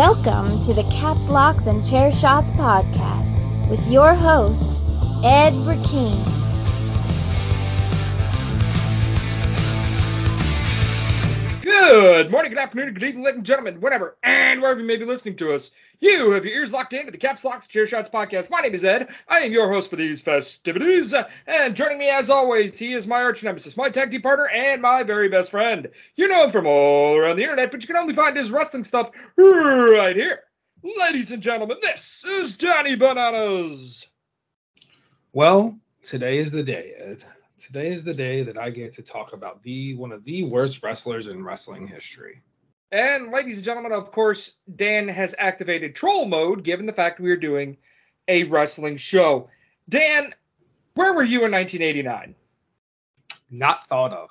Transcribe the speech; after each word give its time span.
Welcome 0.00 0.62
to 0.62 0.72
the 0.72 0.84
Caps 0.84 1.28
Locks 1.28 1.66
and 1.66 1.86
Chair 1.86 2.10
Shots 2.10 2.50
podcast 2.52 3.38
with 3.68 3.86
your 3.92 4.14
host, 4.14 4.78
Ed 5.22 5.52
Burkeen. 5.52 6.24
Good 11.60 12.30
morning, 12.30 12.50
good 12.50 12.58
afternoon, 12.58 12.94
good 12.94 13.02
evening, 13.02 13.24
ladies 13.24 13.36
and 13.36 13.44
gentlemen, 13.44 13.78
whatever, 13.82 14.16
and 14.22 14.62
wherever 14.62 14.80
you 14.80 14.86
may 14.86 14.96
be 14.96 15.04
listening 15.04 15.36
to 15.36 15.52
us. 15.52 15.70
You 16.02 16.30
have 16.30 16.46
your 16.46 16.54
ears 16.54 16.72
locked 16.72 16.94
into 16.94 17.12
the 17.12 17.18
Caps 17.18 17.44
Locks 17.44 17.66
Chair 17.66 17.84
Shots 17.84 18.08
podcast. 18.08 18.48
My 18.48 18.62
name 18.62 18.72
is 18.72 18.86
Ed. 18.86 19.08
I 19.28 19.40
am 19.40 19.52
your 19.52 19.70
host 19.70 19.90
for 19.90 19.96
these 19.96 20.22
festivities. 20.22 21.14
And 21.46 21.76
joining 21.76 21.98
me, 21.98 22.08
as 22.08 22.30
always, 22.30 22.78
he 22.78 22.94
is 22.94 23.06
my 23.06 23.22
arch 23.22 23.42
nemesis, 23.42 23.76
my 23.76 23.90
tag 23.90 24.10
team 24.10 24.22
partner, 24.22 24.48
and 24.48 24.80
my 24.80 25.02
very 25.02 25.28
best 25.28 25.50
friend. 25.50 25.90
You 26.16 26.26
know 26.26 26.44
him 26.44 26.52
from 26.52 26.66
all 26.66 27.18
around 27.18 27.36
the 27.36 27.42
internet, 27.42 27.70
but 27.70 27.82
you 27.82 27.86
can 27.86 27.96
only 27.96 28.14
find 28.14 28.34
his 28.34 28.50
wrestling 28.50 28.82
stuff 28.82 29.10
right 29.36 30.16
here. 30.16 30.40
Ladies 30.82 31.32
and 31.32 31.42
gentlemen, 31.42 31.76
this 31.82 32.24
is 32.26 32.54
Danny 32.54 32.94
Bananas. 32.96 34.06
Well, 35.34 35.78
today 36.02 36.38
is 36.38 36.50
the 36.50 36.62
day, 36.62 36.94
Ed. 36.96 37.24
Today 37.58 37.88
is 37.88 38.02
the 38.02 38.14
day 38.14 38.42
that 38.42 38.56
I 38.56 38.70
get 38.70 38.94
to 38.94 39.02
talk 39.02 39.34
about 39.34 39.62
the 39.62 39.94
one 39.96 40.12
of 40.12 40.24
the 40.24 40.44
worst 40.44 40.82
wrestlers 40.82 41.26
in 41.26 41.44
wrestling 41.44 41.86
history. 41.86 42.40
And 42.92 43.30
ladies 43.30 43.56
and 43.56 43.64
gentlemen, 43.64 43.92
of 43.92 44.10
course, 44.10 44.52
Dan 44.74 45.06
has 45.08 45.34
activated 45.38 45.94
troll 45.94 46.26
mode 46.26 46.64
given 46.64 46.86
the 46.86 46.92
fact 46.92 47.20
we 47.20 47.30
are 47.30 47.36
doing 47.36 47.76
a 48.26 48.44
wrestling 48.44 48.96
show. 48.96 49.48
Dan, 49.88 50.34
where 50.94 51.12
were 51.12 51.22
you 51.22 51.44
in 51.44 51.52
1989? 51.52 52.34
Not 53.50 53.88
thought 53.88 54.12
of. 54.12 54.30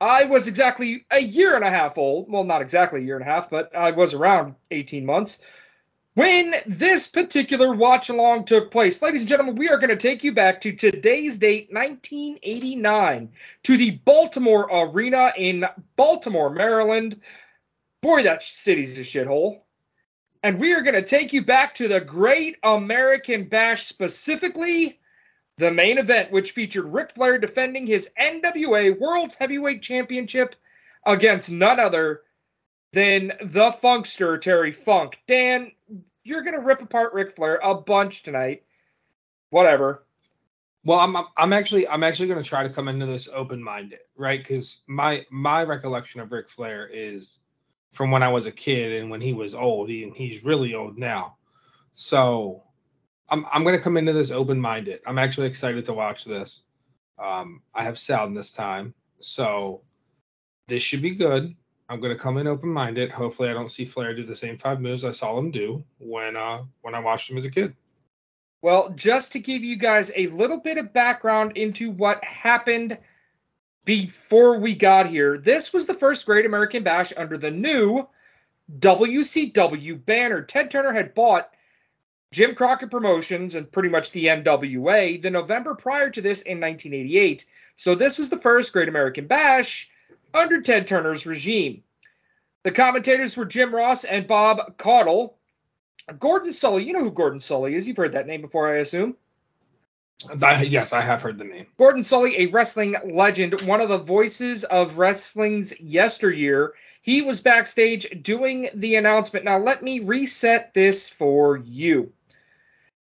I 0.00 0.24
was 0.24 0.46
exactly 0.46 1.06
a 1.10 1.20
year 1.20 1.56
and 1.56 1.64
a 1.64 1.70
half 1.70 1.98
old. 1.98 2.30
Well, 2.30 2.44
not 2.44 2.62
exactly 2.62 3.00
a 3.00 3.04
year 3.04 3.16
and 3.16 3.26
a 3.26 3.30
half, 3.30 3.50
but 3.50 3.74
I 3.74 3.90
was 3.90 4.14
around 4.14 4.54
18 4.70 5.04
months 5.04 5.40
when 6.14 6.54
this 6.66 7.08
particular 7.08 7.72
watch 7.72 8.08
along 8.08 8.44
took 8.44 8.70
place. 8.70 9.02
Ladies 9.02 9.20
and 9.20 9.28
gentlemen, 9.28 9.56
we 9.56 9.68
are 9.68 9.78
going 9.78 9.90
to 9.90 9.96
take 9.96 10.24
you 10.24 10.32
back 10.32 10.60
to 10.60 10.72
today's 10.72 11.36
date, 11.36 11.68
1989, 11.72 13.30
to 13.64 13.76
the 13.76 13.90
Baltimore 14.04 14.68
Arena 14.72 15.32
in 15.36 15.64
Baltimore, 15.96 16.50
Maryland. 16.50 17.20
Boy, 18.04 18.22
that 18.24 18.42
city's 18.42 18.98
a 18.98 19.00
shithole. 19.00 19.60
And 20.42 20.60
we 20.60 20.74
are 20.74 20.82
going 20.82 20.94
to 20.94 21.00
take 21.00 21.32
you 21.32 21.42
back 21.42 21.74
to 21.76 21.88
the 21.88 22.02
Great 22.02 22.58
American 22.62 23.48
Bash, 23.48 23.86
specifically 23.86 25.00
the 25.56 25.70
main 25.70 25.96
event, 25.96 26.30
which 26.30 26.52
featured 26.52 26.84
Ric 26.84 27.12
Flair 27.14 27.38
defending 27.38 27.86
his 27.86 28.10
NWA 28.20 29.00
World's 29.00 29.36
Heavyweight 29.36 29.80
Championship 29.80 30.54
against 31.06 31.50
none 31.50 31.80
other 31.80 32.24
than 32.92 33.32
the 33.40 33.70
Funkster, 33.82 34.38
Terry 34.38 34.70
Funk. 34.70 35.16
Dan, 35.26 35.72
you're 36.24 36.42
going 36.42 36.56
to 36.56 36.60
rip 36.60 36.82
apart 36.82 37.14
Ric 37.14 37.34
Flair 37.34 37.58
a 37.62 37.74
bunch 37.74 38.22
tonight. 38.22 38.64
Whatever. 39.48 40.04
Well, 40.84 41.00
I'm 41.00 41.16
I'm 41.38 41.54
actually 41.54 41.88
I'm 41.88 42.02
actually 42.02 42.28
going 42.28 42.42
to 42.42 42.46
try 42.46 42.64
to 42.64 42.68
come 42.68 42.88
into 42.88 43.06
this 43.06 43.30
open-minded, 43.32 44.00
right? 44.14 44.40
Because 44.46 44.82
my 44.88 45.24
my 45.30 45.62
recollection 45.62 46.20
of 46.20 46.32
Ric 46.32 46.50
Flair 46.50 46.86
is 46.92 47.38
from 47.94 48.10
when 48.10 48.22
I 48.22 48.28
was 48.28 48.46
a 48.46 48.52
kid 48.52 49.00
and 49.00 49.10
when 49.10 49.20
he 49.20 49.32
was 49.32 49.54
old. 49.54 49.88
He, 49.88 50.12
he's 50.14 50.44
really 50.44 50.74
old 50.74 50.98
now. 50.98 51.36
So 51.94 52.62
I'm 53.30 53.46
I'm 53.52 53.64
gonna 53.64 53.80
come 53.80 53.96
into 53.96 54.12
this 54.12 54.30
open 54.30 54.60
minded. 54.60 55.00
I'm 55.06 55.18
actually 55.18 55.46
excited 55.46 55.84
to 55.86 55.94
watch 55.94 56.24
this. 56.24 56.62
Um, 57.18 57.62
I 57.74 57.84
have 57.84 57.98
sound 57.98 58.36
this 58.36 58.52
time, 58.52 58.92
so 59.20 59.82
this 60.68 60.82
should 60.82 61.02
be 61.02 61.14
good. 61.14 61.54
I'm 61.88 62.00
gonna 62.00 62.18
come 62.18 62.38
in 62.38 62.46
open 62.46 62.68
minded. 62.68 63.10
Hopefully, 63.10 63.48
I 63.48 63.52
don't 63.52 63.70
see 63.70 63.84
Flair 63.84 64.14
do 64.14 64.24
the 64.24 64.36
same 64.36 64.58
five 64.58 64.80
moves 64.80 65.04
I 65.04 65.12
saw 65.12 65.38
him 65.38 65.50
do 65.50 65.84
when 65.98 66.36
uh 66.36 66.64
when 66.82 66.94
I 66.94 67.00
watched 67.00 67.30
him 67.30 67.36
as 67.36 67.44
a 67.44 67.50
kid. 67.50 67.74
Well, 68.62 68.90
just 68.96 69.32
to 69.32 69.38
give 69.38 69.62
you 69.62 69.76
guys 69.76 70.10
a 70.16 70.28
little 70.28 70.58
bit 70.58 70.78
of 70.78 70.92
background 70.92 71.56
into 71.56 71.90
what 71.90 72.24
happened 72.24 72.98
before 73.84 74.58
we 74.58 74.74
got 74.74 75.08
here, 75.08 75.38
this 75.38 75.72
was 75.72 75.86
the 75.86 75.94
first 75.94 76.26
Great 76.26 76.46
American 76.46 76.82
Bash 76.82 77.12
under 77.16 77.36
the 77.36 77.50
new 77.50 78.06
WCW 78.78 80.04
banner. 80.04 80.42
Ted 80.42 80.70
Turner 80.70 80.92
had 80.92 81.14
bought 81.14 81.50
Jim 82.32 82.54
Crockett 82.54 82.90
Promotions 82.90 83.54
and 83.54 83.70
pretty 83.70 83.88
much 83.88 84.10
the 84.10 84.26
NWA 84.26 85.20
the 85.22 85.30
November 85.30 85.74
prior 85.74 86.10
to 86.10 86.20
this 86.20 86.42
in 86.42 86.60
1988. 86.60 87.46
So 87.76 87.94
this 87.94 88.18
was 88.18 88.28
the 88.28 88.40
first 88.40 88.72
Great 88.72 88.88
American 88.88 89.26
Bash 89.26 89.90
under 90.32 90.60
Ted 90.60 90.86
Turner's 90.86 91.26
regime. 91.26 91.82
The 92.64 92.72
commentators 92.72 93.36
were 93.36 93.44
Jim 93.44 93.74
Ross 93.74 94.04
and 94.04 94.26
Bob 94.26 94.78
Caudle. 94.78 95.34
Gordon 96.18 96.50
Solie, 96.50 96.84
you 96.84 96.92
know 96.92 97.04
who 97.04 97.12
Gordon 97.12 97.38
Solie 97.38 97.74
is. 97.74 97.86
You've 97.86 97.96
heard 97.96 98.12
that 98.12 98.26
name 98.26 98.40
before, 98.40 98.74
I 98.74 98.78
assume. 98.78 99.16
I, 100.42 100.62
yes, 100.62 100.92
I 100.92 101.00
have 101.00 101.22
heard 101.22 101.38
the 101.38 101.44
name. 101.44 101.66
Gordon 101.78 102.02
Solie, 102.02 102.38
a 102.38 102.46
wrestling 102.46 102.96
legend, 103.04 103.60
one 103.62 103.80
of 103.80 103.88
the 103.88 103.98
voices 103.98 104.64
of 104.64 104.96
wrestling's 104.96 105.78
yesteryear. 105.80 106.74
He 107.02 107.22
was 107.22 107.40
backstage 107.40 108.08
doing 108.22 108.68
the 108.74 108.96
announcement. 108.96 109.44
Now, 109.44 109.58
let 109.58 109.82
me 109.82 110.00
reset 110.00 110.72
this 110.72 111.08
for 111.08 111.58
you. 111.58 112.12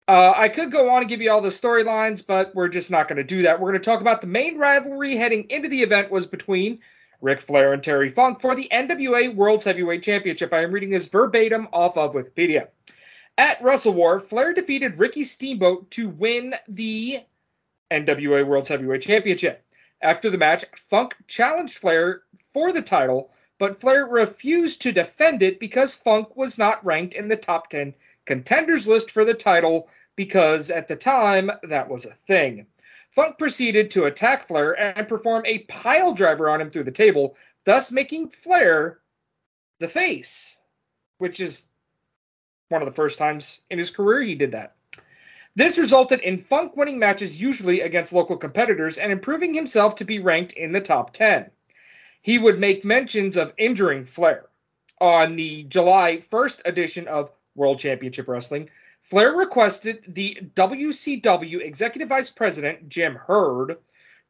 Uh, 0.07 0.33
I 0.35 0.49
could 0.49 0.71
go 0.71 0.89
on 0.89 1.01
and 1.01 1.09
give 1.09 1.21
you 1.21 1.31
all 1.31 1.41
the 1.41 1.49
storylines, 1.49 2.25
but 2.25 2.53
we're 2.55 2.67
just 2.67 2.91
not 2.91 3.07
going 3.07 3.17
to 3.17 3.23
do 3.23 3.43
that. 3.43 3.59
We're 3.59 3.69
going 3.69 3.81
to 3.81 3.85
talk 3.85 4.01
about 4.01 4.19
the 4.19 4.27
main 4.27 4.57
rivalry 4.57 5.15
heading 5.15 5.45
into 5.49 5.69
the 5.69 5.83
event 5.83 6.11
was 6.11 6.25
between 6.25 6.79
Ric 7.21 7.41
Flair 7.41 7.73
and 7.73 7.83
Terry 7.83 8.09
Funk 8.09 8.41
for 8.41 8.55
the 8.55 8.67
NWA 8.71 9.33
World's 9.35 9.63
Heavyweight 9.63 10.03
Championship. 10.03 10.51
I 10.51 10.63
am 10.63 10.71
reading 10.71 10.89
this 10.89 11.07
verbatim 11.07 11.67
off 11.71 11.97
of 11.97 12.13
Wikipedia. 12.13 12.67
At 13.37 13.61
Wrestle 13.61 13.93
War, 13.93 14.19
Flair 14.19 14.53
defeated 14.53 14.99
Ricky 14.99 15.23
Steamboat 15.23 15.89
to 15.91 16.09
win 16.09 16.55
the 16.67 17.23
NWA 17.89 18.45
World 18.45 18.67
Heavyweight 18.67 19.01
Championship. 19.01 19.65
After 20.01 20.29
the 20.29 20.37
match, 20.37 20.65
Funk 20.89 21.15
challenged 21.27 21.77
Flair 21.77 22.23
for 22.53 22.71
the 22.71 22.81
title, 22.81 23.31
but 23.57 23.79
Flair 23.79 24.05
refused 24.05 24.81
to 24.81 24.91
defend 24.91 25.43
it 25.43 25.59
because 25.59 25.95
Funk 25.95 26.35
was 26.35 26.57
not 26.57 26.83
ranked 26.83 27.13
in 27.13 27.27
the 27.27 27.35
top 27.35 27.69
10 27.69 27.93
contenders 28.25 28.87
list 28.87 29.11
for 29.11 29.23
the 29.23 29.33
title 29.33 29.89
because 30.15 30.69
at 30.69 30.87
the 30.87 30.95
time 30.95 31.51
that 31.63 31.87
was 31.87 32.05
a 32.05 32.15
thing. 32.27 32.65
Funk 33.11 33.37
proceeded 33.37 33.91
to 33.91 34.05
attack 34.05 34.47
Flair 34.47 34.73
and 34.79 35.07
perform 35.07 35.45
a 35.45 35.59
pile 35.59 36.13
driver 36.13 36.49
on 36.49 36.61
him 36.61 36.71
through 36.71 36.85
the 36.85 36.91
table, 36.91 37.35
thus 37.65 37.91
making 37.91 38.29
Flair 38.29 38.99
the 39.79 39.87
face, 39.87 40.57
which 41.17 41.39
is 41.39 41.65
one 42.71 42.81
of 42.81 42.87
the 42.87 42.95
first 42.95 43.17
times 43.17 43.61
in 43.69 43.77
his 43.77 43.89
career 43.89 44.21
he 44.21 44.35
did 44.35 44.51
that. 44.53 44.75
This 45.55 45.77
resulted 45.77 46.21
in 46.21 46.37
Funk 46.37 46.77
winning 46.77 46.97
matches 46.97 47.39
usually 47.39 47.81
against 47.81 48.13
local 48.13 48.37
competitors 48.37 48.97
and 48.97 49.11
improving 49.11 49.53
himself 49.53 49.95
to 49.95 50.05
be 50.05 50.19
ranked 50.19 50.53
in 50.53 50.71
the 50.71 50.79
top 50.79 51.11
10. 51.11 51.51
He 52.21 52.37
would 52.37 52.59
make 52.59 52.85
mentions 52.85 53.35
of 53.35 53.53
injuring 53.57 54.05
Flair. 54.05 54.45
On 54.99 55.35
the 55.35 55.63
July 55.63 56.23
1st 56.31 56.61
edition 56.65 57.07
of 57.07 57.31
World 57.55 57.79
Championship 57.79 58.27
Wrestling, 58.27 58.69
Flair 59.01 59.33
requested 59.33 60.03
the 60.07 60.37
WCW 60.55 61.59
Executive 61.61 62.07
Vice 62.07 62.29
President, 62.29 62.87
Jim 62.87 63.15
Herd, 63.15 63.77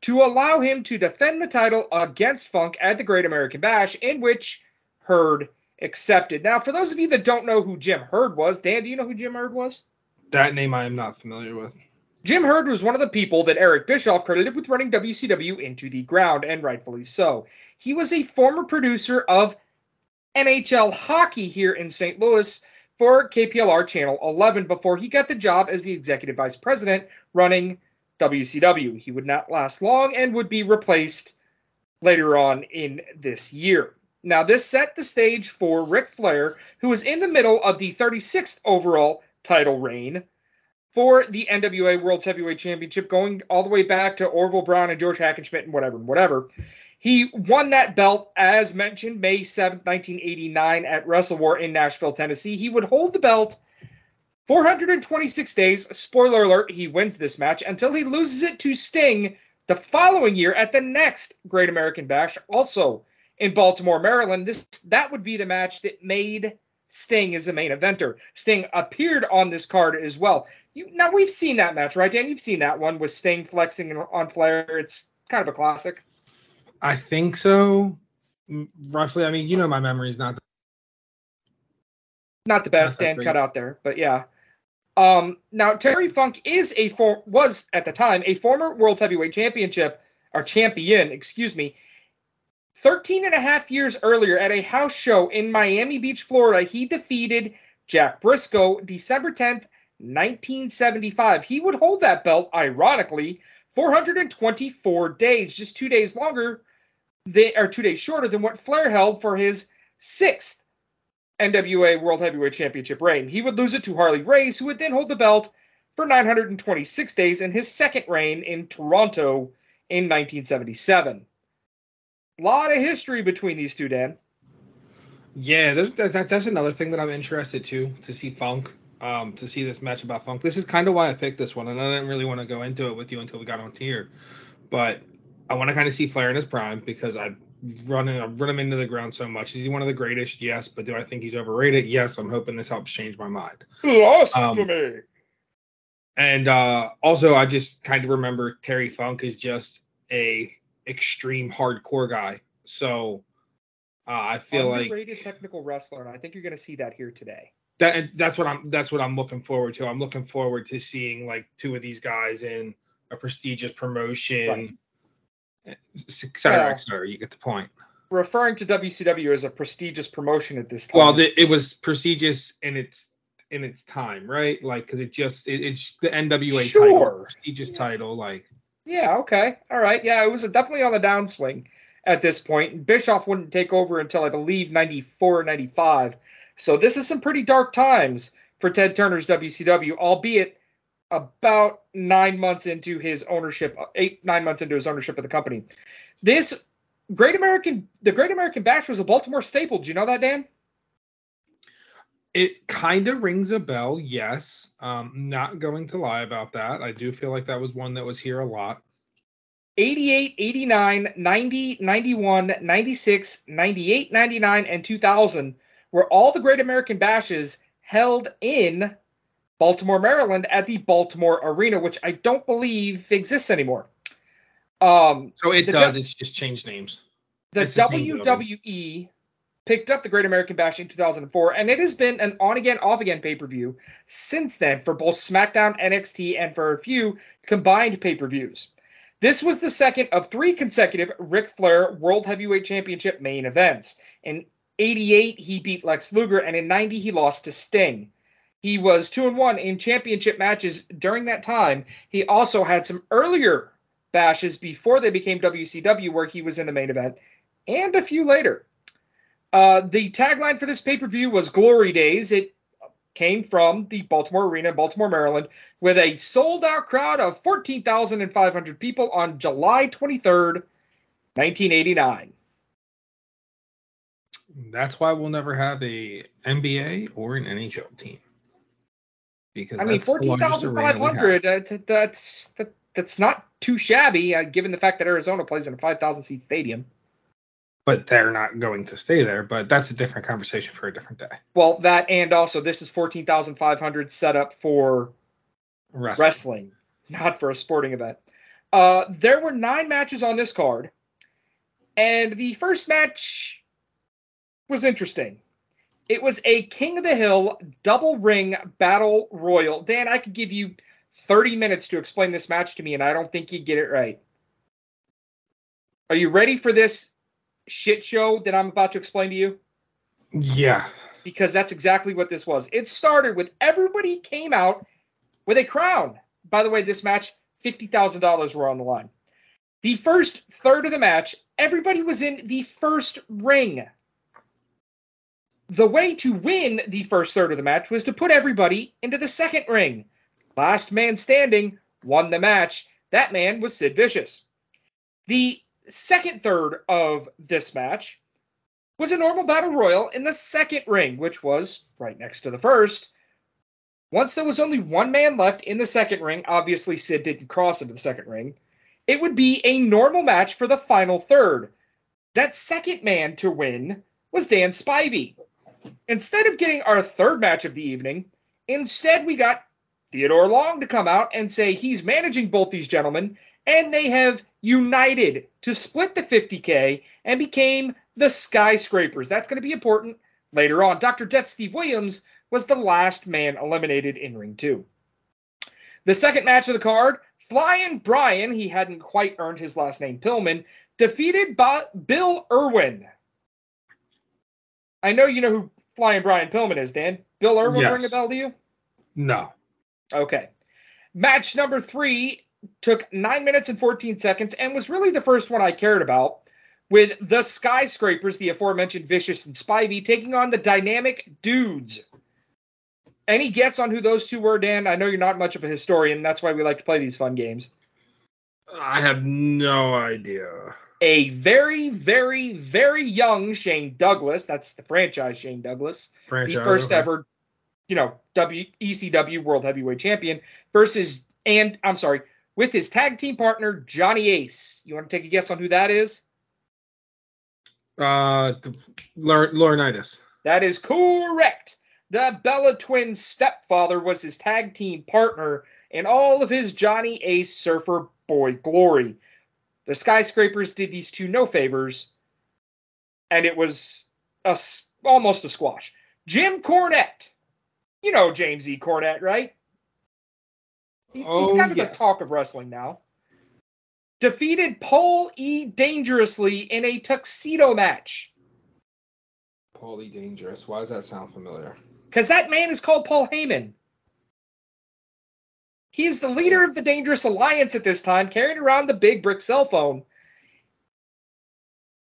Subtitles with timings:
[0.02, 4.22] to allow him to defend the title against Funk at the Great American Bash, in
[4.22, 4.64] which
[5.02, 5.50] Herd
[5.82, 6.44] accepted.
[6.44, 8.96] Now, for those of you that don't know who Jim Herd was, Dan, do you
[8.96, 9.84] know who Jim Herd was?
[10.32, 11.74] That name I am not familiar with.
[12.24, 15.90] Jim Herd was one of the people that Eric Bischoff credited with running WCW into
[15.90, 17.48] the ground, and rightfully so.
[17.80, 19.56] He was a former producer of
[20.36, 22.20] NHL hockey here in St.
[22.20, 22.62] Louis
[23.00, 27.80] for KPLR Channel 11 before he got the job as the executive vice president running
[28.20, 29.00] WCW.
[29.00, 31.34] He would not last long and would be replaced
[32.02, 33.96] later on in this year.
[34.24, 37.94] Now, this set the stage for Ric Flair, who was in the middle of the
[37.94, 40.24] 36th overall title reign
[40.92, 45.00] for the NWA World Heavyweight Championship, going all the way back to Orville Brown and
[45.00, 46.50] George Hackenschmidt and whatever, whatever.
[47.00, 52.58] He won that belt, as mentioned, May 7th, 1989, at WrestleWar in Nashville, Tennessee.
[52.58, 53.58] He would hold the belt
[54.48, 55.98] 426 days.
[55.98, 59.36] Spoiler alert, he wins this match until he loses it to Sting
[59.68, 63.04] the following year at the next Great American Bash, also
[63.42, 64.48] in Baltimore, Maryland.
[64.48, 66.58] This that would be the match that made
[66.88, 68.16] Sting as the main eventer.
[68.36, 70.48] Sting appeared on this card as well.
[70.74, 72.28] You, now we've seen that match, right, Dan?
[72.28, 74.78] You've seen that one with Sting flexing on Flair.
[74.78, 76.04] It's kind of a classic.
[76.82, 77.98] I think so.
[78.90, 79.26] Roughly.
[79.26, 80.38] I mean, you know, my memory is not.
[82.46, 84.24] Not the best, Dan cut out there, but yeah.
[84.98, 89.34] Um, now Terry Funk is a for was at the time a former World Heavyweight
[89.34, 90.02] Championship
[90.34, 91.76] or champion, excuse me.
[92.82, 96.86] 13 and a half years earlier at a house show in Miami Beach, Florida, he
[96.86, 97.54] defeated
[97.88, 99.66] Jack Brisco December 10th,
[100.00, 101.44] 1975.
[101.44, 103.42] He would hold that belt, ironically,
[103.76, 106.64] 424 days, just two days longer,
[107.28, 109.68] than, or two days shorter than what Flair held for his
[110.00, 110.64] sixth
[111.40, 113.28] NWA World Heavyweight Championship reign.
[113.28, 115.54] He would lose it to Harley Race, who would then hold the belt
[115.96, 119.52] for 926 days in his second reign in Toronto
[119.90, 121.28] in 1977.
[122.40, 124.18] A lot of history between these two, Dan.
[125.36, 129.48] Yeah, there's, that, that's another thing that I'm interested to to see Funk, um, to
[129.48, 130.42] see this match about Funk.
[130.42, 132.46] This is kind of why I picked this one, and I didn't really want to
[132.46, 134.10] go into it with you until we got on here,
[134.70, 135.02] but
[135.50, 137.36] I want to kind of see Flair in his prime because I
[137.86, 139.56] run him, run him into the ground so much.
[139.56, 140.42] Is he one of the greatest?
[140.42, 141.86] Yes, but do I think he's overrated?
[141.86, 142.18] Yes.
[142.18, 143.66] I'm hoping this helps change my mind.
[143.84, 145.00] Lost um, for me.
[146.18, 149.82] And uh, also, I just kind of remember Terry Funk is just
[150.12, 150.52] a
[150.92, 152.42] extreme hardcore guy.
[152.66, 153.24] So
[154.08, 156.94] uh, I feel Underrated like technical wrestler, and I think you're going to see that
[156.94, 157.52] here today.
[157.80, 159.88] That that's what I'm that's what I'm looking forward to.
[159.88, 162.76] I'm looking forward to seeing like two of these guys in
[163.10, 164.78] a prestigious promotion,
[165.66, 165.78] right.
[165.96, 166.08] et
[166.38, 167.08] cetera, well, et cetera.
[167.08, 167.70] You get the point.
[168.12, 171.00] Referring to WCW as a prestigious promotion at this time.
[171.00, 173.08] Well, the, it was prestigious in its
[173.50, 174.64] in its time, right?
[174.64, 176.88] Like, because it just it, it's the NWA sure.
[176.88, 177.78] title, prestigious yeah.
[177.78, 178.46] title, like.
[178.92, 179.20] Yeah.
[179.20, 179.56] Okay.
[179.72, 180.04] All right.
[180.04, 181.64] Yeah, it was definitely on the downswing
[182.06, 182.86] at this point.
[182.86, 186.16] Bischoff wouldn't take over until I believe 94 or 95.
[186.58, 190.58] So this is some pretty dark times for Ted Turner's WCW, albeit
[191.10, 195.64] about nine months into his ownership, eight nine months into his ownership of the company.
[196.22, 196.66] This
[197.16, 199.80] Great American, the Great American Bash was a Baltimore staple.
[199.80, 200.46] Do you know that, Dan?
[202.34, 204.70] It kind of rings a bell, yes.
[204.80, 206.82] Um, not going to lie about that.
[206.82, 208.82] I do feel like that was one that was here a lot.
[209.78, 215.56] 88, 89, 90, 91, 96, 98, 99, and 2000
[215.92, 218.96] were all the Great American Bashes held in
[219.60, 223.88] Baltimore, Maryland at the Baltimore Arena, which I don't believe exists anymore.
[224.82, 227.02] Um, so it does, it's just changed names.
[227.54, 229.10] The WWE
[229.66, 232.80] picked up the Great American Bash in 2004, and it has been an on again,
[232.80, 237.18] off again pay per view since then for both SmackDown, NXT, and for a few
[237.44, 238.70] combined pay per views.
[239.20, 243.96] This was the second of three consecutive Ric Flair World Heavyweight Championship main events.
[244.24, 244.46] In
[244.80, 248.12] 88, he beat Lex Luger, and in 90, he lost to Sting.
[248.64, 251.86] He was 2 and 1 in championship matches during that time.
[252.10, 253.72] He also had some earlier
[254.12, 257.16] bashes before they became WCW, where he was in the main event,
[257.68, 258.66] and a few later.
[259.54, 262.32] Uh, the tagline for this pay per view was Glory Days.
[262.32, 262.56] It
[263.14, 265.50] came from the Baltimore Arena in Baltimore, Maryland,
[265.82, 270.64] with a sold out crowd of 14,500 people on July 23rd,
[271.36, 272.34] 1989.
[274.72, 278.20] That's why we'll never have a NBA or an NHL team.
[279.54, 285.00] Because I mean, 14,500, uh, that's, that, that's not too shabby, uh, given the fact
[285.00, 286.86] that Arizona plays in a 5,000 seat stadium
[287.92, 289.44] but they're not going to stay there.
[289.44, 291.38] But that's a different conversation for a different day.
[291.54, 295.12] Well, that and also this is fourteen thousand five hundred set up for
[295.92, 296.26] wrestling.
[296.26, 296.72] wrestling.
[297.10, 298.18] not for a sporting event.
[298.72, 300.90] Uh, there were nine matches on this card,
[301.98, 303.62] and the first match
[304.70, 305.42] was interesting.
[306.08, 309.82] It was a King of the Hill double ring battle royal.
[309.82, 310.76] Dan, I could give you
[311.28, 313.90] 30 minutes to explain this match to me, and I don't think you'd get it
[313.90, 314.22] right.
[316.10, 317.12] Are you ready for this
[317.68, 319.60] shit show that I'm about to explain to you?
[320.32, 320.88] Yeah.
[321.24, 322.70] Because that's exactly what this was.
[322.72, 324.86] It started with everybody came out
[325.46, 326.20] with a crown.
[326.50, 329.10] By the way, this match, $50,000 were on the line.
[329.82, 333.88] The first third of the match, everybody was in the first ring.
[335.70, 339.18] The way to win the first third of the match was to put everybody into
[339.18, 340.06] the second ring.
[340.58, 342.88] Last man standing won the match.
[343.12, 344.44] That man was Sid Vicious.
[345.28, 348.20] The second third of this match
[348.98, 352.60] was a normal battle royal in the second ring, which was right next to the
[352.60, 353.10] first.
[354.12, 357.82] Once there was only one man left in the second ring, obviously Sid didn't cross
[357.82, 358.56] into the second ring,
[359.08, 361.74] it would be a normal match for the final third.
[362.36, 365.36] That second man to win was Dan Spivey.
[366.08, 368.26] instead of getting our third match of the evening,
[368.68, 369.64] instead we got
[370.12, 374.42] Theodore Long to come out and say he's managing both these gentlemen, and they have
[374.62, 379.28] united to split the 50K and became the Skyscrapers.
[379.28, 380.18] That's going to be important
[380.54, 381.00] later on.
[381.00, 381.26] Dr.
[381.26, 384.86] Death Steve Williams was the last man eliminated in Ring 2.
[386.06, 387.18] The second match of the card,
[387.50, 390.64] Flying Brian, he hadn't quite earned his last name, Pillman,
[390.98, 393.08] defeated by Bill Irwin.
[395.04, 397.20] I know you know who Flying Brian Pillman is, Dan.
[397.40, 397.92] Bill Irwin Yes.
[397.94, 398.54] ring a bell to you?
[399.16, 399.52] No.
[400.14, 400.50] Okay.
[401.14, 402.46] Match number three
[402.82, 406.40] took nine minutes and 14 seconds and was really the first one I cared about,
[406.90, 412.04] with the Skyscrapers, the aforementioned Vicious and Spivey, taking on the Dynamic Dudes.
[413.28, 414.88] Any guess on who those two were, Dan?
[414.88, 416.22] I know you're not much of a historian.
[416.22, 417.70] That's why we like to play these fun games.
[418.74, 420.76] I have no idea.
[421.02, 424.46] A very, very, very young Shane Douglas.
[424.46, 426.10] That's the franchise Shane Douglas.
[426.28, 426.56] Franchise.
[426.56, 427.00] the first okay.
[427.00, 427.26] ever,
[427.88, 430.42] you know, W ECW World Heavyweight Champion
[430.74, 432.22] versus and I'm sorry,
[432.62, 434.84] with his tag team partner Johnny Ace.
[434.86, 436.22] You want to take a guess on who that is?
[437.98, 438.54] Uh,
[439.18, 440.20] Laurinaitis.
[440.44, 441.78] That is correct.
[442.12, 447.58] The Bella Twins stepfather was his tag team partner in all of his Johnny Ace
[447.58, 449.16] Surfer Boy glory.
[449.88, 452.12] The Skyscrapers did these two no favors,
[453.32, 454.04] and it was
[454.46, 454.56] a,
[455.04, 455.92] almost a squash.
[456.28, 457.32] Jim Cornette.
[458.04, 458.78] You know James E.
[458.78, 459.56] Cornette, right?
[461.14, 461.90] He's, he's Oh, kind of yes.
[461.92, 463.00] the talk of wrestling now.
[464.20, 465.66] Defeated Paul E.
[465.66, 468.32] Dangerously in a tuxedo match.
[469.74, 470.10] Paul E.
[470.10, 470.68] Dangerous.
[470.68, 471.76] Why does that sound familiar?
[472.06, 473.74] Because that man is called Paul Heyman.
[475.92, 479.24] He is the leader of the Dangerous Alliance at this time, carrying around the big
[479.24, 480.04] brick cell phone.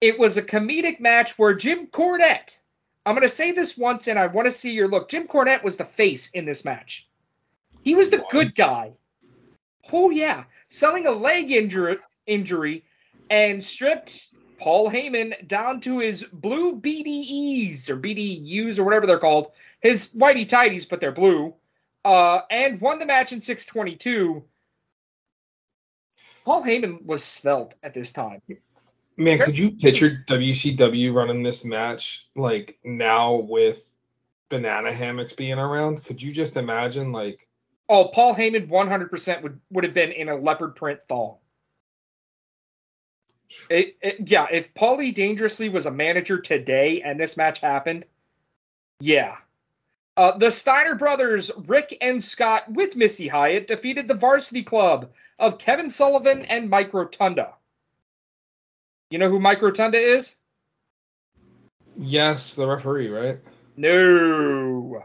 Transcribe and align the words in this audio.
It 0.01 0.19
was 0.19 0.37
a 0.37 0.43
comedic 0.43 0.99
match 0.99 1.37
where 1.39 1.53
Jim 1.53 1.87
Cornette, 1.87 2.57
I'm 3.05 3.15
going 3.15 3.23
to 3.27 3.29
say 3.33 3.51
this 3.51 3.77
once 3.77 4.07
and 4.07 4.19
I 4.19 4.27
want 4.27 4.45
to 4.45 4.51
see 4.51 4.71
your 4.73 4.87
look. 4.87 5.09
Jim 5.09 5.27
Cornette 5.27 5.63
was 5.63 5.77
the 5.77 5.85
face 5.85 6.29
in 6.31 6.45
this 6.45 6.63
match. 6.63 7.07
He 7.81 7.95
was 7.95 8.09
the 8.09 8.17
What? 8.19 8.29
good 8.29 8.55
guy. 8.55 8.91
Oh, 9.91 10.09
yeah. 10.09 10.43
Selling 10.69 11.07
a 11.07 11.11
leg 11.11 11.51
injury, 11.51 11.97
injury 12.25 12.83
and 13.29 13.63
stripped 13.63 14.29
Paul 14.57 14.89
Heyman 14.89 15.47
down 15.47 15.81
to 15.81 15.99
his 15.99 16.23
blue 16.23 16.79
BDEs 16.79 17.89
or 17.89 17.97
BDUs 17.97 18.77
or 18.77 18.83
whatever 18.83 19.07
they're 19.07 19.19
called 19.19 19.51
his 19.79 20.13
whitey 20.13 20.47
tighties, 20.47 20.87
but 20.87 20.99
they're 20.99 21.11
blue, 21.11 21.53
uh, 22.03 22.41
and 22.51 22.81
won 22.81 22.99
the 22.99 23.05
match 23.05 23.31
in 23.31 23.41
622. 23.41 24.43
Paul 26.43 26.63
Heyman 26.63 27.05
was 27.05 27.23
svelte 27.23 27.75
at 27.83 27.93
this 27.93 28.11
time. 28.11 28.41
Man, 29.17 29.39
could 29.39 29.57
you 29.57 29.71
picture 29.71 30.23
WCW 30.27 31.13
running 31.13 31.43
this 31.43 31.65
match 31.65 32.27
like 32.35 32.79
now 32.83 33.35
with 33.35 33.85
banana 34.49 34.93
hammocks 34.93 35.33
being 35.33 35.59
around? 35.59 36.03
Could 36.03 36.21
you 36.21 36.31
just 36.31 36.55
imagine 36.57 37.11
like 37.11 37.48
Oh, 37.89 38.09
Paul 38.09 38.35
Heyman 38.35 38.69
100% 38.69 39.41
would, 39.41 39.59
would 39.71 39.83
have 39.83 39.95
been 39.95 40.11
in 40.11 40.29
a 40.29 40.35
leopard 40.35 40.75
print 40.75 40.99
thong. 41.09 41.37
It, 43.67 43.97
it, 44.01 44.29
yeah, 44.29 44.45
if 44.51 44.71
Paulie 44.75 45.13
Dangerously 45.13 45.69
was 45.69 45.87
a 45.87 45.91
manager 45.91 46.39
today 46.39 47.01
and 47.01 47.19
this 47.19 47.35
match 47.35 47.59
happened, 47.59 48.05
yeah. 48.99 49.37
Uh, 50.15 50.37
the 50.37 50.51
Steiner 50.51 50.93
brothers, 50.93 51.49
Rick 51.65 51.97
and 51.99 52.23
Scott, 52.23 52.71
with 52.71 52.95
Missy 52.95 53.27
Hyatt, 53.27 53.67
defeated 53.67 54.07
the 54.07 54.13
Varsity 54.13 54.61
Club 54.61 55.09
of 55.39 55.57
Kevin 55.57 55.89
Sullivan 55.89 56.43
and 56.43 56.69
Mike 56.69 56.93
Rotunda. 56.93 57.53
You 59.09 59.17
know 59.17 59.29
who 59.29 59.39
Mike 59.39 59.61
Rotunda 59.61 59.97
is? 59.97 60.35
yes, 61.99 62.55
the 62.55 62.67
referee, 62.67 63.09
right? 63.09 63.39
No. 63.75 65.03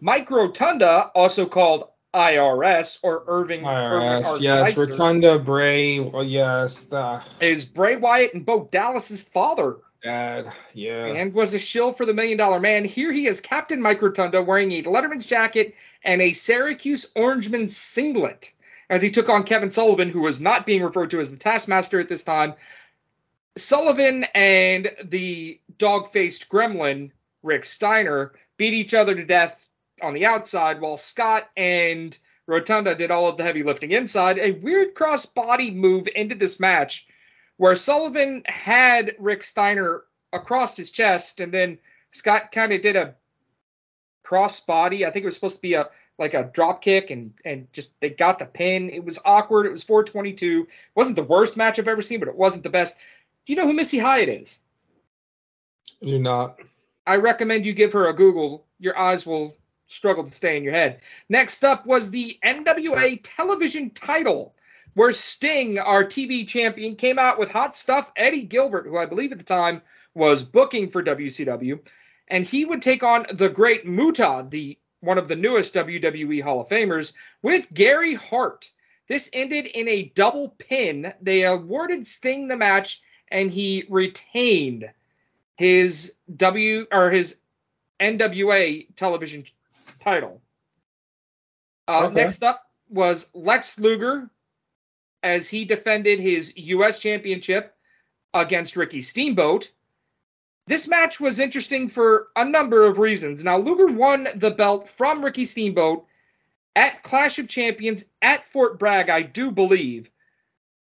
Mike 0.00 0.30
Rotunda, 0.30 1.10
also 1.14 1.46
called 1.46 1.88
IRS 2.14 2.98
or 3.02 3.24
Irving, 3.26 3.62
IRS, 3.62 4.40
yes, 4.40 4.70
Kaiser, 4.70 4.86
Rotunda, 4.86 5.38
Bray, 5.38 6.00
well, 6.00 6.24
yes, 6.24 6.84
the 6.84 7.22
is 7.40 7.64
Bray 7.64 7.96
Wyatt 7.96 8.34
and 8.34 8.46
Bo 8.46 8.68
Dallas's 8.70 9.22
father. 9.22 9.76
dad, 10.02 10.52
yeah. 10.72 11.06
and 11.06 11.34
was 11.34 11.52
a 11.52 11.58
shill 11.58 11.92
for 11.92 12.06
the 12.06 12.14
Million 12.14 12.38
Dollar 12.38 12.60
Man. 12.60 12.84
Here 12.84 13.12
he 13.12 13.26
is, 13.26 13.40
Captain 13.40 13.82
Mike 13.82 14.00
Rotunda, 14.00 14.42
wearing 14.42 14.72
a 14.72 14.82
Letterman's 14.84 15.26
jacket 15.26 15.74
and 16.02 16.22
a 16.22 16.32
Syracuse 16.32 17.06
Orangeman 17.14 17.68
singlet 17.68 18.52
as 18.88 19.02
he 19.02 19.10
took 19.10 19.28
on 19.28 19.44
Kevin 19.44 19.70
Sullivan, 19.70 20.08
who 20.08 20.20
was 20.20 20.40
not 20.40 20.64
being 20.64 20.82
referred 20.82 21.10
to 21.10 21.20
as 21.20 21.30
the 21.30 21.36
Taskmaster 21.36 22.00
at 22.00 22.08
this 22.08 22.22
time. 22.22 22.54
Sullivan 23.56 24.24
and 24.34 24.90
the 25.04 25.60
dog 25.76 26.12
faced 26.12 26.48
gremlin, 26.48 27.10
Rick 27.42 27.66
Steiner, 27.66 28.32
beat 28.56 28.72
each 28.72 28.94
other 28.94 29.14
to 29.14 29.24
death 29.24 29.67
on 30.02 30.14
the 30.14 30.26
outside, 30.26 30.80
while 30.80 30.96
Scott 30.96 31.48
and 31.56 32.16
Rotunda 32.46 32.94
did 32.94 33.10
all 33.10 33.28
of 33.28 33.36
the 33.36 33.42
heavy 33.42 33.62
lifting 33.62 33.92
inside. 33.92 34.38
A 34.38 34.52
weird 34.52 34.94
cross 34.94 35.26
body 35.26 35.70
move 35.70 36.08
into 36.14 36.34
this 36.34 36.58
match 36.58 37.06
where 37.58 37.76
Sullivan 37.76 38.42
had 38.46 39.14
Rick 39.18 39.42
Steiner 39.42 40.04
across 40.32 40.76
his 40.76 40.90
chest, 40.90 41.40
and 41.40 41.52
then 41.52 41.78
Scott 42.12 42.52
kind 42.52 42.72
of 42.72 42.80
did 42.80 42.96
a 42.96 43.14
cross 44.22 44.60
body. 44.60 45.04
I 45.04 45.10
think 45.10 45.24
it 45.24 45.26
was 45.26 45.34
supposed 45.34 45.56
to 45.56 45.62
be 45.62 45.74
a 45.74 45.88
like 46.18 46.34
a 46.34 46.50
drop 46.52 46.82
kick, 46.82 47.10
and 47.10 47.34
and 47.44 47.70
just 47.72 47.92
they 48.00 48.10
got 48.10 48.38
the 48.38 48.46
pin. 48.46 48.90
It 48.90 49.04
was 49.04 49.18
awkward. 49.24 49.66
It 49.66 49.72
was 49.72 49.82
422. 49.82 50.62
It 50.62 50.68
wasn't 50.94 51.16
the 51.16 51.22
worst 51.22 51.56
match 51.56 51.78
I've 51.78 51.88
ever 51.88 52.02
seen, 52.02 52.20
but 52.20 52.28
it 52.28 52.36
wasn't 52.36 52.62
the 52.62 52.70
best. 52.70 52.96
Do 53.46 53.52
you 53.52 53.58
know 53.58 53.66
who 53.66 53.74
Missy 53.74 53.98
Hyatt 53.98 54.28
is? 54.28 54.58
You 56.00 56.12
do 56.12 56.18
not. 56.18 56.58
I 57.06 57.16
recommend 57.16 57.66
you 57.66 57.72
give 57.72 57.92
her 57.92 58.08
a 58.08 58.14
Google. 58.14 58.66
Your 58.78 58.96
eyes 58.98 59.26
will 59.26 59.56
struggle 59.88 60.24
to 60.24 60.34
stay 60.34 60.56
in 60.56 60.62
your 60.62 60.72
head. 60.72 61.00
Next 61.28 61.64
up 61.64 61.86
was 61.86 62.10
the 62.10 62.38
NWA 62.44 63.20
television 63.22 63.90
title, 63.90 64.54
where 64.94 65.12
Sting, 65.12 65.78
our 65.78 66.04
TV 66.04 66.46
champion, 66.46 66.94
came 66.94 67.18
out 67.18 67.38
with 67.38 67.50
hot 67.50 67.74
stuff 67.74 68.12
Eddie 68.16 68.42
Gilbert, 68.42 68.86
who 68.86 68.96
I 68.96 69.06
believe 69.06 69.32
at 69.32 69.38
the 69.38 69.44
time 69.44 69.82
was 70.14 70.42
booking 70.42 70.90
for 70.90 71.02
WCW, 71.02 71.80
and 72.28 72.44
he 72.44 72.64
would 72.64 72.82
take 72.82 73.02
on 73.02 73.26
the 73.32 73.48
great 73.48 73.86
Muta, 73.86 74.46
the 74.48 74.78
one 75.00 75.18
of 75.18 75.28
the 75.28 75.36
newest 75.36 75.74
WWE 75.74 76.42
Hall 76.42 76.60
of 76.60 76.68
Famers, 76.68 77.12
with 77.42 77.72
Gary 77.72 78.14
Hart. 78.14 78.70
This 79.06 79.30
ended 79.32 79.66
in 79.66 79.88
a 79.88 80.12
double 80.14 80.50
pin. 80.58 81.14
They 81.22 81.44
awarded 81.44 82.06
Sting 82.06 82.48
the 82.48 82.56
match, 82.56 83.00
and 83.28 83.50
he 83.50 83.84
retained 83.88 84.90
his 85.56 86.14
W 86.36 86.86
or 86.92 87.10
his 87.10 87.36
NWA 88.00 88.86
television 88.96 89.44
title. 90.00 90.42
Uh, 91.86 92.06
Okay. 92.06 92.14
Next 92.14 92.42
up 92.42 92.62
was 92.88 93.30
Lex 93.34 93.78
Luger 93.78 94.30
as 95.22 95.48
he 95.48 95.64
defended 95.64 96.20
his 96.20 96.56
U.S. 96.56 96.98
championship 97.00 97.74
against 98.34 98.76
Ricky 98.76 99.02
Steamboat. 99.02 99.70
This 100.66 100.86
match 100.86 101.18
was 101.18 101.38
interesting 101.38 101.88
for 101.88 102.28
a 102.36 102.44
number 102.44 102.84
of 102.84 102.98
reasons. 102.98 103.42
Now, 103.42 103.56
Luger 103.58 103.86
won 103.86 104.28
the 104.36 104.50
belt 104.50 104.88
from 104.88 105.24
Ricky 105.24 105.46
Steamboat 105.46 106.04
at 106.76 107.02
Clash 107.02 107.38
of 107.38 107.48
Champions 107.48 108.04
at 108.20 108.44
Fort 108.52 108.78
Bragg, 108.78 109.08
I 109.08 109.22
do 109.22 109.50
believe, 109.50 110.10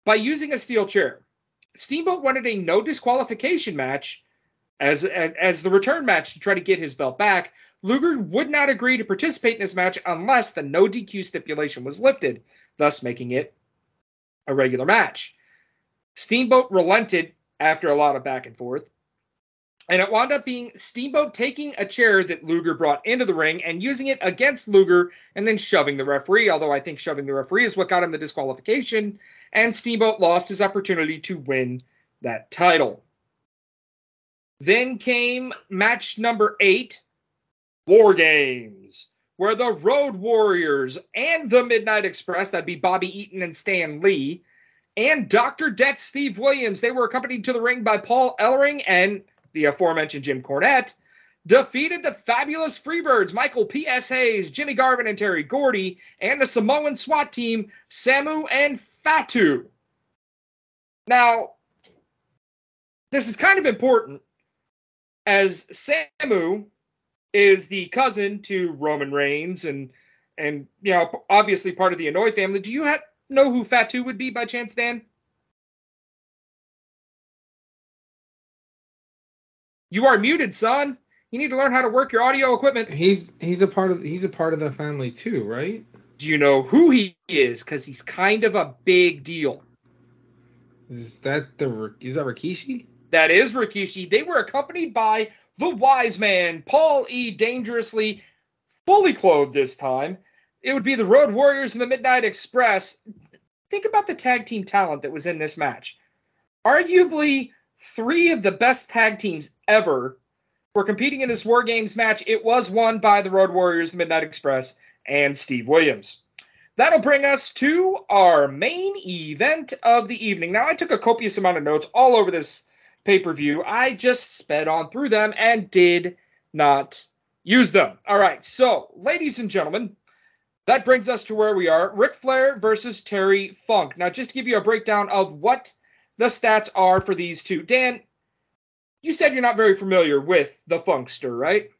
by 0.05 0.17
using 0.17 0.53
a 0.53 0.59
steel 0.59 0.87
chair. 0.87 1.21
Steamboat 1.77 2.23
wanted 2.23 2.47
a 2.47 2.57
no 2.57 2.83
disqualification 2.83 3.77
match, 3.77 4.23
as, 4.81 5.05
as 5.05 5.33
as 5.41 5.63
the 5.63 5.71
return 5.71 6.05
match 6.05 6.35
to 6.35 6.41
try 6.41 6.55
to 6.55 6.61
get 6.61 6.79
his 6.79 6.95
belt 6.95 7.17
back. 7.17 7.53
Luger 7.83 8.19
would 8.19 8.51
not 8.51 8.69
agree 8.69 8.99
to 8.99 9.05
participate 9.05 9.55
in 9.55 9.61
this 9.61 9.75
match 9.75 9.99
unless 10.05 10.51
the 10.51 10.63
no 10.63 10.87
DQ 10.87 11.25
stipulation 11.25 11.85
was 11.85 12.01
lifted, 12.01 12.43
thus 12.77 13.03
making 13.03 13.31
it 13.31 13.55
a 14.47 14.55
regular 14.55 14.85
match. 14.85 15.35
Steamboat 16.15 16.71
relented 16.71 17.33
after 17.59 17.89
a 17.89 17.95
lot 17.95 18.17
of 18.17 18.25
back 18.25 18.47
and 18.47 18.57
forth, 18.57 18.89
and 19.89 20.01
it 20.01 20.11
wound 20.11 20.31
up 20.31 20.45
being 20.45 20.71
Steamboat 20.77 21.35
taking 21.35 21.75
a 21.77 21.87
chair 21.87 22.23
that 22.23 22.45
Luger 22.45 22.75
brought 22.75 23.05
into 23.07 23.25
the 23.25 23.35
ring 23.35 23.65
and 23.65 23.83
using 23.83 24.09
it 24.09 24.19
against 24.21 24.69
Luger 24.69 25.11
and 25.35 25.47
then 25.47 25.59
shoving 25.59 25.97
the 25.97 26.05
referee, 26.05 26.51
although 26.51 26.73
I 26.73 26.81
think 26.81 26.99
shoving 26.99 27.27
the 27.27 27.35
referee 27.35 27.65
is 27.65 27.77
what 27.77 27.89
got 27.89 28.03
him 28.03 28.13
the 28.13 28.19
disqualification, 28.19 29.19
and 29.53 29.75
Steamboat 29.75 30.21
lost 30.21 30.49
his 30.49 30.61
opportunity 30.61 31.19
to 31.21 31.39
win 31.39 31.83
that 32.23 32.51
title. 32.51 33.03
Then 34.61 34.99
came 34.99 35.53
match 35.71 36.19
number 36.19 36.57
eight, 36.61 37.01
War 37.91 38.15
Games, 38.15 39.09
where 39.37 39.57
the 39.57 39.73
Road 39.73 40.15
Warriors 40.15 40.97
and 41.13 41.51
the 41.51 41.65
Midnight 41.65 42.05
Express, 42.05 42.51
that'd 42.51 42.65
be 42.65 42.77
Bobby 42.77 43.21
Eaton 43.23 43.43
and 43.43 43.57
Stan 43.57 44.01
Lane, 44.01 44.43
and 44.97 45.29
Dr. 45.29 45.71
Death 45.71 45.99
Steve 45.99 46.39
Williams, 46.39 46.81
they 46.81 46.93
were 46.93 47.07
accompanied 47.07 47.47
to 47.47 47.53
the 47.53 47.61
ring 47.61 47.83
by 47.83 47.99
Paul 47.99 48.37
Ellering 48.39 48.85
and 48.87 49.25
the 49.55 49.65
aforementioned 49.65 50.23
Jim 50.23 50.41
Cornette, 50.41 50.95
defeated 51.49 52.05
the 52.05 52.13
fabulous 52.13 52.79
Freebirds, 52.79 53.33
Michael 53.33 53.65
P.S. 53.65 54.09
Hayes, 54.09 54.53
Jimmy 54.53 54.75
Garvin, 54.75 55.09
and 55.09 55.19
Terry 55.19 55.43
Gordy, 55.43 55.99
and 56.21 56.41
the 56.41 56.47
Samoan 56.47 56.95
SWAT 56.95 57.33
team, 57.33 57.73
Samu 57.91 58.45
and 58.53 58.81
Fatu. 59.03 59.67
Now, 61.09 61.55
this 63.11 63.29
is 63.29 63.37
kind 63.37 63.59
of 63.59 63.67
important 63.67 64.23
as 65.27 65.65
Samu 65.73 66.67
is 67.33 67.69
the 67.69 67.87
cousin 67.87 68.43
to 68.43 68.73
Roman 68.73 69.13
Reigns 69.13 69.65
and 69.65 69.91
and 70.39 70.67
you 70.83 70.93
know 70.93 71.25
obviously 71.29 71.73
part 71.73 71.93
of 71.93 71.99
the 71.99 72.07
Anoa'i 72.09 72.35
family. 72.35 72.61
Do 72.61 72.73
you 72.73 72.85
ha- 72.85 73.01
know 73.29 73.53
who 73.53 73.65
Fatu 73.65 74.03
would 74.05 74.19
be 74.19 74.31
by 74.31 74.45
chance, 74.45 74.75
Dan? 74.75 75.03
You 79.91 80.07
are 80.07 80.19
muted, 80.19 80.55
son. 80.55 80.97
You 81.31 81.39
need 81.39 81.51
to 81.51 81.57
learn 81.57 81.73
how 81.73 81.83
to 81.83 81.89
work 81.89 82.13
your 82.13 82.23
audio 82.23 82.55
equipment. 82.55 82.89
He's 82.89 83.31
he's 83.41 83.61
a 83.61 83.67
part 83.67 83.91
of 83.91 84.03
he's 84.03 84.25
a 84.25 84.29
part 84.29 84.53
of 84.53 84.61
the 84.61 84.73
family 84.73 85.11
too, 85.11 85.45
right? 85.45 85.85
Do 86.19 86.27
you 86.27 86.39
know 86.39 86.63
who 86.63 86.91
he 86.91 87.17
is? 87.29 87.63
Because 87.63 87.85
he's 87.85 88.03
kind 88.03 88.45
of 88.45 88.55
a 88.55 88.75
big 88.85 89.25
deal. 89.25 89.63
Is 90.89 91.21
that 91.21 91.57
the 91.59 91.95
is 92.01 92.17
that 92.17 92.25
Rikishi? 92.25 92.87
That 93.11 93.31
is 93.31 93.53
Rikishi. 93.53 94.11
They 94.11 94.23
were 94.23 94.39
accompanied 94.39 94.93
by 94.93 95.31
the 95.61 95.69
wise 95.69 96.19
man, 96.19 96.63
Paul 96.67 97.07
E. 97.09 97.31
Dangerously, 97.31 98.23
fully 98.87 99.13
clothed 99.13 99.53
this 99.53 99.77
time. 99.77 100.17
It 100.63 100.73
would 100.73 100.83
be 100.83 100.95
the 100.95 101.05
Road 101.05 101.33
Warriors 101.33 101.75
and 101.75 101.81
the 101.81 101.87
Midnight 101.87 102.25
Express. 102.25 102.99
Think 103.71 103.85
about 103.85 104.07
the 104.07 104.15
tag 104.15 104.47
team 104.47 104.65
talent 104.65 105.03
that 105.03 105.13
was 105.13 105.27
in 105.27 105.39
this 105.39 105.59
match. 105.59 105.97
Arguably, 106.67 107.51
three 107.95 108.33
of 108.33 108.43
the 108.43 108.51
best 108.51 108.89
tag 108.89 109.19
teams 109.19 109.51
ever 109.69 110.19
were 110.75 110.85
competing 110.85 111.21
in 111.21 111.29
this 111.29 111.45
War 111.45 111.63
Games 111.63 111.95
match. 111.95 112.25
It 112.27 112.43
was 112.43 112.71
won 112.71 112.99
by 112.99 113.21
the 113.21 113.31
Road 113.31 113.51
Warriors, 113.51 113.91
the 113.91 113.99
Midnight 113.99 114.25
Express, 114.25 114.77
and 115.07 115.37
Steve 115.37 115.69
Williams. 115.69 116.23
That'll 116.77 117.01
bring 117.01 117.27
us 117.27 117.53
to 117.55 117.99
our 118.09 118.49
main 118.49 118.97
event 118.97 119.75
of 119.83 120.09
the 120.09 120.27
evening. 120.27 120.53
Now, 120.53 120.67
I 120.67 120.75
took 120.75 120.91
a 120.91 120.99
copious 120.99 121.37
amount 121.37 121.59
of 121.59 121.65
notes 121.65 121.87
all 121.93 122.17
over 122.17 122.31
this 122.31 122.63
pay 123.05 123.19
per 123.19 123.33
view. 123.33 123.63
I 123.65 123.95
just 123.95 124.37
sped 124.37 124.69
on 124.69 124.91
through 124.91 125.09
them 125.09 125.35
and 125.37 125.71
did 125.71 126.17
not 126.53 127.05
use 127.45 127.73
them. 127.73 127.99
All 128.07 128.19
right, 128.19 128.45
so, 128.45 128.93
ladies 128.97 129.39
and 129.39 129.51
gentlemen, 129.51 129.97
that 130.67 130.85
brings 130.85 131.09
us 131.09 131.25
to 131.25 131.35
where 131.35 131.55
we 131.55 131.69
are 131.69 131.95
Ric 131.95 132.15
Flair 132.15 132.59
versus 132.59 133.03
Terry 133.03 133.49
Funk. 133.67 133.97
Now, 133.99 134.11
just 134.11 134.31
to 134.31 134.35
give 134.35 134.47
you 134.47 134.57
a 134.57 134.63
breakdown 134.63 135.09
of 135.09 135.33
what 135.33 135.73
the 136.19 136.27
stats 136.27 136.69
are 136.75 137.01
for 137.01 137.15
these 137.15 137.43
two. 137.43 137.63
Dan, 137.63 138.03
you 139.03 139.13
said 139.13 139.33
you're 139.33 139.43
not 139.43 139.57
very 139.57 139.75
familiar 139.75 140.21
with 140.21 140.63
the 140.67 140.79
Funkster, 140.79 141.37
right? 141.37 141.71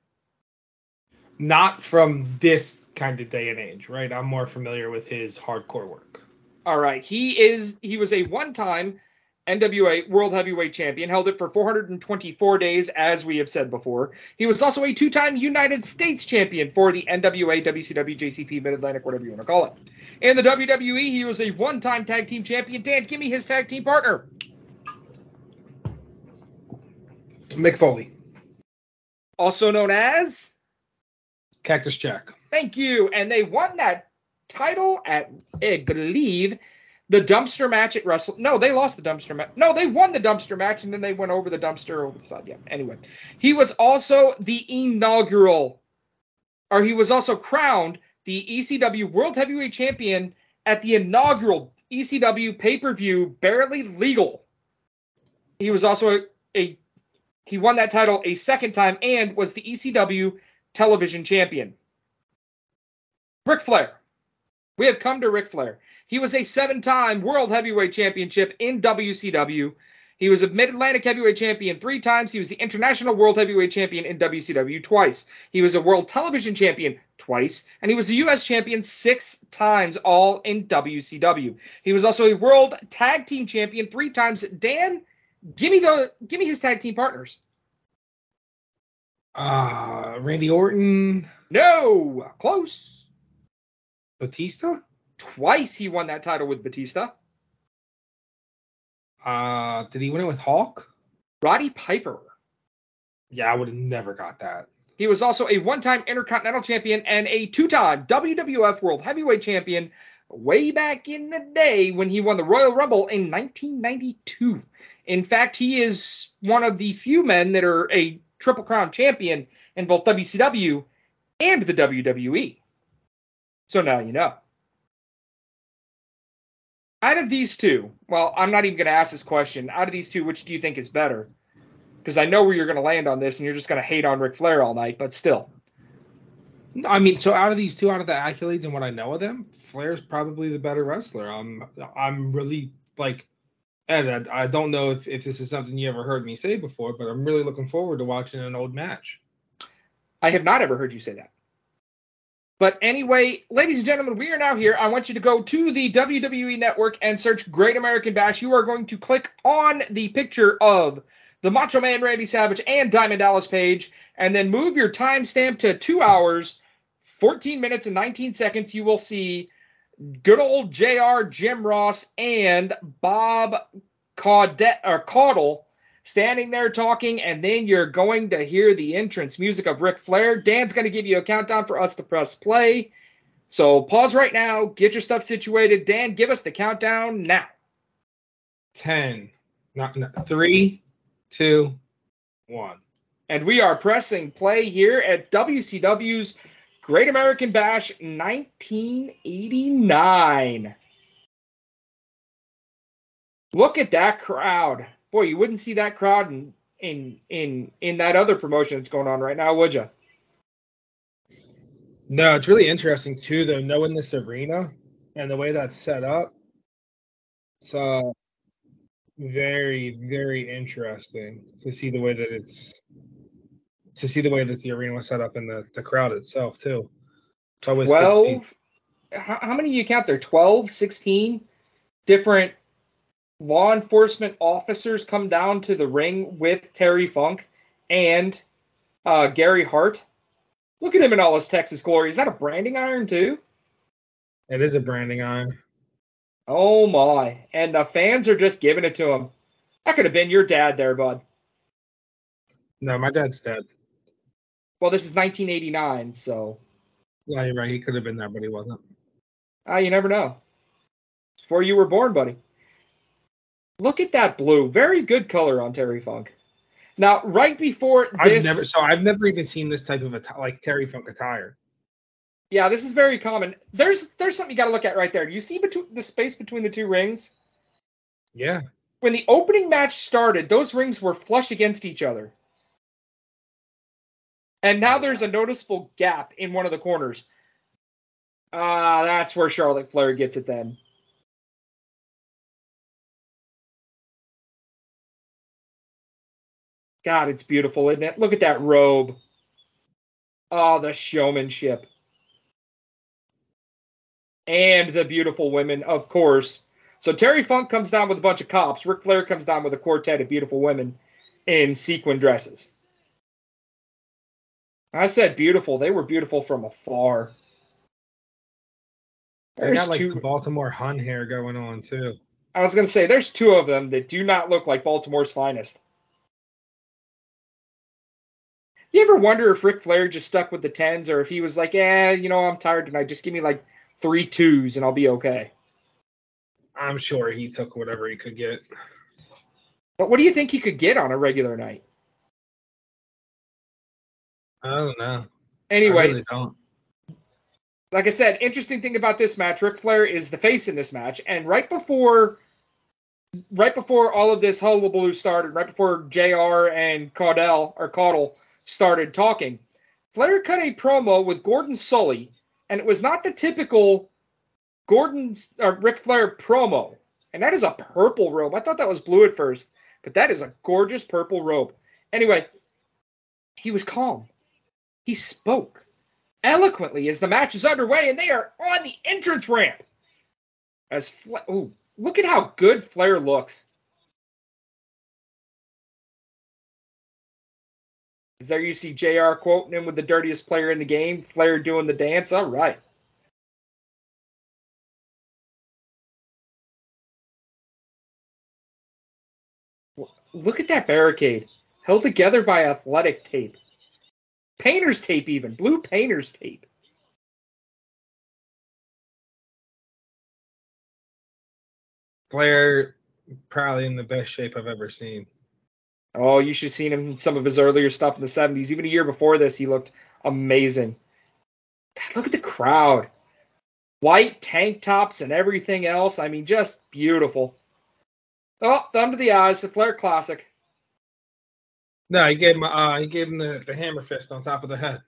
Not 1.39 1.83
from 1.83 2.27
this 2.41 2.79
kind 2.97 3.21
of 3.21 3.29
day 3.31 3.51
and 3.51 3.59
age, 3.59 3.89
right? 3.89 4.13
I'm 4.13 4.27
more 4.27 4.47
familiar 4.47 4.91
with 4.91 5.07
his 5.07 5.39
hardcore 5.39 5.87
work. 5.89 6.25
All 6.65 6.79
right. 6.79 7.05
He 7.05 7.39
is 7.39 7.77
he 7.83 7.97
was 7.97 8.13
a 8.13 8.25
one-time 8.25 8.99
NWA 9.59 10.09
World 10.09 10.33
Heavyweight 10.33 10.73
Champion, 10.73 11.11
held 11.11 11.27
it 11.27 11.37
for 11.37 11.51
424 11.51 12.59
days, 12.59 12.89
as 12.91 13.25
we 13.25 13.39
have 13.39 13.49
said 13.49 13.71
before. 13.71 14.13
He 14.37 14.47
was 14.47 14.63
also 14.63 14.85
a 14.85 14.95
two 14.95 15.11
time 15.11 15.37
United 15.37 15.85
States 15.85 16.25
Champion 16.25 16.71
for 16.73 16.93
the 16.93 17.05
NWA, 17.11 17.65
WCW, 17.67 18.19
JCP, 18.19 18.63
Mid 18.63 18.75
Atlantic, 18.75 19.05
whatever 19.05 19.25
you 19.25 19.31
want 19.31 19.41
to 19.41 19.47
call 19.47 19.65
it. 19.67 19.73
In 20.21 20.37
the 20.37 20.43
WWE, 20.43 21.01
he 21.01 21.25
was 21.25 21.41
a 21.41 21.51
one 21.51 21.81
time 21.81 22.05
Tag 22.05 22.29
Team 22.29 22.45
Champion. 22.45 22.83
Dan, 22.83 23.05
give 23.05 23.19
me 23.19 23.29
his 23.29 23.45
tag 23.45 23.69
team 23.69 23.85
partner. 23.85 24.27
Mick 27.49 27.79
Foley. 27.79 28.13
Also 29.39 29.71
known 29.71 29.91
as 29.91 30.53
Cactus 31.63 31.97
Jack. 31.97 32.33
Thank 32.51 32.77
you. 32.77 33.09
And 33.09 33.31
they 33.31 33.43
won 33.43 33.77
that 33.79 34.09
title 34.49 35.01
at, 35.07 35.31
I 35.63 35.79
believe, 35.87 36.59
the 37.11 37.21
dumpster 37.21 37.69
match 37.69 37.97
at 37.97 38.07
Wrestle. 38.07 38.37
No, 38.39 38.57
they 38.57 38.71
lost 38.71 38.97
the 38.97 39.03
dumpster 39.03 39.35
match. 39.35 39.51
No, 39.57 39.75
they 39.75 39.87
won 39.87 40.13
the 40.13 40.21
dumpster 40.21 40.57
match 40.57 40.85
and 40.85 40.93
then 40.93 41.01
they 41.01 41.13
went 41.13 41.33
over 41.33 41.51
the 41.51 41.59
dumpster 41.59 42.07
over 42.07 42.17
the 42.17 42.25
side. 42.25 42.45
Yeah. 42.47 42.55
Anyway, 42.69 42.97
he 43.39 43.53
was 43.53 43.73
also 43.73 44.35
the 44.39 44.65
inaugural, 44.69 45.83
or 46.71 46.85
he 46.85 46.93
was 46.93 47.11
also 47.11 47.35
crowned 47.35 47.99
the 48.25 48.47
ECW 48.49 49.11
World 49.11 49.35
Heavyweight 49.35 49.73
Champion 49.73 50.33
at 50.65 50.83
the 50.83 50.95
inaugural 50.95 51.75
ECW 51.93 52.57
pay 52.57 52.79
per 52.79 52.95
view, 52.95 53.37
barely 53.41 53.83
legal. 53.83 54.45
He 55.59 55.73
was 55.73 55.83
also 55.83 56.11
a, 56.11 56.21
a 56.57 56.79
he 57.45 57.59
won 57.59 57.75
that 57.77 57.91
title 57.91 58.23
a 58.25 58.37
second 58.37 58.73
time 58.73 58.97
and 59.03 59.37
was 59.37 59.53
the 59.53 59.63
ECW 59.63 60.35
television 60.75 61.25
champion. 61.25 61.75
Ric 63.47 63.63
Flair. 63.63 64.00
We 64.81 64.87
have 64.87 64.99
come 64.99 65.21
to 65.21 65.29
Ric 65.29 65.51
Flair. 65.51 65.79
He 66.07 66.19
was 66.19 66.35
a 66.35 66.43
seven 66.43 66.81
time 66.81 67.21
World 67.21 67.51
Heavyweight 67.51 67.93
Championship 67.93 68.55
in 68.61 68.81
WCW. 68.81 69.75
He 70.17 70.31
was 70.31 70.43
a 70.43 70.49
Mid 70.49 70.71
Atlantic 70.71 71.05
Heavyweight 71.05 71.37
Champion 71.37 71.79
three 71.79 72.01
times. 72.01 72.33
He 72.33 72.39
was 72.39 72.49
the 72.49 72.55
International 72.55 73.15
World 73.15 73.37
Heavyweight 73.37 73.73
Champion 73.73 74.07
in 74.07 74.19
WCW 74.19 74.83
twice. 74.83 75.27
He 75.51 75.61
was 75.61 75.75
a 75.75 75.83
World 75.83 76.09
Television 76.09 76.55
Champion 76.55 76.99
twice. 77.19 77.67
And 77.83 77.91
he 77.91 77.95
was 77.95 78.09
a 78.09 78.15
U.S. 78.15 78.43
Champion 78.43 78.83
six 78.83 79.37
times, 79.51 79.99
all 79.99 80.41
in 80.47 80.65
WCW. 80.65 81.57
He 81.83 81.93
was 81.93 82.07
also 82.07 82.25
a 82.25 82.33
World 82.33 82.75
Tag 82.89 83.27
Team 83.27 83.47
Champion 83.47 83.87
three 83.87 84.09
times. 84.09 84.41
Dan, 84.41 85.03
give 85.57 85.73
me 85.73 85.81
the 85.81 86.11
give 86.27 86.41
me 86.41 86.47
his 86.47 86.61
tag 86.61 86.81
team 86.81 86.95
partners. 86.95 87.37
Uh, 89.35 90.17
Randy 90.21 90.49
Orton. 90.49 91.29
No, 91.51 92.33
close. 92.39 93.00
Batista? 94.21 94.77
Twice 95.19 95.75
he 95.75 95.89
won 95.89 96.07
that 96.07 96.23
title 96.23 96.47
with 96.47 96.63
Batista. 96.63 97.09
Uh, 99.25 99.85
did 99.85 100.01
he 100.01 100.11
win 100.11 100.23
it 100.23 100.27
with 100.27 100.39
Hawk? 100.39 100.89
Roddy 101.43 101.71
Piper. 101.71 102.21
Yeah, 103.31 103.53
I 103.53 103.57
would 103.57 103.69
have 103.69 103.77
never 103.77 104.15
got 104.15 104.39
that. 104.41 104.67
He 104.97 105.07
was 105.07 105.23
also 105.23 105.49
a 105.49 105.59
one-time 105.59 106.05
Intercontinental 106.07 106.63
Champion 106.63 107.01
and 107.07 107.27
a 107.27 107.47
two-time 107.47 108.07
WWF 108.07 108.83
World 108.83 109.03
Heavyweight 109.03 109.43
Champion 109.43 109.91
way 110.29 110.71
back 110.71 111.09
in 111.09 111.31
the 111.31 111.47
day 111.55 111.91
when 111.91 112.09
he 112.09 112.21
won 112.21 112.37
the 112.37 112.45
Royal 112.45 112.75
Rumble 112.75 113.07
in 113.09 113.31
1992. 113.31 114.63
In 115.07 115.25
fact, 115.25 115.57
he 115.57 115.81
is 115.81 116.29
one 116.41 116.63
of 116.63 116.79
the 116.79 116.93
few 116.93 117.25
men 117.25 117.53
that 117.53 117.65
are 117.65 117.91
a 117.91 118.21
Triple 118.39 118.65
Crown 118.65 118.91
champion 118.91 119.47
in 119.77 119.87
both 119.87 120.05
WCW 120.05 120.85
and 121.41 121.63
the 121.63 121.75
WWE. 121.75 122.60
So 123.71 123.83
now 123.83 124.01
you 124.01 124.13
know. 124.13 124.35
Out 127.03 127.19
of 127.19 127.31
these 127.31 127.57
two, 127.57 127.93
well, 128.09 128.35
I'm 128.37 128.51
not 128.51 128.65
even 128.65 128.77
going 128.77 128.87
to 128.87 128.91
ask 128.91 129.13
this 129.13 129.23
question. 129.23 129.71
Out 129.71 129.87
of 129.87 129.93
these 129.93 130.11
two, 130.11 130.25
which 130.25 130.45
do 130.45 130.53
you 130.53 130.61
think 130.61 130.77
is 130.77 130.89
better? 130.89 131.29
Because 131.99 132.19
I 132.19 132.25
know 132.27 132.43
where 132.43 132.53
you're 132.53 132.67
going 132.67 132.75
to 132.75 132.83
land 132.83 133.07
on 133.07 133.21
this, 133.21 133.39
and 133.39 133.45
you're 133.45 133.55
just 133.55 133.69
going 133.69 133.81
to 133.81 133.87
hate 133.87 134.05
on 134.05 134.19
Ric 134.19 134.35
Flair 134.35 134.61
all 134.65 134.75
night, 134.75 134.99
but 134.99 135.15
still. 135.15 135.51
I 136.85 136.99
mean, 136.99 137.17
so 137.17 137.33
out 137.33 137.53
of 137.53 137.57
these 137.57 137.77
two, 137.77 137.93
out 137.93 138.01
of 138.01 138.09
the 138.09 138.13
accolades 138.13 138.65
and 138.65 138.73
what 138.73 138.83
I 138.83 138.91
know 138.91 139.15
of 139.15 139.21
them, 139.21 139.47
Flair's 139.53 140.01
probably 140.01 140.49
the 140.49 140.59
better 140.59 140.83
wrestler. 140.83 141.31
I'm, 141.31 141.69
I'm 141.97 142.33
really 142.33 142.73
like, 142.99 143.29
and 143.87 144.29
I, 144.29 144.43
I 144.43 144.47
don't 144.49 144.73
know 144.73 144.91
if, 144.91 145.07
if 145.07 145.23
this 145.23 145.39
is 145.39 145.49
something 145.49 145.79
you 145.79 145.89
ever 145.89 146.03
heard 146.03 146.25
me 146.25 146.35
say 146.35 146.57
before, 146.57 146.95
but 146.95 147.05
I'm 147.05 147.25
really 147.25 147.45
looking 147.45 147.69
forward 147.69 147.99
to 147.99 148.05
watching 148.05 148.41
an 148.41 148.57
old 148.57 148.75
match. 148.75 149.21
I 150.21 150.31
have 150.31 150.43
not 150.43 150.61
ever 150.61 150.77
heard 150.77 150.93
you 150.93 150.99
say 150.99 151.15
that. 151.15 151.30
But 152.61 152.77
anyway, 152.83 153.43
ladies 153.49 153.79
and 153.79 153.87
gentlemen, 153.87 154.19
we 154.19 154.31
are 154.33 154.39
now 154.39 154.55
here. 154.55 154.77
I 154.79 154.89
want 154.89 155.09
you 155.09 155.15
to 155.15 155.21
go 155.21 155.41
to 155.43 155.73
the 155.73 155.91
WWE 155.91 156.59
network 156.59 156.99
and 157.01 157.19
search 157.19 157.51
Great 157.51 157.79
American 157.79 158.13
Bash. 158.13 158.43
You 158.43 158.53
are 158.53 158.65
going 158.65 158.85
to 158.89 158.99
click 158.99 159.31
on 159.47 159.83
the 159.89 160.09
picture 160.09 160.59
of 160.61 161.03
the 161.41 161.51
Macho 161.51 161.81
Man 161.81 162.03
Randy 162.03 162.27
Savage 162.27 162.61
and 162.67 162.93
Diamond 162.93 163.21
Dallas 163.21 163.47
Page, 163.47 163.91
and 164.15 164.35
then 164.35 164.51
move 164.51 164.77
your 164.77 164.91
timestamp 164.91 165.61
to 165.61 165.79
two 165.79 166.03
hours, 166.03 166.61
14 167.19 167.63
minutes 167.63 167.87
and 167.87 167.95
19 167.95 168.35
seconds. 168.35 168.75
You 168.75 168.85
will 168.85 168.99
see 168.99 169.49
good 170.23 170.39
old 170.39 170.71
JR, 170.71 171.23
Jim 171.31 171.67
Ross, 171.67 172.09
and 172.19 172.75
Bob 172.83 173.55
or 174.23 174.51
uh, 174.85 174.99
Caudle 174.99 175.65
standing 176.11 176.51
there 176.51 176.69
talking, 176.69 177.23
and 177.23 177.43
then 177.43 177.67
you're 177.69 177.87
going 177.87 178.29
to 178.31 178.45
hear 178.45 178.75
the 178.75 178.97
entrance 178.97 179.39
music 179.39 179.67
of 179.67 179.81
Ric 179.81 180.01
Flair. 180.01 180.41
Dan's 180.41 180.73
going 180.73 180.85
to 180.85 180.91
give 180.91 181.07
you 181.07 181.19
a 181.19 181.23
countdown 181.23 181.67
for 181.67 181.81
us 181.81 181.95
to 181.95 182.03
press 182.03 182.35
play. 182.35 182.91
So 183.49 183.83
pause 183.83 184.13
right 184.15 184.33
now, 184.33 184.65
get 184.67 184.93
your 184.93 185.01
stuff 185.01 185.23
situated. 185.23 185.85
Dan, 185.85 186.15
give 186.15 186.31
us 186.31 186.43
the 186.43 186.51
countdown 186.51 187.23
now. 187.23 187.47
10, 188.75 189.31
not, 189.75 189.97
not 189.97 190.27
3, 190.27 190.83
2, 191.31 191.73
1. 192.49 192.77
And 193.29 193.45
we 193.45 193.61
are 193.61 193.77
pressing 193.77 194.33
play 194.33 194.69
here 194.69 194.99
at 194.99 195.31
WCW's 195.31 196.37
Great 196.83 197.09
American 197.09 197.53
Bash 197.53 197.93
1989. 198.01 200.75
Look 203.53 203.79
at 203.79 203.93
that 203.93 204.21
crowd. 204.21 204.87
Boy, 205.13 205.23
you 205.23 205.37
wouldn't 205.37 205.61
see 205.61 205.75
that 205.75 205.97
crowd 205.97 206.31
in 206.31 206.55
in 206.79 207.21
in 207.29 207.71
in 207.81 207.97
that 207.99 208.17
other 208.17 208.37
promotion 208.37 208.79
that's 208.79 208.89
going 208.89 209.09
on 209.09 209.21
right 209.21 209.37
now, 209.37 209.55
would 209.55 209.75
you? 209.75 209.89
No, 212.09 212.35
it's 212.35 212.49
really 212.49 212.69
interesting 212.69 213.17
too, 213.17 213.45
though, 213.45 213.61
knowing 213.61 213.95
this 213.95 214.15
arena 214.15 214.71
and 215.17 215.31
the 215.31 215.37
way 215.37 215.53
that's 215.53 215.77
set 215.77 216.03
up. 216.03 216.35
So 217.63 217.81
uh, 217.81 218.13
very, 219.19 219.99
very 220.03 220.51
interesting 220.55 221.43
to 221.63 221.71
see 221.71 221.91
the 221.91 222.01
way 222.01 222.15
that 222.15 222.35
it's 222.35 222.73
to 223.97 224.09
see 224.09 224.21
the 224.21 224.31
way 224.31 224.45
that 224.45 224.61
the 224.61 224.73
arena 224.73 224.95
was 224.95 225.09
set 225.09 225.21
up 225.21 225.37
and 225.37 225.49
the, 225.49 225.65
the 225.75 225.83
crowd 225.83 226.13
itself 226.13 226.59
too. 226.59 226.89
It's 227.61 227.69
always 227.69 227.89
good 227.89 228.01
to 228.01 228.25
see. 228.25 228.35
12 228.35 228.55
how, 229.13 229.39
how 229.43 229.55
many 229.55 229.71
do 229.71 229.75
you 229.77 229.85
count 229.85 230.07
there 230.07 230.19
12 230.19 230.71
16 230.71 231.41
different 232.07 232.53
law 233.41 233.73
enforcement 233.73 234.37
officers 234.39 235.05
come 235.05 235.29
down 235.29 235.61
to 235.63 235.75
the 235.75 235.87
ring 235.87 236.39
with 236.39 236.73
terry 236.75 237.07
funk 237.07 237.49
and 237.89 238.41
uh, 239.07 239.27
gary 239.29 239.65
hart 239.65 240.05
look 240.81 240.95
at 240.95 241.01
him 241.01 241.13
in 241.13 241.21
all 241.21 241.35
his 241.35 241.49
texas 241.49 241.81
glory 241.83 242.11
is 242.11 242.17
that 242.17 242.29
a 242.29 242.33
branding 242.33 242.77
iron 242.77 243.07
too 243.07 243.39
It 244.51 244.61
is 244.61 244.75
a 244.75 244.81
branding 244.81 245.23
iron. 245.23 245.59
oh 246.49 246.87
my 246.87 247.47
and 247.55 247.75
the 247.75 247.85
fans 247.87 248.29
are 248.29 248.37
just 248.37 248.61
giving 248.61 248.85
it 248.85 248.95
to 248.97 249.11
him 249.11 249.31
that 249.87 249.97
could 249.97 250.05
have 250.05 250.13
been 250.15 250.31
your 250.31 250.45
dad 250.45 250.77
there 250.77 250.95
bud 250.95 251.23
No, 252.83 252.99
my 252.99 253.11
dad's 253.11 253.41
dead. 253.41 253.65
well 254.81 254.91
this 254.91 255.05
is 255.07 255.15
1989 255.15 256.15
so 256.15 256.59
Yeah, 257.27 257.45
you're 257.47 257.55
right. 257.55 257.71
He 257.71 257.81
could 257.81 257.95
have 257.95 258.05
been 258.05 258.17
there, 258.17 258.29
but 258.29 258.43
he 258.43 258.49
wasn't. 258.49 258.81
Ah, 259.67 259.77
you 259.79 259.91
never 259.91 260.09
know. 260.09 260.37
Before 261.41 261.63
you 261.63 261.77
were 261.77 261.87
born, 261.87 262.13
buddy. 262.13 262.37
Look 263.81 263.99
at 263.99 264.13
that 264.13 264.37
blue. 264.37 264.69
Very 264.71 265.03
good 265.03 265.29
color 265.29 265.63
on 265.63 265.73
Terry 265.73 266.01
Funk. 266.01 266.35
Now, 266.99 267.23
right 267.25 267.59
before 267.59 268.09
this, 268.13 268.21
I've 268.21 268.45
never 268.45 268.65
so 268.65 268.81
I've 268.81 269.03
never 269.03 269.27
even 269.27 269.45
seen 269.45 269.71
this 269.71 269.83
type 269.83 270.03
of 270.03 270.13
atti- 270.13 270.39
like 270.39 270.61
Terry 270.61 270.85
Funk 270.85 271.09
attire. 271.09 271.57
yeah, 272.51 272.69
this 272.69 272.85
is 272.85 272.93
very 272.93 273.19
common. 273.19 273.55
There's 273.73 274.09
there's 274.19 274.37
something 274.37 274.51
you 274.51 274.57
got 274.57 274.67
to 274.67 274.71
look 274.73 274.85
at 274.85 274.97
right 274.97 275.13
there. 275.13 275.25
Do 275.25 275.33
you 275.33 275.41
see 275.41 275.59
between 275.59 275.87
the 275.95 276.03
space 276.03 276.35
between 276.35 276.63
the 276.63 276.69
two 276.69 276.87
rings? 276.87 277.31
Yeah. 278.35 278.61
When 279.01 279.15
the 279.15 279.25
opening 279.29 279.71
match 279.71 280.01
started, 280.01 280.49
those 280.51 280.75
rings 280.75 281.01
were 281.01 281.15
flush 281.15 281.51
against 281.51 281.87
each 281.87 282.03
other. 282.03 282.35
And 284.63 284.79
now 284.79 284.99
there's 284.99 285.23
a 285.23 285.29
noticeable 285.29 285.91
gap 285.97 286.35
in 286.37 286.53
one 286.53 286.67
of 286.67 286.71
the 286.71 286.79
corners. 286.79 287.25
Ah, 288.53 289.05
that's 289.05 289.35
where 289.35 289.49
Charlotte 289.49 289.91
Flair 289.91 290.13
gets 290.13 290.37
it 290.37 290.47
then. 290.47 290.77
God, 297.05 297.29
it's 297.29 297.43
beautiful, 297.43 297.89
isn't 297.89 298.03
it? 298.03 298.19
Look 298.19 298.33
at 298.33 298.41
that 298.41 298.61
robe. 298.61 299.17
Oh, 300.51 300.79
the 300.81 300.93
showmanship. 300.93 301.87
And 304.47 304.93
the 304.93 305.05
beautiful 305.05 305.51
women, 305.51 305.83
of 305.85 306.09
course. 306.09 306.61
So 306.99 307.13
Terry 307.13 307.43
Funk 307.43 307.71
comes 307.71 307.91
down 307.91 308.09
with 308.09 308.19
a 308.19 308.23
bunch 308.23 308.41
of 308.41 308.49
cops. 308.49 308.85
Ric 308.85 309.03
Flair 309.03 309.25
comes 309.25 309.45
down 309.45 309.63
with 309.63 309.73
a 309.73 309.79
quartet 309.79 310.21
of 310.21 310.29
beautiful 310.29 310.61
women 310.61 310.99
in 311.47 311.75
sequin 311.75 312.19
dresses. 312.19 312.71
I 314.93 315.07
said 315.07 315.37
beautiful. 315.37 315.79
They 315.79 315.91
were 315.91 316.03
beautiful 316.03 316.43
from 316.43 316.65
afar. 316.65 317.31
They 319.57 319.73
got 319.73 319.89
like 319.89 319.99
two, 319.99 320.15
the 320.15 320.21
Baltimore 320.21 320.71
Hun 320.71 320.99
hair 320.99 321.27
going 321.27 321.57
on 321.57 321.83
too. 321.83 322.17
I 322.55 322.63
was 322.63 322.75
going 322.75 322.87
to 322.87 322.93
say, 322.93 323.07
there's 323.07 323.31
two 323.31 323.53
of 323.53 323.67
them 323.67 323.91
that 323.91 324.09
do 324.09 324.25
not 324.25 324.51
look 324.51 324.67
like 324.67 324.83
Baltimore's 324.83 325.31
finest. 325.31 325.79
You 328.93 329.03
ever 329.03 329.17
wonder 329.17 329.51
if 329.51 329.63
Ric 329.63 329.83
Flair 329.83 330.09
just 330.09 330.27
stuck 330.27 330.51
with 330.51 330.63
the 330.63 330.69
tens 330.69 331.09
or 331.09 331.21
if 331.21 331.29
he 331.29 331.41
was 331.41 331.57
like, 331.57 331.75
yeah, 331.75 332.11
you 332.11 332.29
know, 332.29 332.41
I'm 332.41 332.57
tired 332.57 332.87
tonight. 332.87 333.09
Just 333.09 333.23
give 333.23 333.33
me 333.33 333.41
like 333.41 333.65
three 334.01 334.27
twos 334.27 334.77
and 334.77 334.85
I'll 334.85 334.93
be 334.93 335.09
okay. 335.09 335.53
I'm 336.75 336.99
sure 336.99 337.31
he 337.31 337.49
took 337.51 337.77
whatever 337.77 338.09
he 338.09 338.17
could 338.17 338.37
get. 338.37 338.63
But 339.99 340.11
what 340.11 340.17
do 340.17 340.23
you 340.25 340.33
think 340.33 340.51
he 340.51 340.61
could 340.61 340.79
get 340.79 340.97
on 340.97 341.13
a 341.13 341.17
regular 341.17 341.57
night? 341.57 341.85
I 344.63 344.71
don't 344.71 344.99
know. 344.99 345.25
Anyway, 345.71 346.03
I 346.03 346.07
really 346.07 346.25
don't. 346.29 346.57
like 347.93 348.07
I 348.07 348.11
said, 348.11 348.39
interesting 348.41 348.81
thing 348.81 348.97
about 348.97 349.19
this 349.19 349.39
match, 349.39 349.63
Ric 349.63 349.79
Flair 349.79 350.05
is 350.05 350.31
the 350.31 350.39
face 350.39 350.69
in 350.69 350.75
this 350.75 350.93
match, 350.93 351.21
and 351.27 351.47
right 351.47 351.69
before, 351.69 352.39
right 353.53 353.75
before 353.75 354.13
all 354.13 354.33
of 354.33 354.41
this 354.41 354.59
hullabaloo 354.59 355.13
started, 355.13 355.51
right 355.51 355.67
before 355.67 356.07
Jr. 356.09 356.69
and 356.73 357.15
Caudell 357.15 357.75
or 357.77 357.89
Caudle 357.89 358.37
started 358.71 359.13
talking, 359.13 359.59
Flair 360.15 360.41
cut 360.43 360.63
a 360.63 360.75
promo 360.75 361.25
with 361.25 361.43
Gordon 361.43 361.75
Solie, 361.75 362.31
and 362.69 362.81
it 362.81 362.87
was 362.87 363.03
not 363.03 363.23
the 363.23 363.33
typical 363.33 364.11
Gordon's 364.87 365.49
or 365.59 365.73
Ric 365.75 365.99
Flair 365.99 366.37
promo, 366.37 366.97
and 367.33 367.43
that 367.43 367.55
is 367.55 367.63
a 367.63 367.73
purple 367.73 368.33
robe. 368.33 368.55
I 368.55 368.61
thought 368.61 368.79
that 368.79 368.89
was 368.89 369.01
blue 369.01 369.25
at 369.25 369.37
first, 369.37 369.69
but 370.03 370.15
that 370.15 370.31
is 370.31 370.43
a 370.43 370.55
gorgeous 370.63 371.05
purple 371.05 371.43
robe. 371.43 371.73
Anyway, 372.13 372.47
he 373.55 373.71
was 373.71 373.85
calm. 373.85 374.27
He 375.05 375.15
spoke 375.15 375.85
eloquently 376.43 377.09
as 377.09 377.21
the 377.21 377.29
match 377.29 377.55
is 377.55 377.65
underway 377.65 378.09
and 378.09 378.19
they 378.19 378.31
are 378.31 378.53
on 378.59 378.83
the 378.83 378.95
entrance 379.05 379.49
ramp. 379.49 379.83
As 380.91 381.09
Fla- 381.09 381.45
ooh, 381.51 381.73
look 381.99 382.19
at 382.19 382.25
how 382.25 382.53
good 382.57 382.83
Flair 382.83 383.21
looks. 383.21 383.65
As 388.41 388.49
there 388.49 388.61
you 388.61 388.73
see 388.73 388.95
JR 388.95 389.33
quoting 389.35 389.75
him 389.75 389.85
with 389.85 389.97
the 389.97 390.03
dirtiest 390.03 390.47
player 390.47 390.71
in 390.71 390.79
the 390.79 390.85
game, 390.85 391.23
Flair 391.23 391.59
doing 391.59 391.87
the 391.87 391.93
dance. 391.93 392.33
All 392.33 392.47
right. 392.47 392.79
Look 400.33 400.61
at 400.61 400.69
that 400.69 400.87
barricade, 400.87 401.49
held 401.83 402.03
together 402.03 402.43
by 402.43 402.65
athletic 402.65 403.25
tape. 403.25 403.57
Painter's 404.59 405.01
tape, 405.01 405.29
even. 405.29 405.55
Blue 405.55 405.83
painter's 405.83 406.33
tape. 406.33 406.67
Flair 412.31 412.95
probably 413.49 413.87
in 413.87 413.97
the 413.97 414.05
best 414.05 414.31
shape 414.31 414.57
I've 414.57 414.67
ever 414.67 414.89
seen. 414.89 415.27
Oh, 416.15 416.39
you 416.41 416.53
should 416.53 416.67
have 416.67 416.75
seen 416.75 416.93
him 416.93 417.13
in 417.13 417.19
some 417.19 417.37
of 417.37 417.45
his 417.45 417.59
earlier 417.59 417.91
stuff 417.91 418.17
in 418.17 418.21
the 418.21 418.27
70s. 418.27 418.71
Even 418.71 418.85
a 418.85 418.89
year 418.89 419.05
before 419.05 419.39
this, 419.39 419.57
he 419.57 419.67
looked 419.67 419.93
amazing. 420.25 420.97
God, 421.97 422.17
look 422.17 422.27
at 422.27 422.33
the 422.33 422.39
crowd. 422.39 423.09
White 424.01 424.41
tank 424.41 424.83
tops 424.83 425.21
and 425.21 425.31
everything 425.31 425.87
else. 425.87 426.19
I 426.19 426.29
mean, 426.29 426.47
just 426.47 426.81
beautiful. 426.91 427.57
Oh, 428.61 428.87
thumb 428.93 429.13
to 429.13 429.17
the 429.17 429.33
eyes, 429.33 429.61
the 429.61 429.69
Flair 429.69 429.95
Classic. 429.95 430.45
No, 432.09 432.27
he 432.29 432.35
gave 432.35 432.57
him 432.57 432.65
uh 432.65 432.99
he 432.99 433.07
gave 433.07 433.29
him 433.29 433.39
the, 433.39 433.63
the 433.65 433.75
hammer 433.75 434.03
fist 434.03 434.33
on 434.33 434.43
top 434.43 434.65
of 434.65 434.69
the 434.69 434.77
head. 434.77 435.03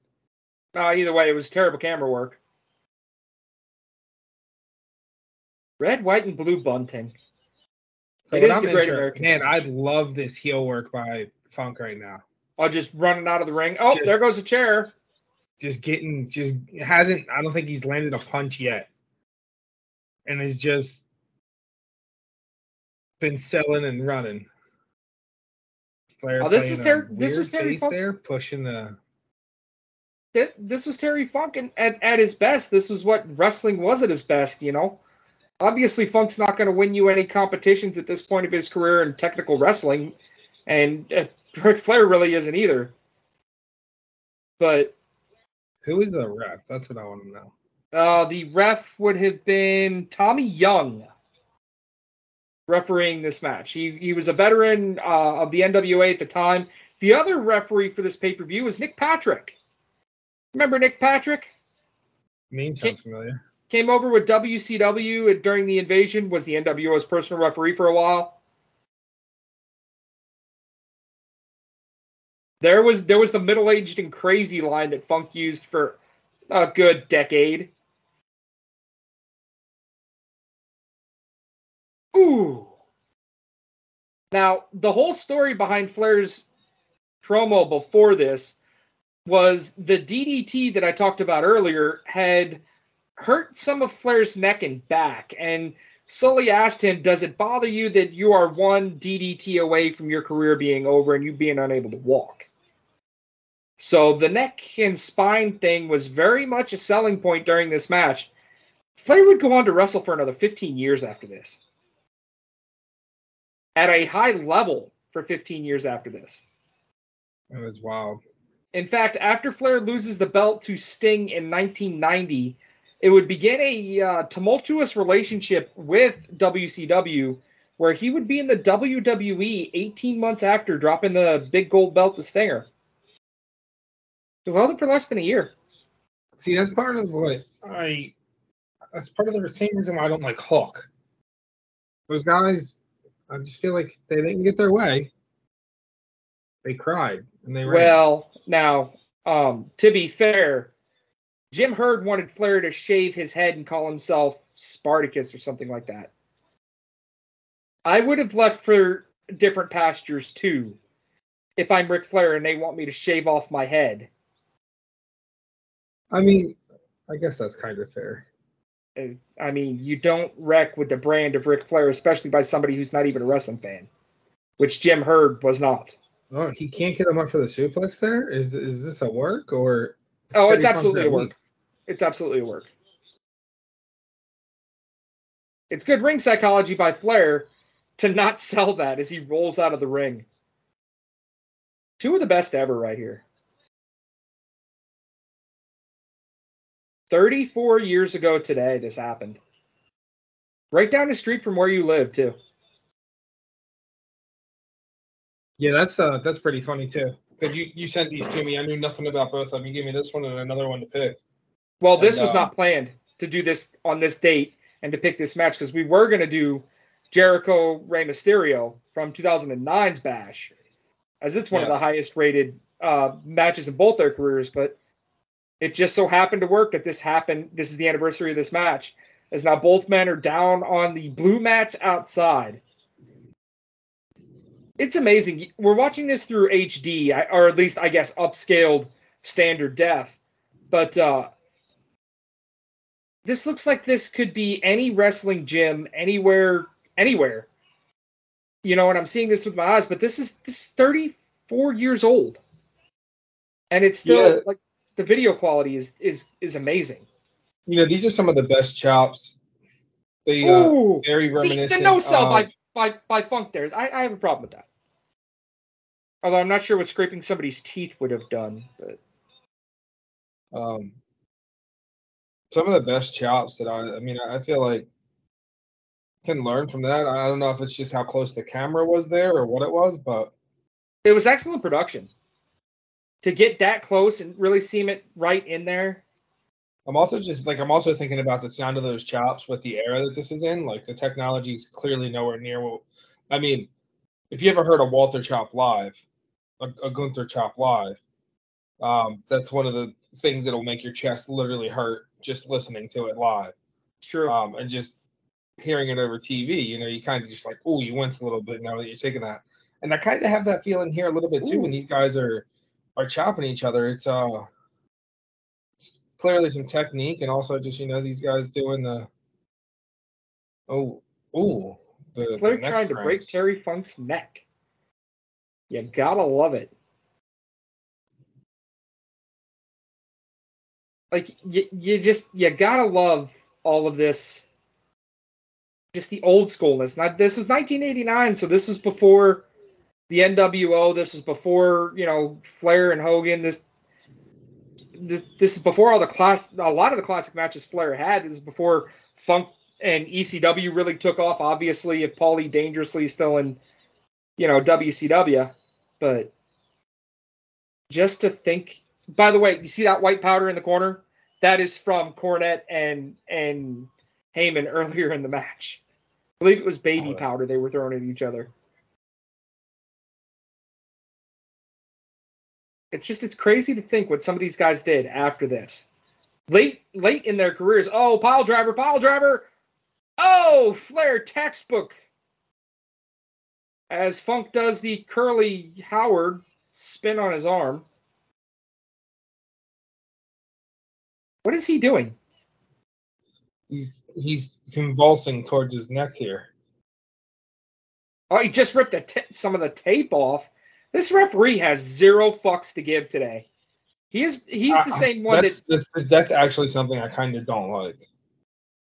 Uh, 0.74 0.94
either 0.94 1.12
way, 1.12 1.28
it 1.28 1.34
was 1.34 1.50
terrible 1.50 1.78
camera 1.78 2.08
work. 2.08 2.40
Red, 5.78 6.04
white, 6.04 6.24
and 6.24 6.36
blue 6.36 6.62
bunting. 6.62 7.12
So 8.33 8.38
It 8.38 8.42
what 8.42 8.51
is 8.51 8.57
I'm 8.57 8.64
the 8.64 8.73
Great 8.73 8.88
American 8.88 9.23
Man, 9.23 9.42
I 9.42 9.59
love 9.59 10.14
this 10.14 10.35
heel 10.35 10.66
work 10.66 10.90
by 10.90 11.31
Funk 11.51 11.79
right 11.81 11.99
now. 11.99 12.23
Oh, 12.59 12.66
just 12.66 12.88
running 12.95 13.29
out 13.29 13.42
of 13.42 13.47
the 13.47 13.53
ring. 13.53 13.77
Oh, 13.79 13.95
Just- 13.95 14.07
there 14.07 14.18
goes 14.18 14.38
a 14.38 14.42
chair. 14.42 14.95
Just 15.61 15.83
getting 15.83 16.31
just 16.31 16.55
hasn't 16.81 17.29
I 17.31 17.42
don't 17.42 17.53
think 17.53 17.68
he's 17.68 17.85
landed 17.85 18.14
a 18.14 18.18
punch 18.18 18.59
yet. 18.59 18.88
And 20.27 20.40
has 20.40 20.57
just 20.57 21.03
been 23.21 23.38
selling 23.38 23.85
and 23.85 24.07
running. 24.07 24.47
Flair 26.21 26.42
Oh, 26.42 26.49
this 26.49 26.71
is 26.71 26.81
a 26.81 26.85
Ter- 26.85 27.09
this 27.11 27.37
was 27.37 27.51
Terry 27.51 27.77
Funk. 27.77 27.92
there, 27.92 28.12
pushing 28.14 28.62
the. 28.62 28.97
Th- 30.35 30.55
This 30.57 30.87
was 30.87 30.97
Terry 30.97 31.27
Funk 31.27 31.57
and 31.57 31.71
at, 31.77 32.03
at 32.03 32.18
his 32.18 32.35
best. 32.35 32.71
This 32.71 32.88
was 32.88 33.05
what 33.05 33.27
wrestling 33.37 33.77
was 33.79 34.03
at 34.03 34.09
his 34.11 34.23
best, 34.23 34.62
you 34.62 34.73
know. 34.73 35.01
Obviously, 35.62 36.07
Funk's 36.07 36.38
not 36.38 36.57
going 36.57 36.66
to 36.66 36.72
win 36.72 36.92
you 36.92 37.09
any 37.09 37.25
competitions 37.25 37.96
at 37.96 38.05
this 38.05 38.20
point 38.20 38.44
of 38.44 38.51
his 38.51 38.68
career 38.68 39.05
in 39.05 39.14
technical 39.14 39.59
wrestling, 39.59 40.12
and 40.66 41.11
uh, 41.12 41.27
Ric 41.62 41.79
Flair 41.79 42.07
really 42.07 42.35
isn't 42.35 42.55
either. 42.55 42.92
But 44.59 44.96
Who 45.85 46.01
is 46.01 46.11
the 46.11 46.29
ref? 46.29 46.66
That's 46.68 46.88
what 46.88 46.98
I 46.98 47.05
want 47.05 47.22
to 47.22 47.31
know. 47.31 47.53
Uh, 47.92 48.25
the 48.25 48.44
ref 48.44 48.92
would 48.98 49.16
have 49.16 49.44
been 49.44 50.07
Tommy 50.07 50.46
Young 50.46 51.07
refereeing 52.66 53.22
this 53.22 53.40
match. 53.40 53.70
He 53.70 53.92
he 53.92 54.14
was 54.14 54.27
a 54.27 54.33
veteran 54.33 54.98
uh, 54.98 55.42
of 55.42 55.53
the 55.53 55.61
NWA 55.61 56.12
at 56.12 56.18
the 56.18 56.27
time. 56.27 56.66
The 56.98 57.14
other 57.14 57.38
referee 57.38 57.90
for 57.90 58.03
this 58.03 58.16
pay 58.16 58.33
per 58.33 58.44
view 58.44 58.64
was 58.64 58.81
Nick 58.81 58.96
Patrick. 58.96 59.59
Remember 60.55 60.79
Nick 60.81 60.98
Patrick? 60.98 61.46
Name 62.51 62.75
sounds 62.75 63.01
familiar. 63.01 63.42
Came 63.72 63.88
over 63.88 64.11
with 64.11 64.28
WCW 64.28 65.40
during 65.40 65.64
the 65.64 65.78
invasion. 65.78 66.28
Was 66.28 66.44
the 66.44 66.56
NWO's 66.56 67.06
personal 67.06 67.42
referee 67.42 67.74
for 67.74 67.87
a 67.87 67.94
while. 67.94 68.38
There 72.61 72.82
was 72.82 73.06
there 73.06 73.18
was 73.18 73.32
the 73.32 73.40
middle 73.40 73.70
aged 73.70 73.98
and 73.98 74.12
crazy 74.12 74.61
line 74.61 74.90
that 74.90 75.08
Funk 75.08 75.35
used 75.35 75.64
for 75.64 75.98
a 76.50 76.66
good 76.66 77.08
decade. 77.08 77.70
Ooh. 82.14 82.66
Now, 84.32 84.66
the 84.74 84.92
whole 84.92 85.14
story 85.14 85.54
behind 85.54 85.90
Flair's 85.90 86.44
promo 87.24 87.66
before 87.66 88.16
this 88.16 88.54
was 89.26 89.72
the 89.78 89.96
DDT 89.96 90.74
that 90.74 90.85
I 90.85 90.92
talked 90.92 91.22
about 91.22 91.44
earlier 91.44 92.02
had 92.04 92.61
hurt 93.14 93.57
some 93.57 93.83
of 93.83 93.92
Flair's 93.92 94.37
neck 94.37 94.62
and 94.62 94.87
back. 94.88 95.35
And 95.38 95.75
Solie 96.09 96.48
asked 96.48 96.83
him, 96.83 97.03
Does 97.03 97.22
it 97.22 97.38
bother 97.38 97.68
you 97.68 97.88
that 97.90 98.12
you 98.12 98.33
are 98.33 98.48
one 98.48 98.92
DDT 98.92 99.61
away 99.61 99.92
from 99.92 100.11
your 100.11 100.22
career 100.22 100.57
being 100.57 100.87
over 100.87 101.14
and 101.14 101.25
you 101.25 101.33
being 101.33 101.59
unable 101.59 101.90
to 101.90 101.96
walk? 101.96 102.48
So 103.79 104.12
the 104.12 104.29
neck 104.29 104.61
and 104.79 104.98
spine 104.98 105.59
thing 105.59 105.88
was 105.88 106.07
very 106.07 106.46
much 106.46 106.72
a 106.72 106.79
selling 106.79 107.20
point 107.20 107.46
during 107.46 107.68
this 107.68 107.90
match. 107.90 108.31
Flair 108.96 109.25
would 109.27 109.40
go 109.40 109.55
on 109.55 109.64
to 109.64 109.72
wrestle 109.72 110.03
for 110.03 110.14
another 110.14 110.35
15 110.35 110.77
years 110.77 111.03
after 111.03 111.27
this. 111.27 111.59
At 113.75 113.88
a 113.88 114.05
high 114.05 114.33
level 114.33 114.92
for 115.12 115.22
15 115.22 115.64
years 115.64 115.85
after 115.87 116.11
this. 116.11 116.42
That 117.51 117.62
was 117.62 117.81
wild. 117.81 118.20
In 118.72 118.87
fact, 118.87 119.16
after 119.20 119.51
Flair 119.51 119.81
loses 119.81 120.16
the 120.16 120.27
belt 120.27 120.62
to 120.62 120.77
Sting 120.77 121.29
in 121.29 121.51
1990, 121.51 122.57
it 123.02 123.10
would 123.10 123.26
begin 123.26 123.60
a 123.60 124.00
uh, 124.00 124.22
tumultuous 124.24 124.96
relationship 124.96 125.72
with 125.74 126.16
WCW, 126.38 127.36
where 127.76 127.92
he 127.92 128.10
would 128.10 128.28
be 128.28 128.38
in 128.38 128.46
the 128.46 128.56
WWE 128.56 129.70
18 129.74 130.20
months 130.20 130.44
after 130.44 130.78
dropping 130.78 131.12
the 131.12 131.48
big 131.50 131.68
gold 131.68 131.94
belt 131.94 132.14
to 132.16 132.22
Stinger. 132.22 132.66
Who 134.46 134.54
held 134.54 134.70
it 134.70 134.78
for 134.78 134.86
less 134.86 135.06
than 135.06 135.18
a 135.18 135.22
year. 135.22 135.52
See, 136.38 136.56
that's 136.56 136.72
part 136.72 136.96
of 136.96 137.10
what 137.10 137.44
I. 137.68 138.14
That's 138.92 139.08
part 139.08 139.28
of 139.28 139.40
the 139.40 139.48
same 139.48 139.70
reason 139.74 139.96
why 139.96 140.04
I 140.04 140.08
don't 140.08 140.22
like 140.22 140.38
Hawk. 140.38 140.88
Those 142.08 142.24
guys, 142.24 142.78
I 143.30 143.38
just 143.38 143.60
feel 143.60 143.72
like 143.72 143.98
they 144.08 144.16
didn't 144.16 144.42
get 144.42 144.56
their 144.56 144.72
way. 144.72 145.10
They 146.64 146.74
cried 146.74 147.24
and 147.46 147.56
they 147.56 147.64
ran. 147.64 147.74
Well, 147.74 148.30
now, 148.46 148.92
um, 149.24 149.70
to 149.78 149.90
be 149.90 150.08
fair, 150.08 150.71
Jim 151.52 151.74
Herd 151.74 152.04
wanted 152.04 152.30
Flair 152.30 152.62
to 152.62 152.70
shave 152.70 153.14
his 153.14 153.32
head 153.32 153.56
and 153.56 153.66
call 153.66 153.86
himself 153.86 154.38
Spartacus 154.54 155.34
or 155.34 155.38
something 155.38 155.68
like 155.68 155.86
that. 155.86 156.10
I 157.84 158.00
would 158.00 158.18
have 158.18 158.34
left 158.34 158.64
for 158.64 159.06
different 159.36 159.70
pastures 159.70 160.32
too, 160.32 160.76
if 161.56 161.70
I'm 161.70 161.90
Ric 161.90 162.06
Flair 162.06 162.36
and 162.36 162.44
they 162.44 162.56
want 162.56 162.76
me 162.76 162.86
to 162.86 162.92
shave 162.92 163.26
off 163.26 163.50
my 163.50 163.66
head. 163.66 164.08
I 166.10 166.20
mean, 166.20 166.56
I 167.10 167.16
guess 167.16 167.36
that's 167.36 167.56
kind 167.56 167.78
of 167.78 167.92
fair. 167.92 168.26
I 168.96 169.50
mean, 169.50 169.78
you 169.80 169.96
don't 169.96 170.32
wreck 170.36 170.76
with 170.76 170.88
the 170.88 170.96
brand 170.96 171.34
of 171.34 171.46
Ric 171.46 171.66
Flair, 171.66 171.88
especially 171.88 172.30
by 172.30 172.42
somebody 172.42 172.76
who's 172.76 172.92
not 172.92 173.06
even 173.06 173.22
a 173.22 173.24
wrestling 173.26 173.58
fan, 173.58 173.88
which 174.58 174.80
Jim 174.80 175.02
Herd 175.02 175.42
was 175.42 175.60
not. 175.60 175.96
Oh, 176.30 176.50
he 176.50 176.68
can't 176.68 176.96
get 176.96 177.08
him 177.08 177.18
up 177.18 177.30
for 177.30 177.38
the 177.38 177.44
suplex 177.44 177.98
there? 177.98 178.28
Is 178.28 178.54
is 178.54 178.84
this 178.84 179.02
a 179.02 179.10
work 179.10 179.52
or? 179.52 179.96
Oh, 180.34 180.52
it's 180.52 180.64
absolutely 180.64 181.06
a 181.06 181.10
work. 181.10 181.34
It's 181.92 182.00
absolutely 182.00 182.40
a 182.40 182.44
work. 182.46 182.64
It's 185.68 185.85
good 185.85 186.00
ring 186.02 186.20
psychology 186.20 186.74
by 186.74 186.92
Flair 186.92 187.44
to 187.98 188.09
not 188.09 188.40
sell 188.50 188.76
that 188.76 188.98
as 188.98 189.11
he 189.11 189.20
rolls 189.20 189.59
out 189.59 189.74
of 189.74 189.81
the 189.81 189.87
ring. 189.87 190.24
Two 192.00 192.14
of 192.14 192.20
the 192.20 192.26
best 192.26 192.55
ever 192.55 192.76
right 192.76 192.96
here. 192.96 193.24
34 197.11 197.81
years 197.81 198.14
ago 198.14 198.38
today, 198.38 198.78
this 198.78 198.96
happened. 198.96 199.38
Right 200.70 200.90
down 200.90 201.11
the 201.11 201.14
street 201.14 201.44
from 201.44 201.57
where 201.57 201.68
you 201.68 201.85
live, 201.85 202.12
too. 202.12 202.33
Yeah, 205.59 205.72
that's 205.72 206.00
uh 206.00 206.18
that's 206.24 206.38
pretty 206.38 206.62
funny 206.62 206.88
too. 206.88 207.14
Because 207.38 207.55
you 207.55 207.70
you 207.74 207.87
sent 207.87 208.09
these 208.09 208.26
to 208.28 208.42
me, 208.42 208.59
I 208.59 208.64
knew 208.64 208.78
nothing 208.78 209.09
about 209.09 209.31
both 209.31 209.48
of 209.48 209.50
them. 209.50 209.66
You 209.66 209.74
gave 209.74 209.85
me 209.85 209.92
this 209.92 210.14
one 210.14 210.24
and 210.24 210.38
another 210.38 210.68
one 210.68 210.81
to 210.81 210.87
pick. 210.87 211.18
Well, 211.83 211.97
this 211.97 212.16
And, 212.16 212.23
was 212.23 212.31
uh, 212.31 212.35
not 212.35 212.55
planned 212.55 212.92
to 213.18 213.27
do 213.27 213.42
this 213.42 213.68
on 213.85 213.99
this 213.99 214.14
date 214.14 214.55
and 214.83 214.92
to 214.92 214.99
pick 214.99 215.18
this 215.18 215.35
match 215.35 215.55
because 215.55 215.73
we 215.73 215.85
were 215.85 216.07
going 216.09 216.21
to 216.21 216.29
do 216.29 216.62
Jericho 217.11 217.75
Rey 217.88 218.07
Mysterio 218.07 218.75
from 218.95 219.12
2009's 219.12 219.99
Bash, 219.99 220.53
as 221.21 221.35
it's 221.35 221.51
one 221.51 221.62
of 221.62 221.68
the 221.68 221.79
highest 221.79 222.14
rated 222.14 222.59
uh, 222.81 223.16
matches 223.25 223.66
in 223.66 223.75
both 223.75 223.97
their 223.97 224.12
careers. 224.12 224.49
But 224.49 224.79
it 225.61 225.75
just 225.75 225.97
so 225.97 226.07
happened 226.07 226.42
to 226.42 226.47
work 226.47 226.71
that 226.71 226.85
this 226.85 227.01
happened. 227.01 227.51
This 227.53 227.73
is 227.73 227.77
the 227.77 227.88
anniversary 227.88 228.31
of 228.31 228.37
this 228.37 228.53
match, 228.53 228.95
as 229.33 229.42
now 229.42 229.57
both 229.57 229.88
men 229.88 230.09
are 230.09 230.14
down 230.14 230.62
on 230.62 230.95
the 230.95 231.09
blue 231.09 231.40
mats 231.40 231.75
outside. 231.81 232.61
It's 234.79 234.95
amazing. 234.95 235.51
We're 235.59 235.75
watching 235.75 236.07
this 236.07 236.27
through 236.27 236.51
HD, 236.51 237.12
or 237.33 237.49
at 237.49 237.57
least 237.57 237.77
I 237.77 237.88
guess 237.88 238.14
upscaled 238.14 238.87
standard 239.23 239.75
def, 239.75 240.16
but 240.71 240.97
uh, 240.97 241.29
this 243.24 243.46
looks 243.46 243.66
like 243.66 243.85
this 243.85 244.08
could 244.08 244.32
be 244.35 244.62
any 244.64 244.90
wrestling 244.90 245.46
gym 245.46 245.87
anywhere 245.94 246.66
anywhere 246.96 247.46
you 248.62 248.76
know 248.76 248.88
and 248.90 248.98
i'm 248.98 249.06
seeing 249.06 249.28
this 249.28 249.44
with 249.44 249.54
my 249.54 249.64
eyes 249.64 249.87
but 249.87 250.00
this 250.00 250.18
is 250.18 250.32
this 250.44 250.61
is 250.61 250.66
34 250.76 251.72
years 251.74 252.04
old 252.04 252.38
and 253.70 253.85
it's 253.85 253.98
still 253.98 254.22
Yeah. 254.22 254.40
like 254.46 254.58
the 254.96 255.04
video 255.04 255.35
quality 255.35 255.76
is 255.76 255.92
is 256.00 256.24
is 256.40 256.56
amazing 256.56 257.06
You 257.66 257.76
know, 257.76 257.87
these 257.87 258.04
are 258.04 258.11
some 258.11 258.28
of 258.28 258.35
the 258.35 258.42
best 258.42 258.76
chops. 258.76 259.38
They 260.26 260.42
uh, 260.48 260.68
Ooh. 260.68 261.00
very 261.04 261.28
See, 261.32 261.48
reminiscent. 261.48 261.80
the 261.80 261.85
no 261.85 261.98
sell 261.98 262.24
of- 262.24 262.30
by, 262.30 262.52
by 262.74 262.94
by 263.08 263.22
funk 263.22 263.52
there 263.52 263.70
I, 263.74 263.88
I 263.90 264.02
have 264.02 264.12
a 264.12 264.16
problem 264.16 264.42
with 264.42 264.50
that 264.52 264.66
although 266.22 266.38
i'm 266.38 266.48
not 266.48 266.62
sure 266.62 266.76
what 266.76 266.88
scraping 266.88 267.22
somebody's 267.22 267.61
teeth 267.62 267.96
would 268.00 268.11
have 268.11 268.28
done 268.30 268.64
but 268.78 268.98
um, 270.54 270.92
some 272.52 272.66
of 272.66 272.72
the 272.72 272.90
best 272.90 273.14
chops 273.14 273.56
that 273.56 273.66
I, 273.66 273.96
I 273.96 274.00
mean, 274.00 274.18
I 274.28 274.38
feel 274.38 274.60
like 274.60 274.86
can 276.24 276.44
learn 276.44 276.68
from 276.68 276.82
that. 276.82 277.06
I 277.06 277.26
don't 277.26 277.40
know 277.40 277.50
if 277.50 277.60
it's 277.60 277.76
just 277.76 277.92
how 277.92 278.04
close 278.04 278.34
the 278.34 278.44
camera 278.44 278.84
was 278.84 279.08
there 279.08 279.32
or 279.32 279.46
what 279.46 279.62
it 279.62 279.72
was, 279.72 279.98
but 279.98 280.32
it 281.04 281.12
was 281.12 281.26
excellent 281.26 281.62
production 281.62 282.08
to 283.22 283.32
get 283.32 283.58
that 283.58 283.82
close 283.82 284.20
and 284.20 284.38
really 284.38 284.60
seam 284.60 284.88
it 284.88 285.04
right 285.16 285.44
in 285.46 285.64
there 285.64 286.04
I'm 286.86 286.96
also 286.96 287.20
just 287.20 287.46
like 287.46 287.58
I'm 287.58 287.70
also 287.70 287.94
thinking 287.94 288.18
about 288.18 288.42
the 288.42 288.50
sound 288.50 288.76
of 288.76 288.82
those 288.82 289.04
chops 289.04 289.48
with 289.48 289.62
the 289.62 289.78
era 289.78 290.04
that 290.04 290.16
this 290.16 290.32
is 290.32 290.42
in. 290.42 290.66
Like 290.66 290.84
the 290.84 290.94
technology 290.94 291.54
is 291.54 291.66
clearly 291.66 292.10
nowhere 292.10 292.38
near 292.38 292.60
what. 292.60 292.80
I 293.30 293.38
mean, 293.38 293.68
if 294.30 294.42
you 294.42 294.50
ever 294.50 294.64
heard 294.64 294.80
a 294.80 294.84
Walter 294.84 295.22
chop 295.22 295.54
live, 295.54 295.94
a, 296.60 296.68
a 296.82 296.90
Gunther 296.90 297.26
chop 297.26 297.56
live, 297.56 298.00
um, 298.82 299.22
that's 299.28 299.52
one 299.52 299.66
of 299.66 299.74
the 299.74 299.94
things 300.16 300.44
that'll 300.44 300.62
make 300.62 300.83
your 300.83 300.92
chest 300.92 301.29
literally 301.29 301.68
hurt 301.68 302.07
just 302.20 302.48
listening 302.48 302.88
to 302.90 303.07
it 303.07 303.16
live. 303.16 303.53
true 304.03 304.31
um, 304.31 304.55
and 304.57 304.68
just 304.68 304.94
hearing 305.59 305.88
it 305.88 305.98
over 305.98 306.18
TV, 306.18 306.66
you 306.66 306.79
know, 306.79 306.87
you 306.87 307.03
kind 307.03 307.22
of 307.22 307.31
just 307.31 307.46
like, 307.46 307.59
oh, 307.66 307.81
you 307.81 307.94
wince 307.94 308.20
a 308.20 308.25
little 308.25 308.42
bit 308.42 308.62
now 308.62 308.77
that 308.77 308.88
you're 308.88 308.96
taking 308.96 309.20
that. 309.22 309.42
And 309.83 309.92
I 309.92 309.96
kind 309.96 310.22
of 310.22 310.31
have 310.31 310.44
that 310.44 310.64
feeling 310.64 310.92
here 310.92 311.07
a 311.07 311.11
little 311.11 311.31
bit 311.31 311.46
too 311.46 311.61
when 311.61 311.70
these 311.70 311.87
guys 311.87 312.16
are 312.16 312.46
are 312.96 313.07
chopping 313.07 313.44
each 313.44 313.64
other. 313.64 313.88
It's 313.88 314.07
uh, 314.07 314.44
it's 315.77 316.01
clearly 316.18 316.51
some 316.51 316.66
technique 316.66 317.20
and 317.22 317.31
also 317.31 317.59
just 317.59 317.81
you 317.81 317.87
know 317.87 318.01
these 318.01 318.20
guys 318.20 318.46
doing 318.48 318.83
the 318.83 319.09
oh 320.68 321.03
oh 321.35 321.79
the, 322.14 322.37
Flair 322.38 322.57
the 322.57 322.62
neck 322.62 322.70
trying 322.70 322.88
to 322.88 322.94
break. 322.94 323.27
Terry 323.27 323.61
Funk's 323.61 323.98
neck. 323.98 324.40
You 325.68 325.83
gotta 325.83 326.22
love 326.22 326.55
it. 326.55 326.77
Like 331.12 331.37
you, 331.44 331.68
you 331.70 331.98
just 331.98 332.27
you 332.35 332.48
gotta 332.51 332.85
love 332.85 333.31
all 333.62 333.87
of 333.87 333.98
this. 333.98 334.46
Just 335.94 336.09
the 336.09 336.22
old 336.22 336.48
schoolness. 336.48 336.96
Not 336.96 337.18
this 337.18 337.37
was 337.37 337.46
1989, 337.46 338.35
so 338.35 338.46
this 338.46 338.66
was 338.66 338.79
before 338.79 339.44
the 340.09 340.20
NWO. 340.20 340.94
This 340.94 341.12
was 341.12 341.20
before 341.20 341.92
you 341.94 342.07
know 342.07 342.40
Flair 342.59 342.92
and 342.92 343.01
Hogan. 343.01 343.42
This 343.42 343.61
this, 344.94 345.25
this 345.38 345.57
is 345.57 345.62
before 345.62 345.92
all 345.92 346.01
the 346.01 346.07
class. 346.07 346.48
A 346.59 346.72
lot 346.72 346.92
of 346.92 346.96
the 346.96 347.05
classic 347.05 347.35
matches 347.35 347.66
Flair 347.66 347.94
had. 347.94 348.25
This 348.25 348.33
is 348.33 348.40
before 348.40 348.90
Funk 349.16 349.48
and 349.83 350.07
ECW 350.07 350.75
really 350.75 350.96
took 350.96 351.18
off. 351.18 351.40
Obviously, 351.40 352.05
if 352.05 352.16
Paulie 352.16 352.51
Dangerously 352.51 353.09
still 353.09 353.37
in, 353.38 353.59
you 354.37 354.48
know, 354.48 354.61
WCW, 354.61 355.53
but 356.01 356.33
just 357.90 358.22
to 358.22 358.31
think. 358.31 358.82
By 359.08 359.30
the 359.30 359.38
way, 359.38 359.60
you 359.60 359.68
see 359.68 359.84
that 359.84 360.02
white 360.02 360.20
powder 360.22 360.48
in 360.48 360.54
the 360.54 360.60
corner? 360.60 361.02
That 361.40 361.60
is 361.60 361.76
from 361.76 362.12
Cornette 362.12 362.62
and 362.70 363.16
and 363.28 363.88
Heyman 364.36 364.66
earlier 364.68 365.12
in 365.12 365.22
the 365.22 365.28
match. 365.28 365.82
I 366.40 366.44
believe 366.44 366.58
it 366.58 366.64
was 366.64 366.78
baby 366.78 367.10
Oh. 367.10 367.14
powder 367.14 367.46
they 367.46 367.56
were 367.56 367.70
throwing 367.70 367.96
at 367.96 368.02
each 368.02 368.22
other. 368.22 368.48
It's 372.92 373.06
just 373.06 373.22
it's 373.22 373.34
crazy 373.34 373.74
to 373.74 373.82
think 373.82 374.10
what 374.10 374.22
some 374.22 374.34
of 374.34 374.40
these 374.40 374.56
guys 374.56 374.82
did 374.82 375.06
after 375.06 375.46
this. 375.46 375.86
Late 376.48 376.82
late 376.94 377.24
in 377.24 377.36
their 377.36 377.54
careers, 377.54 377.88
oh 377.92 378.18
pile 378.18 378.44
driver, 378.44 378.72
pile 378.72 378.98
driver, 378.98 379.46
oh 380.18 380.74
Flair 380.74 381.18
textbook. 381.18 381.94
As 383.90 384.20
Funk 384.20 384.52
does 384.52 384.80
the 384.80 384.98
curly 385.08 385.72
Howard 385.84 386.42
spin 386.72 387.18
on 387.18 387.32
his 387.32 387.46
arm. 387.46 387.84
What 391.42 391.55
is 391.55 391.66
he 391.66 391.78
doing? 391.78 392.14
He's 393.68 393.92
he's 394.14 394.59
convulsing 394.72 395.44
towards 395.44 395.74
his 395.74 395.90
neck 395.90 396.14
here. 396.14 396.48
Oh, 398.31 398.38
he 398.38 398.48
just 398.48 398.74
ripped 398.74 398.92
the 398.92 399.24
some 399.33 399.55
of 399.55 399.61
the 399.61 399.68
tape 399.70 400.12
off. 400.12 400.48
This 400.92 401.11
referee 401.11 401.59
has 401.59 401.81
zero 401.81 402.31
fucks 402.31 402.72
to 402.74 402.83
give 402.83 403.09
today. 403.09 403.48
He 404.09 404.24
is 404.24 404.42
he's 404.46 404.76
the 404.85 404.92
Uh, 404.92 404.96
same 404.96 405.22
one 405.22 405.42
that's, 405.42 405.61
that 405.68 405.85
that's 405.94 406.09
that's 406.09 406.33
actually 406.33 406.68
something 406.68 406.98
I 406.98 407.09
kind 407.09 407.35
of 407.35 407.46
don't 407.46 407.70
like. 407.70 408.09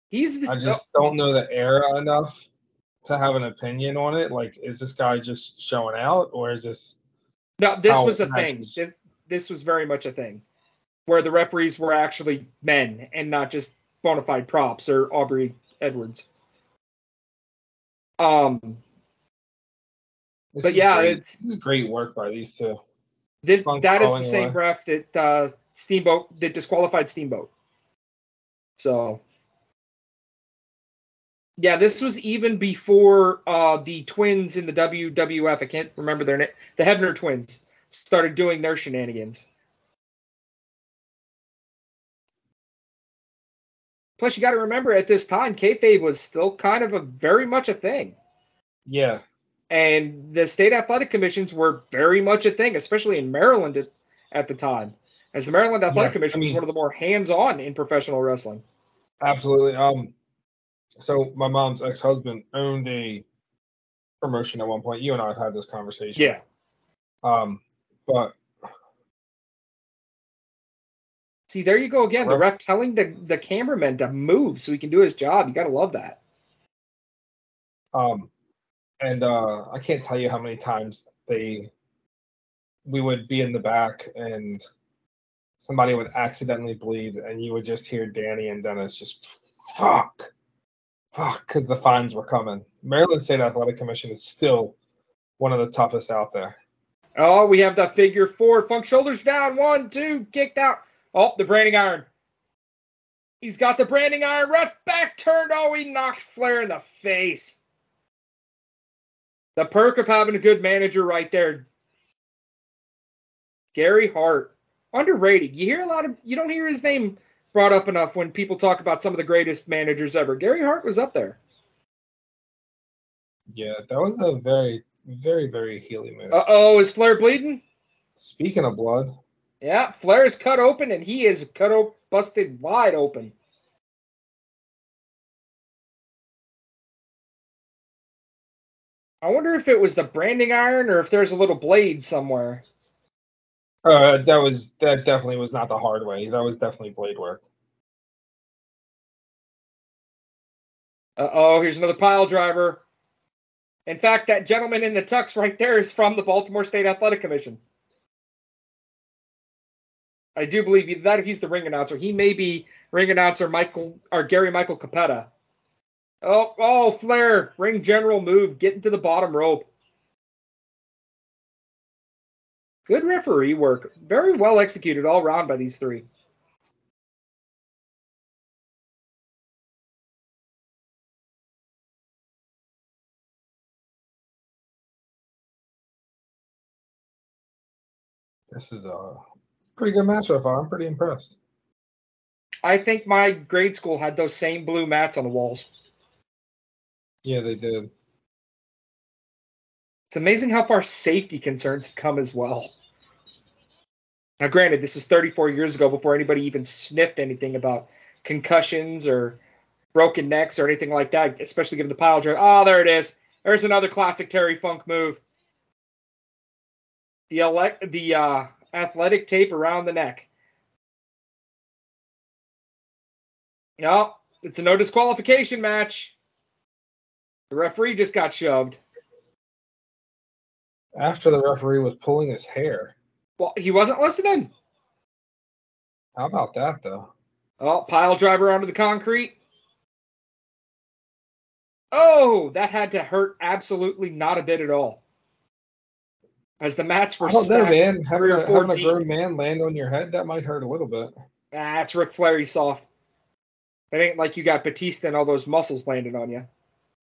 he's 0.10 0.40
the 0.40 0.50
I 0.50 0.58
just 0.58 0.88
don't 0.94 1.16
know 1.16 1.34
the 1.34 1.52
era 1.52 1.98
enough 1.98 2.48
to 3.06 3.18
have 3.18 3.36
an 3.36 3.44
opinion 3.44 3.98
on 3.98 4.16
it. 4.16 4.32
Like, 4.32 4.58
is 4.62 4.80
this 4.80 4.94
guy 4.94 5.20
just 5.20 5.60
showing 5.60 6.00
out, 6.00 6.30
or 6.32 6.52
is 6.52 6.64
this? 6.64 6.96
no. 7.60 7.80
This 7.80 7.98
was 8.02 8.22
a 8.22 8.28
thing. 8.28 8.66
This, 8.76 8.92
this 9.28 9.50
was 9.50 9.62
very 9.62 9.86
much 9.86 10.06
a 10.06 10.12
thing 10.12 10.42
where 11.10 11.22
the 11.22 11.32
referees 11.32 11.80
were 11.80 11.92
actually 11.92 12.46
men 12.62 13.08
and 13.14 13.30
not 13.30 13.52
just 13.52 13.72
bona 14.04 14.22
fide 14.22 14.48
props 14.48 14.88
or 14.88 15.12
Aubrey 15.14 15.56
Edwards. 15.82 16.26
Um, 18.20 18.78
this 20.54 20.64
but 20.64 20.74
yeah, 20.74 20.98
great. 20.98 21.18
it's 21.18 21.56
great 21.56 21.90
work 21.90 22.16
by 22.16 22.30
these 22.30 22.56
two. 22.56 22.80
this 23.44 23.64
that 23.82 24.02
is 24.02 24.12
the 24.12 24.24
same 24.24 24.50
away. 24.50 24.54
ref 24.54 24.86
that 24.86 25.16
uh, 25.16 25.50
Steamboat 25.74 26.40
that 26.40 26.54
disqualified 26.54 27.10
Steamboat. 27.10 27.52
So 28.78 29.22
yeah, 31.58 31.78
this 31.78 32.02
was 32.02 32.20
even 32.20 32.58
before 32.58 33.42
uh, 33.48 33.78
the 33.78 34.04
twins 34.04 34.58
in 34.58 34.66
the 34.66 34.74
WWF. 34.74 35.62
I 35.62 35.66
can't 35.66 35.92
remember 35.96 36.24
their 36.24 36.38
name. 36.38 36.50
The 36.78 36.84
Hebner 36.84 37.16
twins 37.16 37.62
started 37.92 38.36
doing 38.36 38.62
their 38.62 38.78
shenanigans. 38.78 39.46
Plus, 44.20 44.36
you 44.38 44.42
got 44.42 44.52
to 44.52 44.58
remember 44.60 44.94
at 44.94 45.08
this 45.08 45.26
time, 45.26 45.56
kayfabe 45.56 46.02
was 46.02 46.20
still 46.20 46.56
kind 46.56 46.84
of 46.84 46.94
a 46.94 47.00
very 47.00 47.46
much 47.46 47.70
a 47.70 47.74
thing, 47.74 48.16
Yeah, 48.86 49.20
and 49.70 50.34
the 50.34 50.48
state 50.48 50.74
athletic 50.74 51.10
commissions 51.10 51.54
were 51.54 51.84
very 51.92 52.22
much 52.22 52.46
a 52.46 52.52
thing, 52.52 52.76
especially 52.76 53.18
in 53.18 53.32
Maryland 53.32 53.78
at, 53.78 53.90
at 54.32 54.48
the 54.48 54.54
time, 54.56 54.94
as 55.34 55.46
the 55.46 55.52
Maryland 55.52 55.84
Athletic 55.84 56.10
Yes, 56.10 56.14
Commission 56.14 56.40
I 56.42 56.44
was 56.46 56.54
one 56.54 56.64
of 56.64 56.68
the 56.68 56.74
more 56.74 56.92
hands-on 56.92 57.60
in 57.60 57.74
professional 57.74 58.22
wrestling. 58.22 58.62
absolutely. 59.22 59.76
Um, 59.76 60.14
so 61.00 61.32
my 61.36 61.48
mom's 61.48 61.82
ex-husband 61.82 62.44
owned 62.54 62.88
a 62.90 63.24
promotion 64.22 64.60
at 64.60 64.68
one 64.68 64.82
point. 64.82 65.02
You 65.02 65.14
and 65.14 65.22
I 65.22 65.30
have 65.30 65.38
had 65.38 65.54
this 65.54 65.66
conversation. 65.66 66.22
Yeah, 66.22 66.40
Um, 67.24 67.62
but 68.06 68.34
see, 71.50 71.64
there 71.64 71.78
you 71.78 71.90
go 71.90 72.04
again. 72.04 72.28
The 72.28 72.38
Ref- 72.38 72.60
telling 72.60 72.96
the 72.96 73.16
the 73.28 73.38
cameraman 73.38 73.98
to 73.98 74.12
move 74.12 74.62
so 74.62 74.72
he 74.72 74.78
can 74.78 74.90
do 74.90 75.00
his 75.00 75.14
job. 75.14 75.48
You 75.48 75.54
got 75.54 75.64
to 75.64 75.70
love 75.70 75.92
that. 75.94 76.22
Um, 77.94 78.30
and 79.02 79.24
uh, 79.24 79.70
I 79.72 79.80
can't 79.80 80.04
tell 80.04 80.20
you 80.20 80.30
how 80.30 80.40
many 80.40 80.56
times 80.56 81.08
they 81.28 81.70
we 82.86 83.02
would 83.02 83.28
be 83.28 83.42
in 83.42 83.52
the 83.52 83.60
back 83.60 84.08
and 84.16 84.64
somebody 85.58 85.94
would 85.94 86.10
accidentally 86.16 86.74
bleed, 86.74 87.18
and 87.18 87.44
you 87.44 87.54
would 87.54 87.66
just 87.66 87.86
hear 87.86 88.06
Danny 88.06 88.48
and 88.48 88.64
Dennis 88.64 88.98
just 88.98 89.28
fuck, 89.76 90.34
fuck, 91.12 91.46
because 91.48 91.68
the 91.68 91.76
fines 91.76 92.16
were 92.16 92.26
coming. 92.26 92.64
Maryland 92.82 93.22
State 93.22 93.42
Athletic 93.42 93.78
Commission 93.78 94.10
is 94.10 94.24
still 94.24 94.76
one 95.38 95.52
of 95.52 95.60
the 95.60 95.72
toughest 95.72 96.12
out 96.12 96.34
there. 96.34 96.56
Oh, 97.18 97.46
we 97.46 97.60
have 97.60 97.76
the 97.76 97.90
figure 97.90 98.28
four. 98.28 98.62
Funk 98.68 98.86
shoulders 98.86 99.22
down. 99.22 99.58
One, 99.58 99.90
two, 99.90 100.26
kicked 100.32 100.58
out. 100.58 100.80
Oh, 101.14 101.34
the 101.38 101.46
branding 101.46 101.76
iron. 101.76 102.06
He's 103.42 103.58
got 103.58 103.78
the 103.78 103.86
branding 103.86 104.24
iron. 104.24 104.50
Ref 104.50 104.74
back 104.86 105.18
turned. 105.18 105.52
Oh, 105.54 105.74
he 105.74 105.86
knocked 105.86 106.22
Flair 106.22 106.62
in 106.62 106.70
the 106.70 106.82
face. 107.02 107.58
The 109.56 109.66
perk 109.66 109.98
of 109.98 110.08
having 110.08 110.36
a 110.36 110.40
good 110.40 110.62
manager 110.62 111.06
right 111.06 111.32
there. 111.32 111.68
Gary 113.74 114.12
Hart. 114.12 114.56
Underrated. 114.94 115.56
You 115.56 115.66
hear 115.66 115.82
a 115.82 115.86
lot 115.86 116.06
of 116.06 116.16
you 116.24 116.36
don't 116.36 116.50
hear 116.50 116.68
his 116.68 116.82
name 116.82 117.18
brought 117.54 117.74
up 117.74 117.88
enough 117.88 118.16
when 118.16 118.32
people 118.32 118.58
talk 118.58 118.80
about 118.80 119.02
some 119.04 119.14
of 119.14 119.18
the 119.18 119.24
greatest 119.24 119.68
managers 119.68 120.16
ever. 120.16 120.36
Gary 120.36 120.62
Hart 120.62 120.84
was 120.84 120.98
up 120.98 121.14
there. 121.14 121.40
Yeah, 123.54 123.74
that 123.88 124.00
was 124.00 124.20
a 124.22 124.40
very, 124.40 124.84
very, 125.06 125.48
very 125.48 125.80
Healy 125.80 126.16
move. 126.16 126.34
Uh 126.34 126.44
oh, 126.48 126.80
is 126.80 126.92
Flair 126.92 127.18
bleeding? 127.18 127.62
Speaking 128.18 128.66
of 128.66 128.76
blood, 128.76 129.16
Yeah, 129.62 129.92
Flair 129.92 130.26
is 130.26 130.36
cut 130.36 130.60
open 130.60 130.92
and 130.92 131.04
he 131.04 131.26
is 131.26 131.50
cut 131.54 131.72
busted 132.10 132.62
wide 132.62 132.96
open. 132.96 133.34
I 139.22 139.30
wonder 139.32 139.56
if 139.56 139.68
it 139.68 139.80
was 139.80 139.96
the 139.96 140.04
branding 140.04 140.54
iron 140.54 140.90
or 140.90 141.00
if 141.00 141.10
there's 141.10 141.32
a 141.34 141.36
little 141.38 141.56
blade 141.56 142.06
somewhere. 142.06 142.64
uh, 143.86 144.20
that 144.20 144.38
was 144.38 144.72
that 144.80 145.06
definitely 145.06 145.38
was 145.38 145.54
not 145.54 145.68
the 145.70 145.78
hard 145.78 146.06
way. 146.06 146.30
That 146.30 146.44
was 146.44 146.58
definitely 146.58 146.92
blade 146.92 147.18
work. 147.20 147.44
Uh 151.18 151.30
oh, 151.34 151.62
here's 151.62 151.78
another 151.78 151.96
pile 151.96 152.26
driver. 152.28 152.84
In 153.88 154.00
fact, 154.00 154.28
that 154.28 154.46
gentleman 154.46 154.84
in 154.84 154.94
the 154.94 155.04
tux 155.04 155.36
right 155.36 155.58
there 155.58 155.80
is 155.80 155.92
from 155.92 156.16
the 156.16 156.24
Baltimore 156.24 156.64
State 156.64 156.86
Athletic 156.86 157.22
Commission. 157.22 157.60
I 160.36 160.46
do 160.46 160.64
believe 160.64 161.04
that 161.04 161.26
he's 161.26 161.40
the 161.40 161.48
ring 161.48 161.68
announcer. 161.68 161.98
He 161.98 162.14
may 162.14 162.34
be 162.34 162.68
ring 162.92 163.12
announcer 163.12 163.50
Michael 163.50 164.00
or 164.12 164.24
Gary 164.24 164.52
Michael 164.52 164.78
Cappetta. 164.78 165.28
Oh, 166.22 166.54
oh, 166.60 166.92
Flair, 166.92 167.54
ring 167.58 167.84
general 167.84 168.22
move, 168.22 168.60
getting 168.60 168.78
into 168.78 168.90
the 168.90 168.98
bottom 168.98 169.36
rope. 169.36 169.72
Good 172.88 173.04
referee 173.04 173.54
work. 173.54 173.94
Very 174.06 174.34
well 174.34 174.60
executed 174.60 175.06
all 175.06 175.22
around 175.22 175.48
by 175.48 175.58
these 175.58 175.78
three. 175.78 176.06
This 188.52 188.72
is 188.72 188.84
a 188.86 189.16
pretty 189.80 189.94
good 189.94 190.04
match 190.04 190.28
so 190.28 190.40
far. 190.40 190.60
I'm 190.60 190.70
pretty 190.70 190.86
impressed. 190.86 191.38
I 192.64 192.78
think 192.78 193.08
my 193.08 193.32
grade 193.32 193.76
school 193.76 193.98
had 193.98 194.16
those 194.16 194.36
same 194.36 194.66
blue 194.66 194.86
mats 194.86 195.18
on 195.18 195.24
the 195.24 195.30
walls. 195.30 195.66
Yeah, 197.24 197.40
they 197.40 197.56
did. 197.56 197.90
It's 200.10 200.18
amazing 200.18 200.50
how 200.50 200.66
far 200.66 200.84
safety 200.84 201.40
concerns 201.40 201.86
have 201.86 201.96
come 201.96 202.20
as 202.20 202.34
well. 202.34 202.70
Now, 204.40 204.48
granted, 204.48 204.82
this 204.82 204.96
was 204.96 205.06
34 205.06 205.50
years 205.50 205.76
ago 205.76 205.90
before 205.90 206.16
anybody 206.16 206.44
even 206.44 206.66
sniffed 206.66 207.20
anything 207.20 207.56
about 207.56 207.90
concussions 208.24 209.08
or 209.08 209.40
broken 209.94 210.30
necks 210.30 210.60
or 210.60 210.68
anything 210.68 210.90
like 210.90 211.12
that, 211.12 211.40
especially 211.40 211.78
given 211.78 211.90
the 211.90 211.96
pile 211.96 212.22
drive. 212.22 212.38
Oh, 212.40 212.66
there 212.66 212.82
it 212.82 212.88
is. 212.88 213.16
There's 213.44 213.64
another 213.64 213.88
classic 213.88 214.30
Terry 214.30 214.56
Funk 214.56 214.88
move. 214.88 215.20
the 217.30 217.40
elect 217.40 217.92
the 217.92 218.16
uh, 218.16 218.48
athletic 218.74 219.28
tape 219.28 219.52
around 219.52 219.86
the 219.86 219.94
neck. 219.94 220.28
No, 223.78 224.16
it's 224.44 224.60
a 224.60 224.62
no 224.62 224.76
disqualification 224.76 225.62
match. 225.62 226.16
The 227.50 227.56
referee 227.56 227.96
just 227.96 228.14
got 228.14 228.34
shoved. 228.34 228.78
After 230.98 231.32
the 231.32 231.42
referee 231.42 231.80
was 231.80 231.96
pulling 231.96 232.30
his 232.30 232.46
hair. 232.46 232.96
Well, 233.38 233.54
he 233.58 233.72
wasn't 233.72 234.02
listening. 234.02 234.52
How 236.18 236.26
about 236.26 236.54
that 236.56 236.84
though? 236.84 237.14
Oh, 237.60 237.86
pile 237.88 238.16
driver 238.18 238.52
onto 238.52 238.68
the 238.68 238.74
concrete. 238.74 239.38
Oh, 241.92 242.50
that 242.52 242.70
had 242.70 242.92
to 242.92 243.04
hurt 243.04 243.38
absolutely 243.42 244.10
not 244.10 244.38
a 244.38 244.44
bit 244.44 244.62
at 244.62 244.70
all. 244.70 245.04
As 246.62 246.76
the 246.76 246.84
mats 246.84 247.20
were 247.20 247.30
I 247.30 247.32
don't 247.32 247.50
know, 247.50 247.64
stacked 247.64 247.72
man. 247.72 247.94
three 247.96 248.04
Having, 248.04 248.32
a, 248.32 248.46
having 248.48 248.70
a 248.72 248.84
grown 248.84 249.08
man 249.08 249.38
land 249.38 249.62
on 249.62 249.76
your 249.76 249.90
head, 249.90 250.12
that 250.12 250.26
might 250.28 250.44
hurt 250.44 250.64
a 250.64 250.68
little 250.68 250.88
bit. 250.88 251.18
That's 251.52 251.96
Ric 251.96 252.12
Flair. 252.12 252.38
He's 252.38 252.52
soft. 252.52 252.84
It 253.92 253.98
ain't 253.98 254.18
like 254.18 254.38
you 254.38 254.44
got 254.44 254.64
Batista 254.64 255.08
and 255.08 255.16
all 255.16 255.26
those 255.26 255.48
muscles 255.48 255.88
landing 255.88 256.16
on 256.16 256.30
you. 256.30 256.46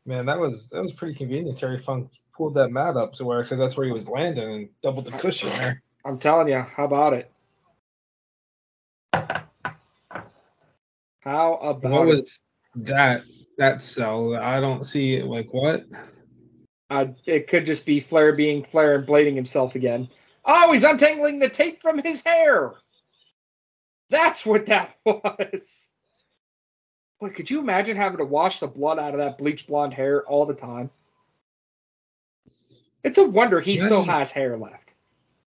Man, 0.04 0.26
that 0.26 0.38
was 0.38 0.68
that 0.68 0.82
was 0.82 0.92
pretty 0.92 1.14
convenient. 1.14 1.58
Terry 1.58 1.78
Funk 1.78 2.10
pulled 2.36 2.54
that 2.54 2.70
mat 2.70 2.96
up 2.96 3.12
to 3.14 3.24
where 3.24 3.42
because 3.42 3.58
that's 3.58 3.76
where 3.76 3.86
he 3.86 3.92
was 3.92 4.08
landing 4.08 4.48
and 4.48 4.68
doubled 4.82 5.06
the 5.06 5.12
cushion 5.12 5.48
there. 5.50 5.82
I'm 6.04 6.18
telling 6.18 6.48
you, 6.48 6.58
how 6.58 6.84
about 6.84 7.14
it? 7.14 7.32
How 11.20 11.54
about 11.54 11.90
What 11.90 12.08
it? 12.08 12.14
was 12.14 12.40
that 12.76 13.22
that 13.58 13.82
cell? 13.82 14.36
I 14.36 14.60
don't 14.60 14.84
see 14.84 15.16
it. 15.16 15.26
Like 15.26 15.52
what? 15.52 15.84
Uh, 16.88 17.06
it 17.24 17.48
could 17.48 17.66
just 17.66 17.84
be 17.84 17.98
Flair 18.00 18.32
being 18.32 18.62
Flair 18.64 18.94
and 18.94 19.06
blading 19.06 19.34
himself 19.34 19.74
again. 19.74 20.08
Oh, 20.44 20.72
he's 20.72 20.84
untangling 20.84 21.38
the 21.40 21.48
tape 21.48 21.80
from 21.80 21.98
his 21.98 22.22
hair. 22.24 22.72
That's 24.10 24.46
what 24.46 24.66
that 24.66 24.94
was. 25.04 25.88
Boy, 27.20 27.30
could 27.30 27.50
you 27.50 27.58
imagine 27.58 27.96
having 27.96 28.18
to 28.18 28.24
wash 28.24 28.60
the 28.60 28.68
blood 28.68 28.98
out 28.98 29.14
of 29.14 29.18
that 29.18 29.38
bleach 29.38 29.66
blonde 29.66 29.94
hair 29.94 30.22
all 30.24 30.46
the 30.46 30.54
time? 30.54 30.90
It's 33.02 33.18
a 33.18 33.24
wonder 33.24 33.60
he 33.60 33.78
still 33.78 34.02
Imagine- 34.02 34.10
has 34.14 34.30
hair 34.30 34.56
left. 34.56 34.92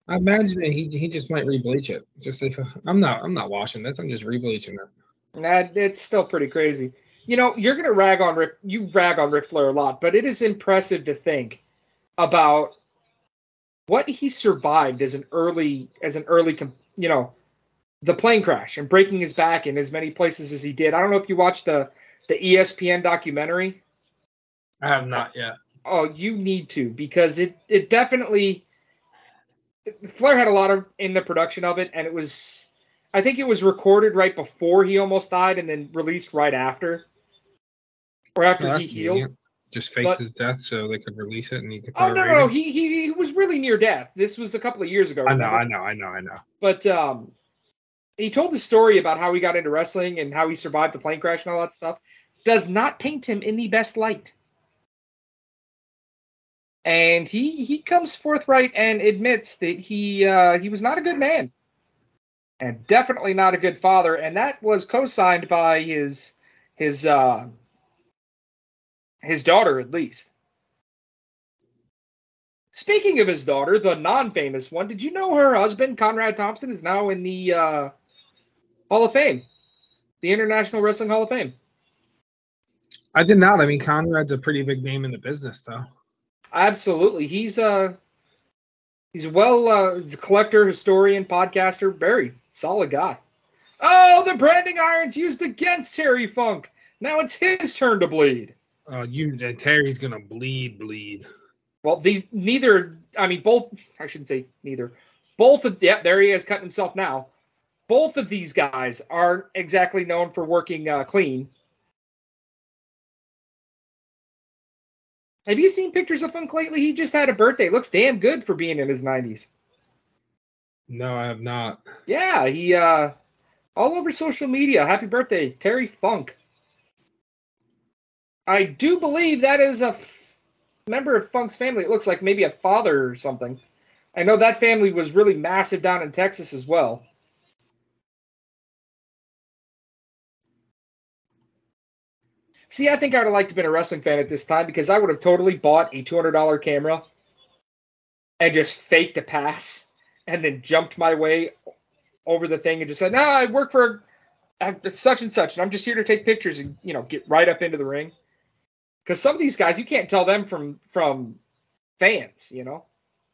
I 0.09 0.17
imagine 0.19 0.63
he 0.63 0.87
he 0.89 1.09
just 1.09 1.33
might 1.33 1.47
rebleach 1.47 1.91
it. 1.91 2.07
Just 2.21 2.41
if 2.45 2.57
I'm 2.87 3.01
not 3.01 3.25
I'm 3.25 3.35
not 3.35 3.51
washing 3.51 3.83
this. 3.83 3.99
I'm 3.99 4.09
just 4.09 4.23
rebleaching 4.25 4.75
it. 4.75 5.43
That 5.43 5.77
it's 5.77 6.01
still 6.01 6.23
pretty 6.25 6.47
crazy. 6.47 6.93
You 7.27 7.37
know, 7.37 7.57
you're 7.57 7.75
gonna 7.75 7.93
rag 7.93 8.21
on 8.21 8.37
Ric. 8.37 8.53
You 8.63 8.89
rag 8.95 9.19
on 9.19 9.31
Ric 9.31 9.49
Flair 9.49 9.69
a 9.69 9.73
lot, 9.73 10.01
but 10.01 10.15
it 10.15 10.25
is 10.25 10.43
impressive 10.43 11.05
to 11.05 11.15
think 11.15 11.63
about 12.19 12.75
what 13.87 14.09
he 14.09 14.29
survived 14.29 15.03
as 15.03 15.15
an 15.15 15.25
early, 15.33 15.89
as 16.03 16.17
an 16.17 16.25
early, 16.25 16.57
you 16.97 17.09
know, 17.09 17.33
the 18.03 18.15
plane 18.15 18.43
crash 18.43 18.79
and 18.79 18.89
breaking 18.89 19.21
his 19.21 19.33
back 19.33 19.67
in 19.67 19.77
as 19.77 19.93
many 19.93 20.11
places 20.11 20.53
as 20.53 20.63
he 20.63 20.73
did. 20.73 20.95
I 20.95 21.01
don't 21.01 21.11
know 21.11 21.17
if 21.17 21.29
you 21.29 21.37
watched 21.37 21.65
the 21.65 21.91
the 22.29 22.39
ESPN 22.39 23.03
documentary. 23.03 23.83
I 24.83 24.89
have 24.89 25.07
not 25.07 25.35
yet. 25.35 25.55
Oh, 25.85 26.05
you 26.05 26.37
need 26.37 26.69
to 26.71 26.91
because 26.91 27.39
it 27.39 27.57
it 27.69 27.91
definitely 27.91 28.65
Flair 30.15 30.37
had 30.37 30.49
a 30.49 30.53
lot 30.53 30.71
of 30.71 30.85
in 30.99 31.15
the 31.15 31.23
production 31.23 31.65
of 31.65 31.79
it, 31.79 31.91
and 31.95 32.07
it 32.07 32.13
was 32.13 32.69
I 33.15 33.23
think 33.23 33.39
it 33.39 33.47
was 33.47 33.63
recorded 33.63 34.15
right 34.15 34.35
before 34.35 34.85
he 34.85 34.99
almost 34.99 35.31
died, 35.31 35.59
and 35.59 35.69
then 35.69 35.89
released 35.93 36.33
right 36.33 36.53
after, 36.53 37.07
or 38.37 38.45
after 38.45 38.79
he 38.79 38.87
healed. 38.87 39.15
convenient. 39.17 39.39
Just 39.73 39.93
faked 39.93 40.05
But- 40.05 40.19
his 40.19 40.33
death 40.33 40.63
so 40.63 40.87
they 40.87 40.99
could 40.99 41.17
release 41.17 41.53
it 41.53 41.63
and 41.63 41.73
he 41.73 41.81
could. 41.81 41.93
Oh 41.97 42.09
no, 42.13 42.25
no, 42.25 42.39
no, 42.39 42.47
he, 42.47 42.71
he 42.71 43.03
he 43.03 43.11
was 43.11 43.33
really 43.33 43.59
near 43.59 43.77
death. 43.77 44.13
This 44.15 44.39
was 44.39 44.55
a 44.55 44.59
couple 44.61 44.83
of 44.83 44.89
years 44.89 45.11
ago. 45.11 45.27
I 45.27 45.35
know. 45.35 45.45
I 45.45 45.65
know, 45.65 45.79
I 45.79 45.93
know, 45.95 46.07
I 46.07 46.21
know. 46.21 46.39
But 46.61 46.87
um, 46.87 47.33
he 48.17 48.31
told 48.31 48.53
the 48.53 48.59
story 48.59 48.99
about 48.99 49.19
how 49.19 49.35
he 49.35 49.41
got 49.41 49.57
into 49.57 49.71
wrestling 49.71 50.21
and 50.21 50.33
how 50.33 50.49
he 50.49 50.55
survived 50.55 50.95
the 50.95 50.99
plane 50.99 51.21
crash 51.21 51.45
and 51.45 51.53
all 51.53 51.61
that 51.61 51.75
stuff. 51.75 51.99
Does 52.45 52.69
not 52.69 53.01
paint 53.01 53.27
him 53.27 53.43
in 53.43 53.57
the 53.57 53.69
best 53.69 53.97
light. 53.97 54.33
And 56.85 57.29
he 57.29 57.65
he 57.65 57.83
comes 57.83 58.15
forthright 58.15 58.71
and 58.77 59.01
admits 59.01 59.57
that 59.57 59.81
he 59.81 60.25
uh, 60.25 60.61
he 60.61 60.69
was 60.69 60.81
not 60.81 60.99
a 60.99 61.01
good 61.03 61.19
man, 61.19 61.51
and 62.61 62.87
definitely 62.87 63.35
not 63.35 63.55
a 63.55 63.59
good 63.59 63.79
father. 63.79 64.15
And 64.15 64.37
that 64.37 64.63
was 64.63 64.85
co-signed 64.85 65.49
by 65.49 65.83
his 65.83 66.35
his 66.77 67.05
uh, 67.05 67.49
his 69.21 69.43
daughter 69.43 69.81
at 69.81 69.91
least. 69.91 70.31
Speaking 72.73 73.21
of 73.21 73.29
his 73.29 73.45
daughter, 73.45 73.79
the 73.79 73.95
non-famous 73.95 74.71
one, 74.71 74.87
did 74.87 75.03
you 75.03 75.11
know 75.11 75.35
her 75.35 75.55
husband 75.55 75.97
Conrad 75.97 76.37
Thompson 76.37 76.71
is 76.71 76.83
now 76.83 77.09
in 77.09 77.23
the 77.23 77.55
uh, 77.55 77.89
Hall 78.91 79.05
of 79.05 79.13
Fame, 79.13 79.43
the 80.21 80.31
International 80.31 80.83
Wrestling 80.83 81.09
Hall 81.09 81.23
of 81.23 81.31
Fame? 81.31 81.55
I 83.15 83.25
did 83.25 83.39
not. 83.39 83.61
I 83.61 83.67
mean, 83.67 83.81
Conrad's 83.81 84.31
a 84.31 84.37
pretty 84.37 84.63
big 84.63 84.85
name 84.85 85.07
in 85.07 85.11
the 85.11 85.17
business, 85.17 85.63
though. 85.63 85.87
Absolutely, 86.53 87.27
he's 87.27 87.59
uh 87.59 87.95
he's 89.13 89.27
well 89.27 89.69
uh, 89.69 89.95
he's 89.99 90.15
a 90.15 90.19
collector, 90.19 90.67
historian, 90.67 91.25
podcaster, 91.25 91.97
very 91.97 92.35
solid 92.51 92.91
guy. 92.91 93.17
Oh, 93.81 94.23
the 94.27 94.35
branding 94.35 94.79
irons 94.79 95.17
used 95.17 95.43
against 95.43 95.95
Terry 95.95 96.27
Funk. 96.27 96.71
Now 97.01 97.21
it's 97.21 97.35
his 97.35 97.75
turn 97.75 98.01
to 98.01 98.07
bleed. 98.07 98.55
Uh, 98.91 99.03
you 99.03 99.37
and 99.41 99.59
Terry's 99.59 99.99
gonna 99.99 100.21
bleed, 100.21 100.79
bleed. 100.79 101.27
Well, 101.83 101.97
these 101.97 102.25
neither. 102.33 102.99
I 103.19 103.27
mean, 103.27 103.43
both. 103.43 103.73
I 103.99 104.07
shouldn't 104.07 104.29
say 104.29 104.47
neither. 104.63 104.93
Both 105.37 105.65
of. 105.65 105.83
Yep, 105.83 106.03
there 106.05 106.21
he 106.21 106.31
is 106.31 106.45
cutting 106.45 106.63
himself 106.63 106.95
now. 106.95 107.27
Both 107.89 108.17
of 108.17 108.29
these 108.29 108.53
guys 108.53 109.01
aren't 109.11 109.45
exactly 109.55 110.05
known 110.05 110.33
for 110.33 110.45
working 110.45 110.89
uh, 110.89 111.05
clean. 111.05 111.49
Have 115.47 115.61
you 115.61 115.71
seen 115.71 115.93
pictures 115.93 116.23
of 116.23 116.33
Funk 116.33 116.53
lately? 116.53 116.81
He 116.81 116.93
just 116.93 117.13
had 117.13 117.29
a 117.29 117.33
birthday. 117.33 117.69
Looks 117.69 117.89
damn 117.89 118.19
good 118.19 118.43
for 118.43 118.55
being 118.55 118.81
in 118.81 118.89
his 118.89 119.03
90s. 119.03 119.47
No, 120.89 121.15
I 121.15 121.27
have 121.27 121.41
not. 121.41 121.81
Yeah, 122.07 122.47
he 122.47 122.75
uh 122.75 123.11
all 123.77 123.95
over 123.95 124.11
social 124.11 124.49
media. 124.49 124.87
Happy 124.87 125.07
birthday, 125.07 125.51
Terry 125.51 125.87
Funk. 125.87 126.37
I 128.47 128.65
do 128.65 129.01
believe 129.01 129.41
that 129.41 129.61
is 129.61 129.83
a 129.83 129.89
f- 129.89 130.09
member 130.87 131.17
of 131.17 131.31
Funk's 131.31 131.57
family. 131.57 131.85
It 131.85 131.91
looks 131.91 132.07
like 132.07 132.23
maybe 132.23 132.45
a 132.45 132.51
father 132.51 133.09
or 133.09 133.15
something. 133.17 133.61
I 134.17 134.23
know 134.23 134.37
that 134.37 134.61
family 134.61 134.93
was 134.93 135.11
really 135.11 135.35
massive 135.35 135.83
down 135.83 136.03
in 136.03 136.13
Texas 136.13 136.53
as 136.53 136.67
well. 136.67 137.05
See, 142.71 142.89
I 142.89 142.97
think 142.97 143.15
I 143.15 143.19
would 143.19 143.25
have 143.27 143.33
liked 143.33 143.49
to 143.49 143.53
have 143.53 143.57
been 143.57 143.67
a 143.67 143.71
wrestling 143.71 144.03
fan 144.03 144.19
at 144.19 144.29
this 144.29 144.45
time 144.45 144.67
because 144.67 144.91
I 144.91 144.99
would 144.99 145.11
have 145.11 145.21
totally 145.21 145.57
bought 145.57 145.95
a 145.95 146.03
$200 146.03 146.63
camera 146.63 147.03
and 148.41 148.55
just 148.55 148.77
faked 148.77 149.17
a 149.19 149.23
pass 149.23 149.87
and 150.27 150.45
then 150.45 150.63
jumped 150.63 150.99
my 150.99 151.15
way 151.15 151.53
over 152.27 152.49
the 152.49 152.59
thing 152.59 152.81
and 152.83 152.89
just 152.89 152.99
said, 152.99 153.13
"No, 153.13 153.19
I 153.23 153.47
work 153.47 153.73
for 153.73 154.05
such 154.91 155.23
and 155.23 155.33
such, 155.33 155.55
and 155.55 155.63
I'm 155.63 155.71
just 155.71 155.85
here 155.85 155.95
to 155.95 156.05
take 156.05 156.25
pictures 156.25 156.59
and 156.59 156.77
you 156.83 156.93
know 156.93 157.03
get 157.03 157.29
right 157.29 157.49
up 157.49 157.63
into 157.63 157.79
the 157.79 157.85
ring." 157.85 158.13
Because 159.07 159.23
some 159.23 159.37
of 159.37 159.41
these 159.41 159.57
guys, 159.57 159.79
you 159.79 159.85
can't 159.85 160.11
tell 160.11 160.25
them 160.25 160.45
from 160.45 160.81
from 160.93 161.39
fans, 162.01 162.51
you 162.51 162.65
know. 162.65 162.85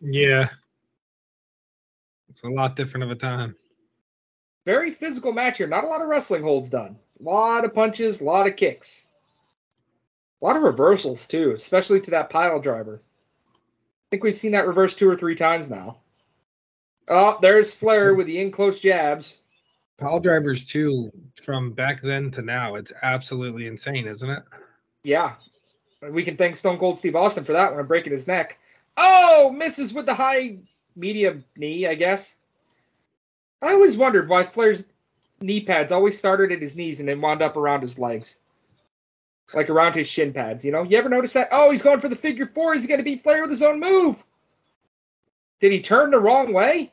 Yeah. 0.01 0.49
It's 2.29 2.43
a 2.43 2.49
lot 2.49 2.77
different 2.77 3.05
of 3.05 3.11
a 3.11 3.15
time. 3.15 3.57
Very 4.67 4.91
physical 4.91 5.33
match 5.33 5.59
here. 5.59 5.67
Not 5.67 5.85
a 5.85 5.87
lot 5.87 6.03
of 6.03 6.09
wrestling 6.09 6.43
holds 6.43 6.69
done. 6.69 6.97
A 7.21 7.23
lot 7.23 7.65
of 7.65 7.75
punches, 7.75 8.21
a 8.21 8.25
lot 8.25 8.47
of 8.47 8.57
kicks, 8.57 9.07
a 10.41 10.45
lot 10.45 10.57
of 10.57 10.63
reversals 10.63 11.27
too, 11.27 11.53
especially 11.53 12.01
to 12.01 12.11
that 12.11 12.31
pile 12.31 12.61
driver. 12.61 13.01
I 13.55 14.07
think 14.11 14.25
we've 14.25 14.37
seen 14.37 14.53
that 14.53 14.67
reverse 14.67 14.95
two 14.95 15.09
or 15.09 15.17
three 15.17 15.37
times 15.37 15.71
now. 15.71 15.99
Oh, 17.09 17.39
there's 17.41 17.73
Flair 17.73 18.15
with 18.15 18.27
the 18.27 18.39
in 18.39 18.51
close 18.51 18.79
jabs. 18.79 19.39
Pile 19.99 20.21
drivers 20.21 20.67
too, 20.67 21.11
from 21.43 21.73
back 21.73 22.03
then 22.03 22.31
to 22.33 22.43
now, 22.43 22.75
it's 22.75 22.93
absolutely 23.03 23.67
insane, 23.67 24.07
isn't 24.07 24.31
it? 24.31 24.43
Yeah. 25.05 25.35
We 26.11 26.25
can 26.25 26.37
thank 26.37 26.57
Stone 26.57 26.79
Cold 26.79 26.99
Steve 26.99 27.15
Austin 27.15 27.45
for 27.45 27.53
that 27.53 27.71
one, 27.71 27.81
I'm 27.81 27.87
breaking 27.87 28.13
his 28.13 28.27
neck. 28.27 28.59
Oh, 28.97 29.53
misses 29.57 29.93
with 29.93 30.07
the 30.07 30.15
high 30.15 30.59
medium 30.97 31.45
knee, 31.57 31.87
I 31.87 31.95
guess. 31.95 32.37
I 33.61 33.73
always 33.73 33.97
wondered 33.97 34.29
why 34.29 34.43
Flair's 34.43 34.87
knee 35.41 35.61
pads 35.61 35.93
always 35.93 36.19
started 36.19 36.51
at 36.51 36.61
his 36.61 36.75
knees 36.75 36.99
and 36.99 37.09
then 37.09 37.21
wound 37.21 37.41
up 37.41 37.57
around 37.57 37.83
his 37.83 37.99
legs. 37.99 38.37
Like 39.55 39.71
around 39.71 39.95
his 39.95 40.09
shin 40.09 40.33
pads, 40.33 40.65
you 40.65 40.73
know? 40.73 40.83
You 40.83 40.99
ever 40.99 41.09
notice 41.09 41.35
that? 41.35 41.49
Oh, 41.53 41.71
he's 41.71 41.83
going 41.83 42.01
for 42.01 42.09
the 42.09 42.17
figure 42.17 42.51
four. 42.53 42.75
He's 42.75 42.87
going 42.87 42.99
to 42.99 43.05
beat 43.05 43.23
Flair 43.23 43.43
with 43.43 43.51
his 43.51 43.63
own 43.63 43.79
move. 43.79 44.23
Did 45.61 45.73
he 45.73 45.81
turn 45.81 46.11
the 46.11 46.21
wrong 46.21 46.53
way? 46.53 46.91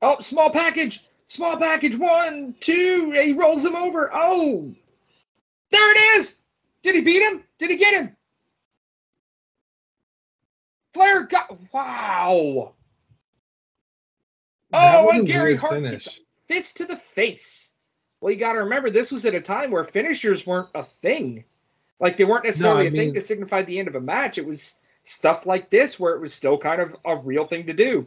Oh, 0.00 0.20
small 0.20 0.50
package. 0.50 1.04
Small 1.32 1.56
package. 1.56 1.96
One, 1.96 2.54
two. 2.60 3.10
He 3.12 3.32
rolls 3.32 3.64
him 3.64 3.74
over. 3.74 4.10
Oh. 4.12 4.70
There 5.70 5.90
it 5.92 6.18
is. 6.18 6.40
Did 6.82 6.94
he 6.94 7.00
beat 7.00 7.22
him? 7.22 7.42
Did 7.56 7.70
he 7.70 7.78
get 7.78 7.94
him? 7.94 8.14
Flair 10.92 11.22
got 11.22 11.56
wow. 11.72 12.74
That 14.72 15.04
oh, 15.04 15.08
and 15.08 15.26
Gary 15.26 15.56
Hart 15.56 15.72
finish. 15.72 16.04
gets 16.04 16.18
a 16.18 16.20
fist 16.48 16.76
to 16.76 16.84
the 16.84 16.98
face. 16.98 17.70
Well, 18.20 18.30
you 18.30 18.38
got 18.38 18.52
to 18.52 18.58
remember 18.58 18.90
this 18.90 19.10
was 19.10 19.24
at 19.24 19.32
a 19.34 19.40
time 19.40 19.70
where 19.70 19.84
finishers 19.84 20.46
weren't 20.46 20.68
a 20.74 20.82
thing. 20.82 21.44
Like 21.98 22.18
they 22.18 22.24
weren't 22.24 22.44
necessarily 22.44 22.82
I 22.82 22.88
a 22.88 22.90
thing 22.90 22.98
mean- 23.06 23.14
that 23.14 23.24
signified 23.24 23.66
the 23.66 23.78
end 23.78 23.88
of 23.88 23.94
a 23.94 24.02
match. 24.02 24.36
It 24.36 24.44
was 24.44 24.74
stuff 25.04 25.46
like 25.46 25.70
this 25.70 25.98
where 25.98 26.14
it 26.14 26.20
was 26.20 26.34
still 26.34 26.58
kind 26.58 26.82
of 26.82 26.94
a 27.06 27.16
real 27.16 27.46
thing 27.46 27.68
to 27.68 27.72
do. 27.72 28.06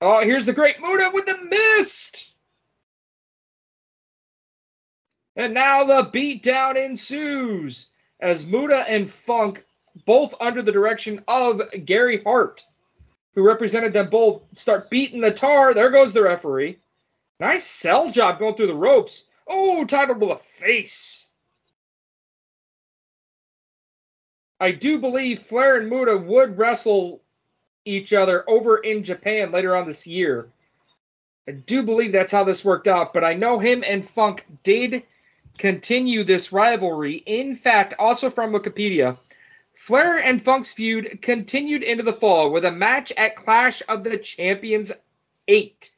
Oh, 0.00 0.20
here's 0.22 0.46
the 0.46 0.52
great 0.52 0.80
Muta 0.80 1.10
with 1.12 1.26
the 1.26 1.36
mist. 1.36 2.34
And 5.36 5.54
now 5.54 5.84
the 5.84 6.10
beatdown 6.10 6.82
ensues 6.82 7.88
as 8.20 8.46
Muta 8.46 8.84
and 8.88 9.10
Funk, 9.10 9.64
both 10.06 10.34
under 10.40 10.62
the 10.62 10.72
direction 10.72 11.22
of 11.28 11.60
Gary 11.84 12.22
Hart, 12.22 12.64
who 13.34 13.42
represented 13.42 13.92
them 13.92 14.08
both, 14.10 14.42
start 14.54 14.90
beating 14.90 15.20
the 15.20 15.30
tar. 15.30 15.74
There 15.74 15.90
goes 15.90 16.12
the 16.12 16.22
referee. 16.22 16.78
Nice 17.38 17.64
sell 17.64 18.10
job 18.10 18.38
going 18.38 18.54
through 18.54 18.66
the 18.68 18.74
ropes. 18.74 19.26
Oh, 19.46 19.84
title 19.84 20.18
to 20.18 20.26
the 20.26 20.36
face. 20.36 21.26
I 24.58 24.72
do 24.72 24.98
believe 24.98 25.40
Flair 25.40 25.76
and 25.76 25.88
Muta 25.88 26.16
would 26.18 26.58
wrestle 26.58 27.22
each 27.84 28.12
other 28.12 28.48
over 28.48 28.78
in 28.78 29.02
Japan 29.02 29.52
later 29.52 29.76
on 29.76 29.86
this 29.86 30.06
year. 30.06 30.48
I 31.48 31.52
do 31.52 31.82
believe 31.82 32.12
that's 32.12 32.32
how 32.32 32.44
this 32.44 32.64
worked 32.64 32.88
out, 32.88 33.12
but 33.12 33.24
I 33.24 33.34
know 33.34 33.58
him 33.58 33.82
and 33.86 34.08
Funk 34.08 34.44
did 34.62 35.02
continue 35.58 36.22
this 36.22 36.52
rivalry. 36.52 37.16
In 37.26 37.56
fact, 37.56 37.94
also 37.98 38.30
from 38.30 38.52
Wikipedia, 38.52 39.16
Flair 39.74 40.18
and 40.18 40.42
Funk's 40.42 40.72
feud 40.72 41.22
continued 41.22 41.82
into 41.82 42.02
the 42.02 42.12
fall 42.12 42.50
with 42.50 42.64
a 42.64 42.70
match 42.70 43.12
at 43.16 43.36
Clash 43.36 43.82
of 43.88 44.04
the 44.04 44.18
Champions 44.18 44.92
8 45.48 45.90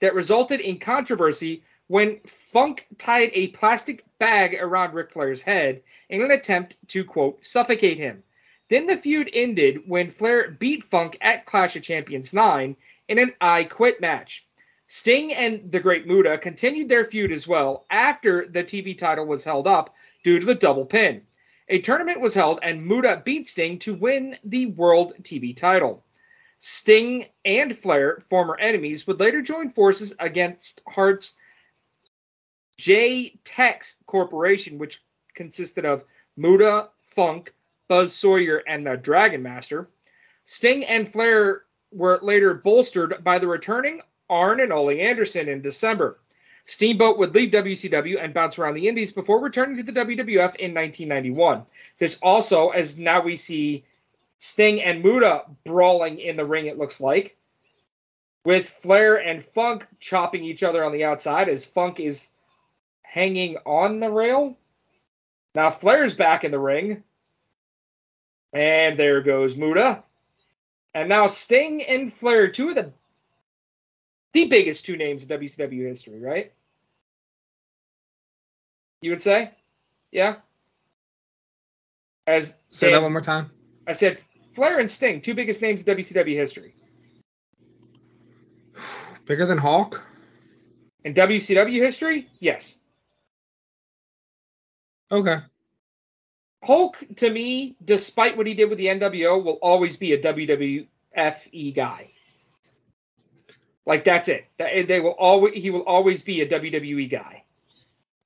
that 0.00 0.14
resulted 0.14 0.60
in 0.60 0.78
controversy 0.78 1.62
when 1.86 2.20
Funk 2.52 2.86
tied 2.98 3.30
a 3.32 3.48
plastic 3.48 4.04
bag 4.18 4.54
around 4.60 4.92
Ric 4.92 5.12
Flair's 5.12 5.40
head 5.40 5.82
in 6.08 6.20
an 6.20 6.30
attempt 6.30 6.76
to, 6.88 7.04
quote, 7.04 7.44
suffocate 7.46 7.96
him. 7.96 8.22
Then 8.68 8.86
the 8.86 8.96
feud 8.96 9.30
ended 9.32 9.88
when 9.88 10.10
Flair 10.10 10.50
beat 10.50 10.84
Funk 10.84 11.16
at 11.20 11.46
Clash 11.46 11.76
of 11.76 11.82
Champions 11.82 12.32
9 12.32 12.76
in 13.08 13.18
an 13.18 13.34
I 13.40 13.64
Quit 13.64 14.00
match. 14.00 14.46
Sting 14.88 15.32
and 15.32 15.70
the 15.72 15.80
Great 15.80 16.06
Muta 16.06 16.38
continued 16.38 16.88
their 16.88 17.04
feud 17.04 17.32
as 17.32 17.48
well 17.48 17.86
after 17.90 18.46
the 18.46 18.64
TV 18.64 18.96
title 18.96 19.26
was 19.26 19.44
held 19.44 19.66
up 19.66 19.94
due 20.22 20.38
to 20.38 20.46
the 20.46 20.54
double 20.54 20.84
pin. 20.84 21.22
A 21.68 21.80
tournament 21.80 22.20
was 22.20 22.34
held 22.34 22.60
and 22.62 22.84
Muta 22.84 23.22
beat 23.24 23.46
Sting 23.46 23.78
to 23.80 23.94
win 23.94 24.36
the 24.44 24.66
World 24.66 25.14
TV 25.22 25.56
title. 25.56 26.04
Sting 26.58 27.26
and 27.44 27.76
Flair, 27.78 28.20
former 28.28 28.58
enemies, 28.58 29.06
would 29.06 29.20
later 29.20 29.42
join 29.42 29.70
forces 29.70 30.14
against 30.18 30.82
Hart's 30.88 31.34
J 32.78 33.38
Tex 33.44 33.96
Corporation, 34.06 34.78
which 34.78 35.02
consisted 35.34 35.84
of 35.84 36.04
Muta, 36.36 36.88
Funk, 37.10 37.52
Buzz 37.88 38.14
Sawyer, 38.14 38.58
and 38.66 38.86
the 38.86 38.96
Dragon 38.96 39.42
Master. 39.42 39.88
Sting 40.44 40.84
and 40.84 41.10
Flair 41.10 41.62
were 41.90 42.18
later 42.22 42.54
bolstered 42.54 43.22
by 43.24 43.38
the 43.38 43.46
returning 43.46 44.00
Arn 44.30 44.60
and 44.60 44.72
Ole 44.72 44.90
Anderson 44.90 45.48
in 45.48 45.62
December. 45.62 46.20
Steamboat 46.66 47.18
would 47.18 47.34
leave 47.34 47.50
WCW 47.50 48.22
and 48.22 48.34
bounce 48.34 48.58
around 48.58 48.74
the 48.74 48.88
Indies 48.88 49.10
before 49.10 49.40
returning 49.40 49.78
to 49.78 49.82
the 49.82 49.92
WWF 49.92 50.56
in 50.56 50.74
1991. 50.74 51.64
This 51.98 52.18
also, 52.22 52.68
as 52.68 52.98
now 52.98 53.22
we 53.22 53.36
see 53.36 53.84
Sting 54.38 54.82
and 54.82 55.02
Muta 55.02 55.44
brawling 55.64 56.18
in 56.18 56.36
the 56.36 56.44
ring, 56.44 56.66
it 56.66 56.76
looks 56.76 57.00
like, 57.00 57.36
with 58.44 58.68
Flair 58.68 59.16
and 59.16 59.42
Funk 59.42 59.86
chopping 59.98 60.44
each 60.44 60.62
other 60.62 60.84
on 60.84 60.92
the 60.92 61.04
outside 61.04 61.48
as 61.48 61.64
Funk 61.64 62.00
is 62.00 62.28
hanging 63.00 63.56
on 63.64 63.98
the 63.98 64.10
rail. 64.10 64.56
Now 65.54 65.70
Flair's 65.70 66.14
back 66.14 66.44
in 66.44 66.50
the 66.50 66.58
ring. 66.58 67.02
And 68.52 68.98
there 68.98 69.20
goes 69.20 69.56
Muta. 69.56 70.02
And 70.94 71.08
now 71.08 71.26
Sting 71.26 71.82
and 71.82 72.12
Flair, 72.12 72.48
two 72.48 72.70
of 72.70 72.74
the 72.74 72.92
the 74.32 74.46
biggest 74.46 74.84
two 74.84 74.96
names 74.96 75.22
in 75.22 75.28
WCW 75.28 75.86
history, 75.86 76.20
right? 76.20 76.52
You 79.00 79.10
would 79.10 79.22
say? 79.22 79.50
Yeah. 80.10 80.36
As 82.26 82.56
Say 82.70 82.90
that 82.92 83.00
one 83.00 83.12
more 83.12 83.22
time. 83.22 83.50
I 83.86 83.92
said 83.92 84.20
Flair 84.50 84.80
and 84.80 84.90
Sting, 84.90 85.20
two 85.20 85.34
biggest 85.34 85.62
names 85.62 85.82
in 85.82 85.96
WCW 85.96 86.34
history. 86.34 86.74
Bigger 89.24 89.46
than 89.46 89.58
Hulk? 89.58 90.02
In 91.04 91.14
WCW 91.14 91.80
history, 91.80 92.28
yes. 92.40 92.76
Okay. 95.10 95.38
Hulk, 96.62 97.02
to 97.16 97.30
me, 97.30 97.76
despite 97.84 98.36
what 98.36 98.46
he 98.46 98.54
did 98.54 98.68
with 98.68 98.78
the 98.78 98.86
NWO, 98.86 99.42
will 99.42 99.58
always 99.62 99.96
be 99.96 100.12
a 100.12 100.20
WWFE 100.20 101.74
guy. 101.74 102.10
Like 103.86 104.04
that's 104.04 104.28
it. 104.28 104.46
They 104.58 105.00
will 105.00 105.12
always 105.12 105.54
he 105.54 105.70
will 105.70 105.84
always 105.84 106.20
be 106.20 106.42
a 106.42 106.46
WWE 106.46 107.08
guy. 107.08 107.44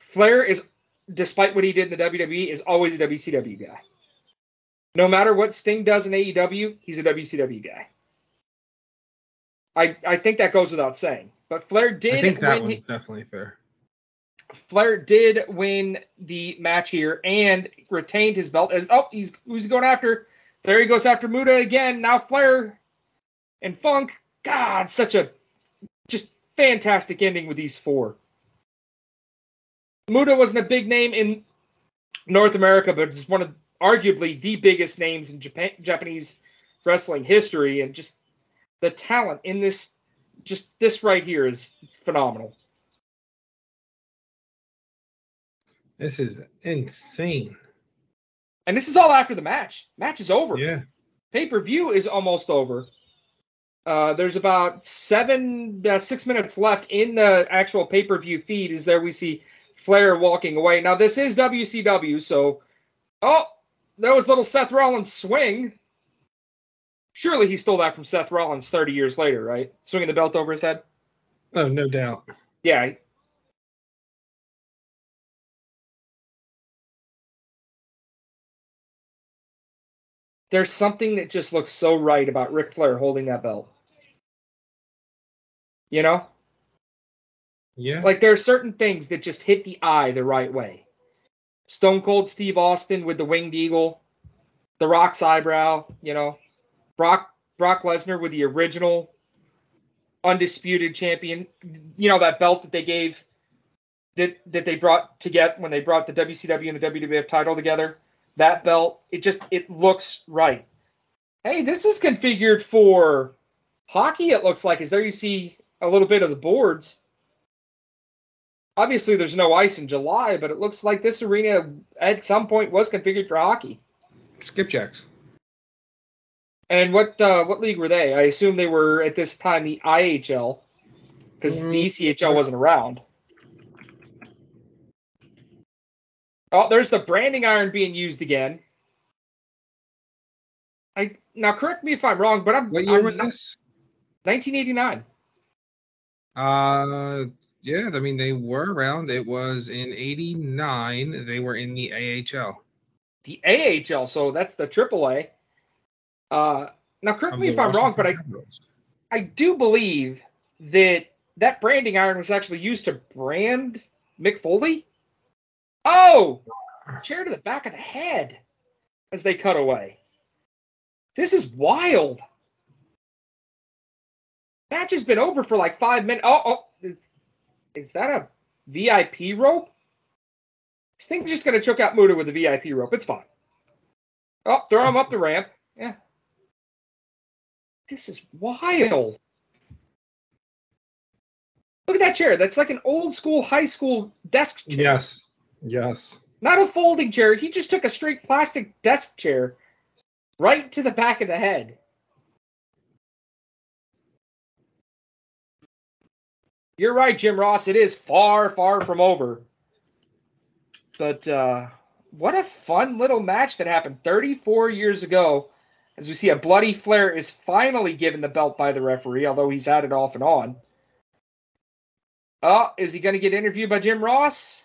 Flair 0.01 0.43
is, 0.43 0.65
despite 1.13 1.55
what 1.55 1.63
he 1.63 1.73
did 1.73 1.93
in 1.93 1.99
the 1.99 2.05
WWE, 2.05 2.49
is 2.49 2.63
always 2.63 2.95
a 2.95 3.07
WCW 3.07 3.61
guy. 3.65 3.81
No 4.95 5.07
matter 5.07 5.33
what 5.33 5.55
Sting 5.55 5.85
does 5.85 6.07
in 6.07 6.13
AEW, 6.13 6.79
he's 6.81 6.99
a 6.99 7.05
WCW 7.05 7.63
guy. 7.65 7.87
I 9.77 9.97
I 10.05 10.17
think 10.17 10.39
that 10.39 10.53
goes 10.53 10.71
without 10.73 10.99
saying. 10.99 11.31
But 11.49 11.69
Flair 11.69 11.93
did 11.93 12.15
I 12.15 12.21
think 12.23 12.41
that 12.41 12.63
one's 12.63 12.81
definitely 12.81 13.25
fair. 13.25 13.57
Flair 14.55 14.97
did 14.97 15.45
win 15.49 15.99
the 16.19 16.57
match 16.61 16.91
here 16.91 17.21
and 17.25 17.69
retained 17.91 18.37
his 18.37 18.51
belt. 18.51 18.73
As 18.73 18.87
oh, 18.91 19.09
he's 19.11 19.33
who's 19.47 19.65
he 19.65 19.69
going 19.69 19.85
after? 19.85 20.27
There 20.65 20.81
he 20.81 20.87
goes 20.87 21.07
after 21.07 21.29
Muta 21.29 21.57
again. 21.57 22.01
Now 22.01 22.19
Flair 22.19 22.79
and 23.61 23.79
Funk. 23.79 24.13
God, 24.45 24.91
such 24.91 25.15
a 25.15 25.31
just 26.09 26.29
fantastic 26.57 27.23
ending 27.23 27.47
with 27.47 27.57
these 27.57 27.79
four. 27.79 28.17
Muta 30.09 30.35
wasn't 30.35 30.65
a 30.65 30.69
big 30.69 30.89
name 30.89 31.15
in 31.15 31.45
North 32.27 32.55
America, 32.55 32.93
but 32.93 33.09
it's 33.09 33.29
one 33.29 33.43
of 33.43 33.55
arguably 33.81 34.41
the 34.41 34.57
biggest 34.57 34.99
names 34.99 35.31
in 35.31 35.41
Japan, 35.41 35.71
Japanese 35.81 36.37
wrestling 36.85 37.25
history, 37.25 37.81
and 37.81 37.95
just 37.95 38.13
the 38.81 38.91
talent 38.91 39.41
in 39.45 39.61
this, 39.61 39.91
just 40.45 40.67
this 40.79 41.03
right 41.03 41.25
here 41.25 41.47
is 41.47 41.73
phenomenal. 42.05 42.57
This 46.03 46.19
is 46.19 46.41
insane. 46.63 47.57
And 48.67 48.77
this 48.77 48.89
is 48.89 48.97
all 48.97 49.13
after 49.13 49.35
the 49.35 49.43
match. 49.43 49.89
Match 49.97 50.21
is 50.21 50.31
over. 50.31 50.59
Yeah. 50.59 50.81
Pay 51.33 51.47
per 51.47 51.61
view 51.61 51.91
is 51.91 52.07
almost 52.07 52.51
over. 52.51 52.87
Uh, 53.87 54.13
there's 54.15 54.37
about 54.37 54.87
seven, 54.87 55.83
uh, 55.89 55.99
six 55.99 56.27
minutes 56.27 56.59
left 56.59 56.91
in 56.91 57.15
the 57.15 57.47
actual 57.51 57.87
pay 57.87 58.03
per 58.03 58.19
view 58.19 58.41
feed. 58.41 58.71
Is 58.71 58.85
there 58.85 59.01
we 59.01 59.13
see 59.13 59.43
Flair 59.77 60.17
walking 60.17 60.57
away. 60.57 60.81
Now 60.81 60.95
this 60.95 61.19
is 61.19 61.35
WCW, 61.35 62.23
so 62.23 62.63
oh, 63.21 63.45
there 63.99 64.15
was 64.15 64.29
little 64.29 64.45
Seth 64.45 64.73
Rollins 64.73 65.13
swing. 65.13 65.73
Surely 67.13 67.47
he 67.47 67.57
stole 67.57 67.79
that 67.79 67.95
from 67.95 68.05
Seth 68.05 68.31
Rollins 68.31 68.71
30 68.71 68.93
years 68.93 69.19
later, 69.19 69.43
right? 69.45 69.73
Swinging 69.85 70.09
the 70.09 70.15
belt 70.15 70.35
over 70.35 70.53
his 70.53 70.63
head. 70.63 70.83
Oh, 71.55 71.69
no 71.69 71.89
doubt. 71.89 72.25
Yeah. 72.63 72.93
There's 80.53 80.71
something 80.71 81.17
that 81.17 81.31
just 81.31 81.55
looks 81.55 81.73
so 81.73 81.97
right 81.97 82.29
about 82.29 82.53
Ric 82.53 82.75
Flair 82.75 82.99
holding 82.99 83.25
that 83.25 83.43
belt. 83.43 83.73
You 85.89 86.03
know? 86.03 86.27
Yeah. 87.75 88.03
Like 88.03 88.21
there 88.21 88.33
are 88.33 88.37
certain 88.37 88.75
things 88.75 89.07
that 89.07 89.23
just 89.23 89.43
hit 89.43 89.65
the 89.65 89.79
eye 89.81 90.11
the 90.11 90.23
right 90.23 90.53
way. 90.53 90.85
Stone 91.69 92.03
Cold 92.03 92.29
Steve 92.29 92.59
Austin 92.59 93.07
with 93.07 93.17
the 93.17 93.25
winged 93.25 93.55
eagle, 93.55 94.03
The 94.79 94.87
Rock's 94.87 95.23
eyebrow, 95.23 95.87
you 96.03 96.13
know, 96.13 96.37
Brock 96.99 97.31
Brock 97.57 97.83
Lesnar 97.83 98.21
with 98.21 98.33
the 98.33 98.45
original 98.45 99.11
undisputed 100.23 100.95
champion, 100.95 101.47
you 101.97 102.11
know 102.11 102.19
that 102.19 102.39
belt 102.39 102.61
that 102.61 102.73
they 102.73 102.85
gave 102.85 103.25
that 104.17 104.37
that 104.53 104.67
they 104.67 104.77
brought 104.77 105.19
together 105.19 105.55
when 105.57 105.71
they 105.71 105.81
brought 105.81 106.07
the 106.07 106.13
WCW 106.13 106.69
and 106.69 106.79
the 106.79 106.91
WWF 106.91 107.27
title 107.27 107.57
together. 107.57 107.97
That 108.37 108.65
belt, 108.65 109.01
it 109.11 109.23
just 109.23 109.41
it 109.51 109.71
looks 109.71 110.23
right. 110.27 110.67
Hey, 111.45 111.63
this 111.63 111.85
is 111.85 111.99
configured 111.99 112.63
for 112.63 113.35
hockey. 113.87 114.31
It 114.31 114.45
looks 114.45 114.65
like, 114.65 114.81
is 114.81 114.91
there 114.91 115.03
you 115.03 115.11
see 115.11 115.59
a 115.83 115.89
little 115.89 116.09
bit 116.09 116.23
of 116.23 116.31
the 116.31 116.37
boards. 116.37 117.01
Obviously, 118.77 119.17
there's 119.17 119.37
no 119.37 119.53
ice 119.53 119.79
in 119.79 119.87
July, 119.87 120.39
but 120.39 120.51
it 120.51 120.59
looks 120.59 120.83
like 120.83 121.03
this 121.03 121.21
arena 121.21 121.69
at 122.01 122.25
some 122.25 122.47
point 122.47 122.73
was 122.73 122.89
configured 122.89 123.29
for 123.29 123.37
hockey. 123.37 123.81
Skipjacks. 124.41 125.03
And 126.71 126.95
what 126.95 127.21
uh, 127.21 127.45
what 127.45 127.61
league 127.61 127.79
were 127.79 127.89
they? 127.89 128.15
I 128.15 128.23
assume 128.23 128.57
they 128.57 128.67
were 128.67 129.03
at 129.03 129.15
this 129.15 129.37
time 129.37 129.65
the 129.65 129.83
IHL 129.85 130.61
because 131.35 131.61
the 131.61 131.67
Mm, 131.67 131.87
ECHL 131.87 132.35
wasn't 132.35 132.57
around. 132.57 133.01
Oh, 136.53 136.69
there's 136.69 136.91
the 136.91 136.99
branding 136.99 137.45
iron 137.45 137.71
being 137.71 137.95
used 137.95 138.21
again. 138.21 138.61
I 140.97 141.17
now 141.35 141.55
correct 141.55 141.83
me 141.83 141.93
if 141.93 142.05
I'm 142.05 142.19
wrong, 142.19 142.45
but 142.45 142.55
I'm 142.55 142.71
What 142.71 142.85
year 142.85 142.99
I'm 142.99 143.05
was 143.05 143.17
this? 143.17 143.57
1989. 144.25 145.05
Uh, 146.37 147.25
yeah, 147.63 147.91
I 147.93 148.01
mean 148.01 148.17
they 148.17 148.33
were 148.33 148.73
around. 148.73 149.11
It 149.11 149.27
was 149.27 149.69
in 149.69 149.93
'89. 149.93 151.27
They 151.27 151.41
were 151.41 151.57
in 151.57 151.75
the 151.75 151.93
AHL. 151.93 152.63
The 153.25 153.41
AHL, 153.47 154.07
so 154.07 154.31
that's 154.33 154.55
the 154.55 154.67
AAA. 154.67 155.29
Uh, 156.31 156.67
now 157.03 157.15
correct 157.15 157.35
of 157.35 157.41
me 157.41 157.49
if 157.49 157.59
I'm 157.59 157.73
wrong, 157.73 157.95
but 157.97 158.07
I 158.07 158.15
Capitals. 158.15 158.61
I 159.11 159.21
do 159.21 159.57
believe 159.57 160.23
that 160.61 161.07
that 161.37 161.61
branding 161.61 161.99
iron 161.99 162.19
was 162.19 162.31
actually 162.31 162.59
used 162.59 162.85
to 162.87 162.95
brand 163.15 163.83
Mick 164.21 164.43
Foley. 164.43 164.87
Oh, 165.85 166.43
chair 167.03 167.25
to 167.25 167.31
the 167.31 167.39
back 167.39 167.67
of 167.67 167.73
the 167.73 167.79
head 167.79 168.39
as 169.11 169.23
they 169.23 169.35
cut 169.35 169.57
away. 169.57 169.99
This 171.17 171.33
is 171.33 171.47
wild. 171.47 172.21
Match 174.71 174.93
has 174.93 175.05
been 175.05 175.19
over 175.19 175.45
for 175.45 175.57
like 175.57 175.79
five 175.79 176.05
minutes. 176.05 176.25
Oh, 176.27 176.43
oh, 176.45 176.65
is- 176.83 177.93
that 177.93 178.11
a 178.11 178.29
VIP 178.69 179.37
rope? 179.37 179.71
This 180.99 181.09
thing's 181.09 181.31
just 181.31 181.45
gonna 181.45 181.61
choke 181.61 181.81
out 181.81 181.97
Muta 181.97 182.15
with 182.15 182.29
a 182.29 182.33
VIP 182.33 182.73
rope. 182.75 182.95
It's 182.95 183.05
fine. 183.05 183.25
Oh, 184.47 184.63
throw 184.71 184.87
him 184.89 184.97
up 184.97 185.11
the 185.11 185.19
ramp. 185.19 185.49
Yeah. 185.77 185.95
This 187.89 188.09
is 188.09 188.25
wild. 188.39 189.19
Look 191.87 191.97
at 191.97 192.01
that 192.01 192.17
chair. 192.17 192.37
That's 192.37 192.57
like 192.57 192.71
an 192.71 192.81
old 192.85 193.13
school 193.15 193.43
high 193.43 193.67
school 193.67 194.15
desk 194.31 194.69
chair. 194.69 194.81
Yes. 194.81 195.32
Yes. 195.63 196.19
Not 196.41 196.61
a 196.61 196.67
folding 196.67 197.13
chair. 197.13 197.35
He 197.35 197.51
just 197.51 197.71
took 197.71 197.85
a 197.85 197.91
straight 197.91 198.25
plastic 198.25 198.81
desk 198.83 199.17
chair 199.17 199.57
right 200.39 200.71
to 200.73 200.83
the 200.83 200.91
back 200.91 201.21
of 201.21 201.29
the 201.29 201.37
head. 201.37 201.79
You're 206.77 206.95
right, 206.95 207.17
Jim 207.17 207.39
Ross. 207.39 207.69
It 207.69 207.77
is 207.77 207.95
far, 207.95 208.51
far 208.51 208.85
from 208.85 209.01
over. 209.01 209.43
But 210.99 211.29
uh, 211.29 211.69
what 212.11 212.35
a 212.35 212.43
fun 212.43 212.99
little 212.99 213.21
match 213.21 213.59
that 213.59 213.67
happened 213.67 214.03
34 214.03 214.71
years 214.71 215.03
ago. 215.05 215.51
As 215.97 216.09
we 216.09 216.15
see, 216.15 216.31
a 216.31 216.37
bloody 216.37 216.73
Flair 216.73 217.11
is 217.11 217.31
finally 217.31 217.95
given 217.95 218.21
the 218.21 218.29
belt 218.29 218.57
by 218.57 218.73
the 218.73 218.81
referee, 218.81 219.27
although 219.27 219.51
he's 219.51 219.67
had 219.67 219.85
it 219.85 219.93
off 219.93 220.15
and 220.15 220.25
on. 220.25 220.57
Oh, 222.43 222.71
is 222.79 222.93
he 222.93 222.99
going 222.99 223.13
to 223.13 223.21
get 223.21 223.35
interviewed 223.35 223.71
by 223.71 223.79
Jim 223.79 224.03
Ross? 224.03 224.63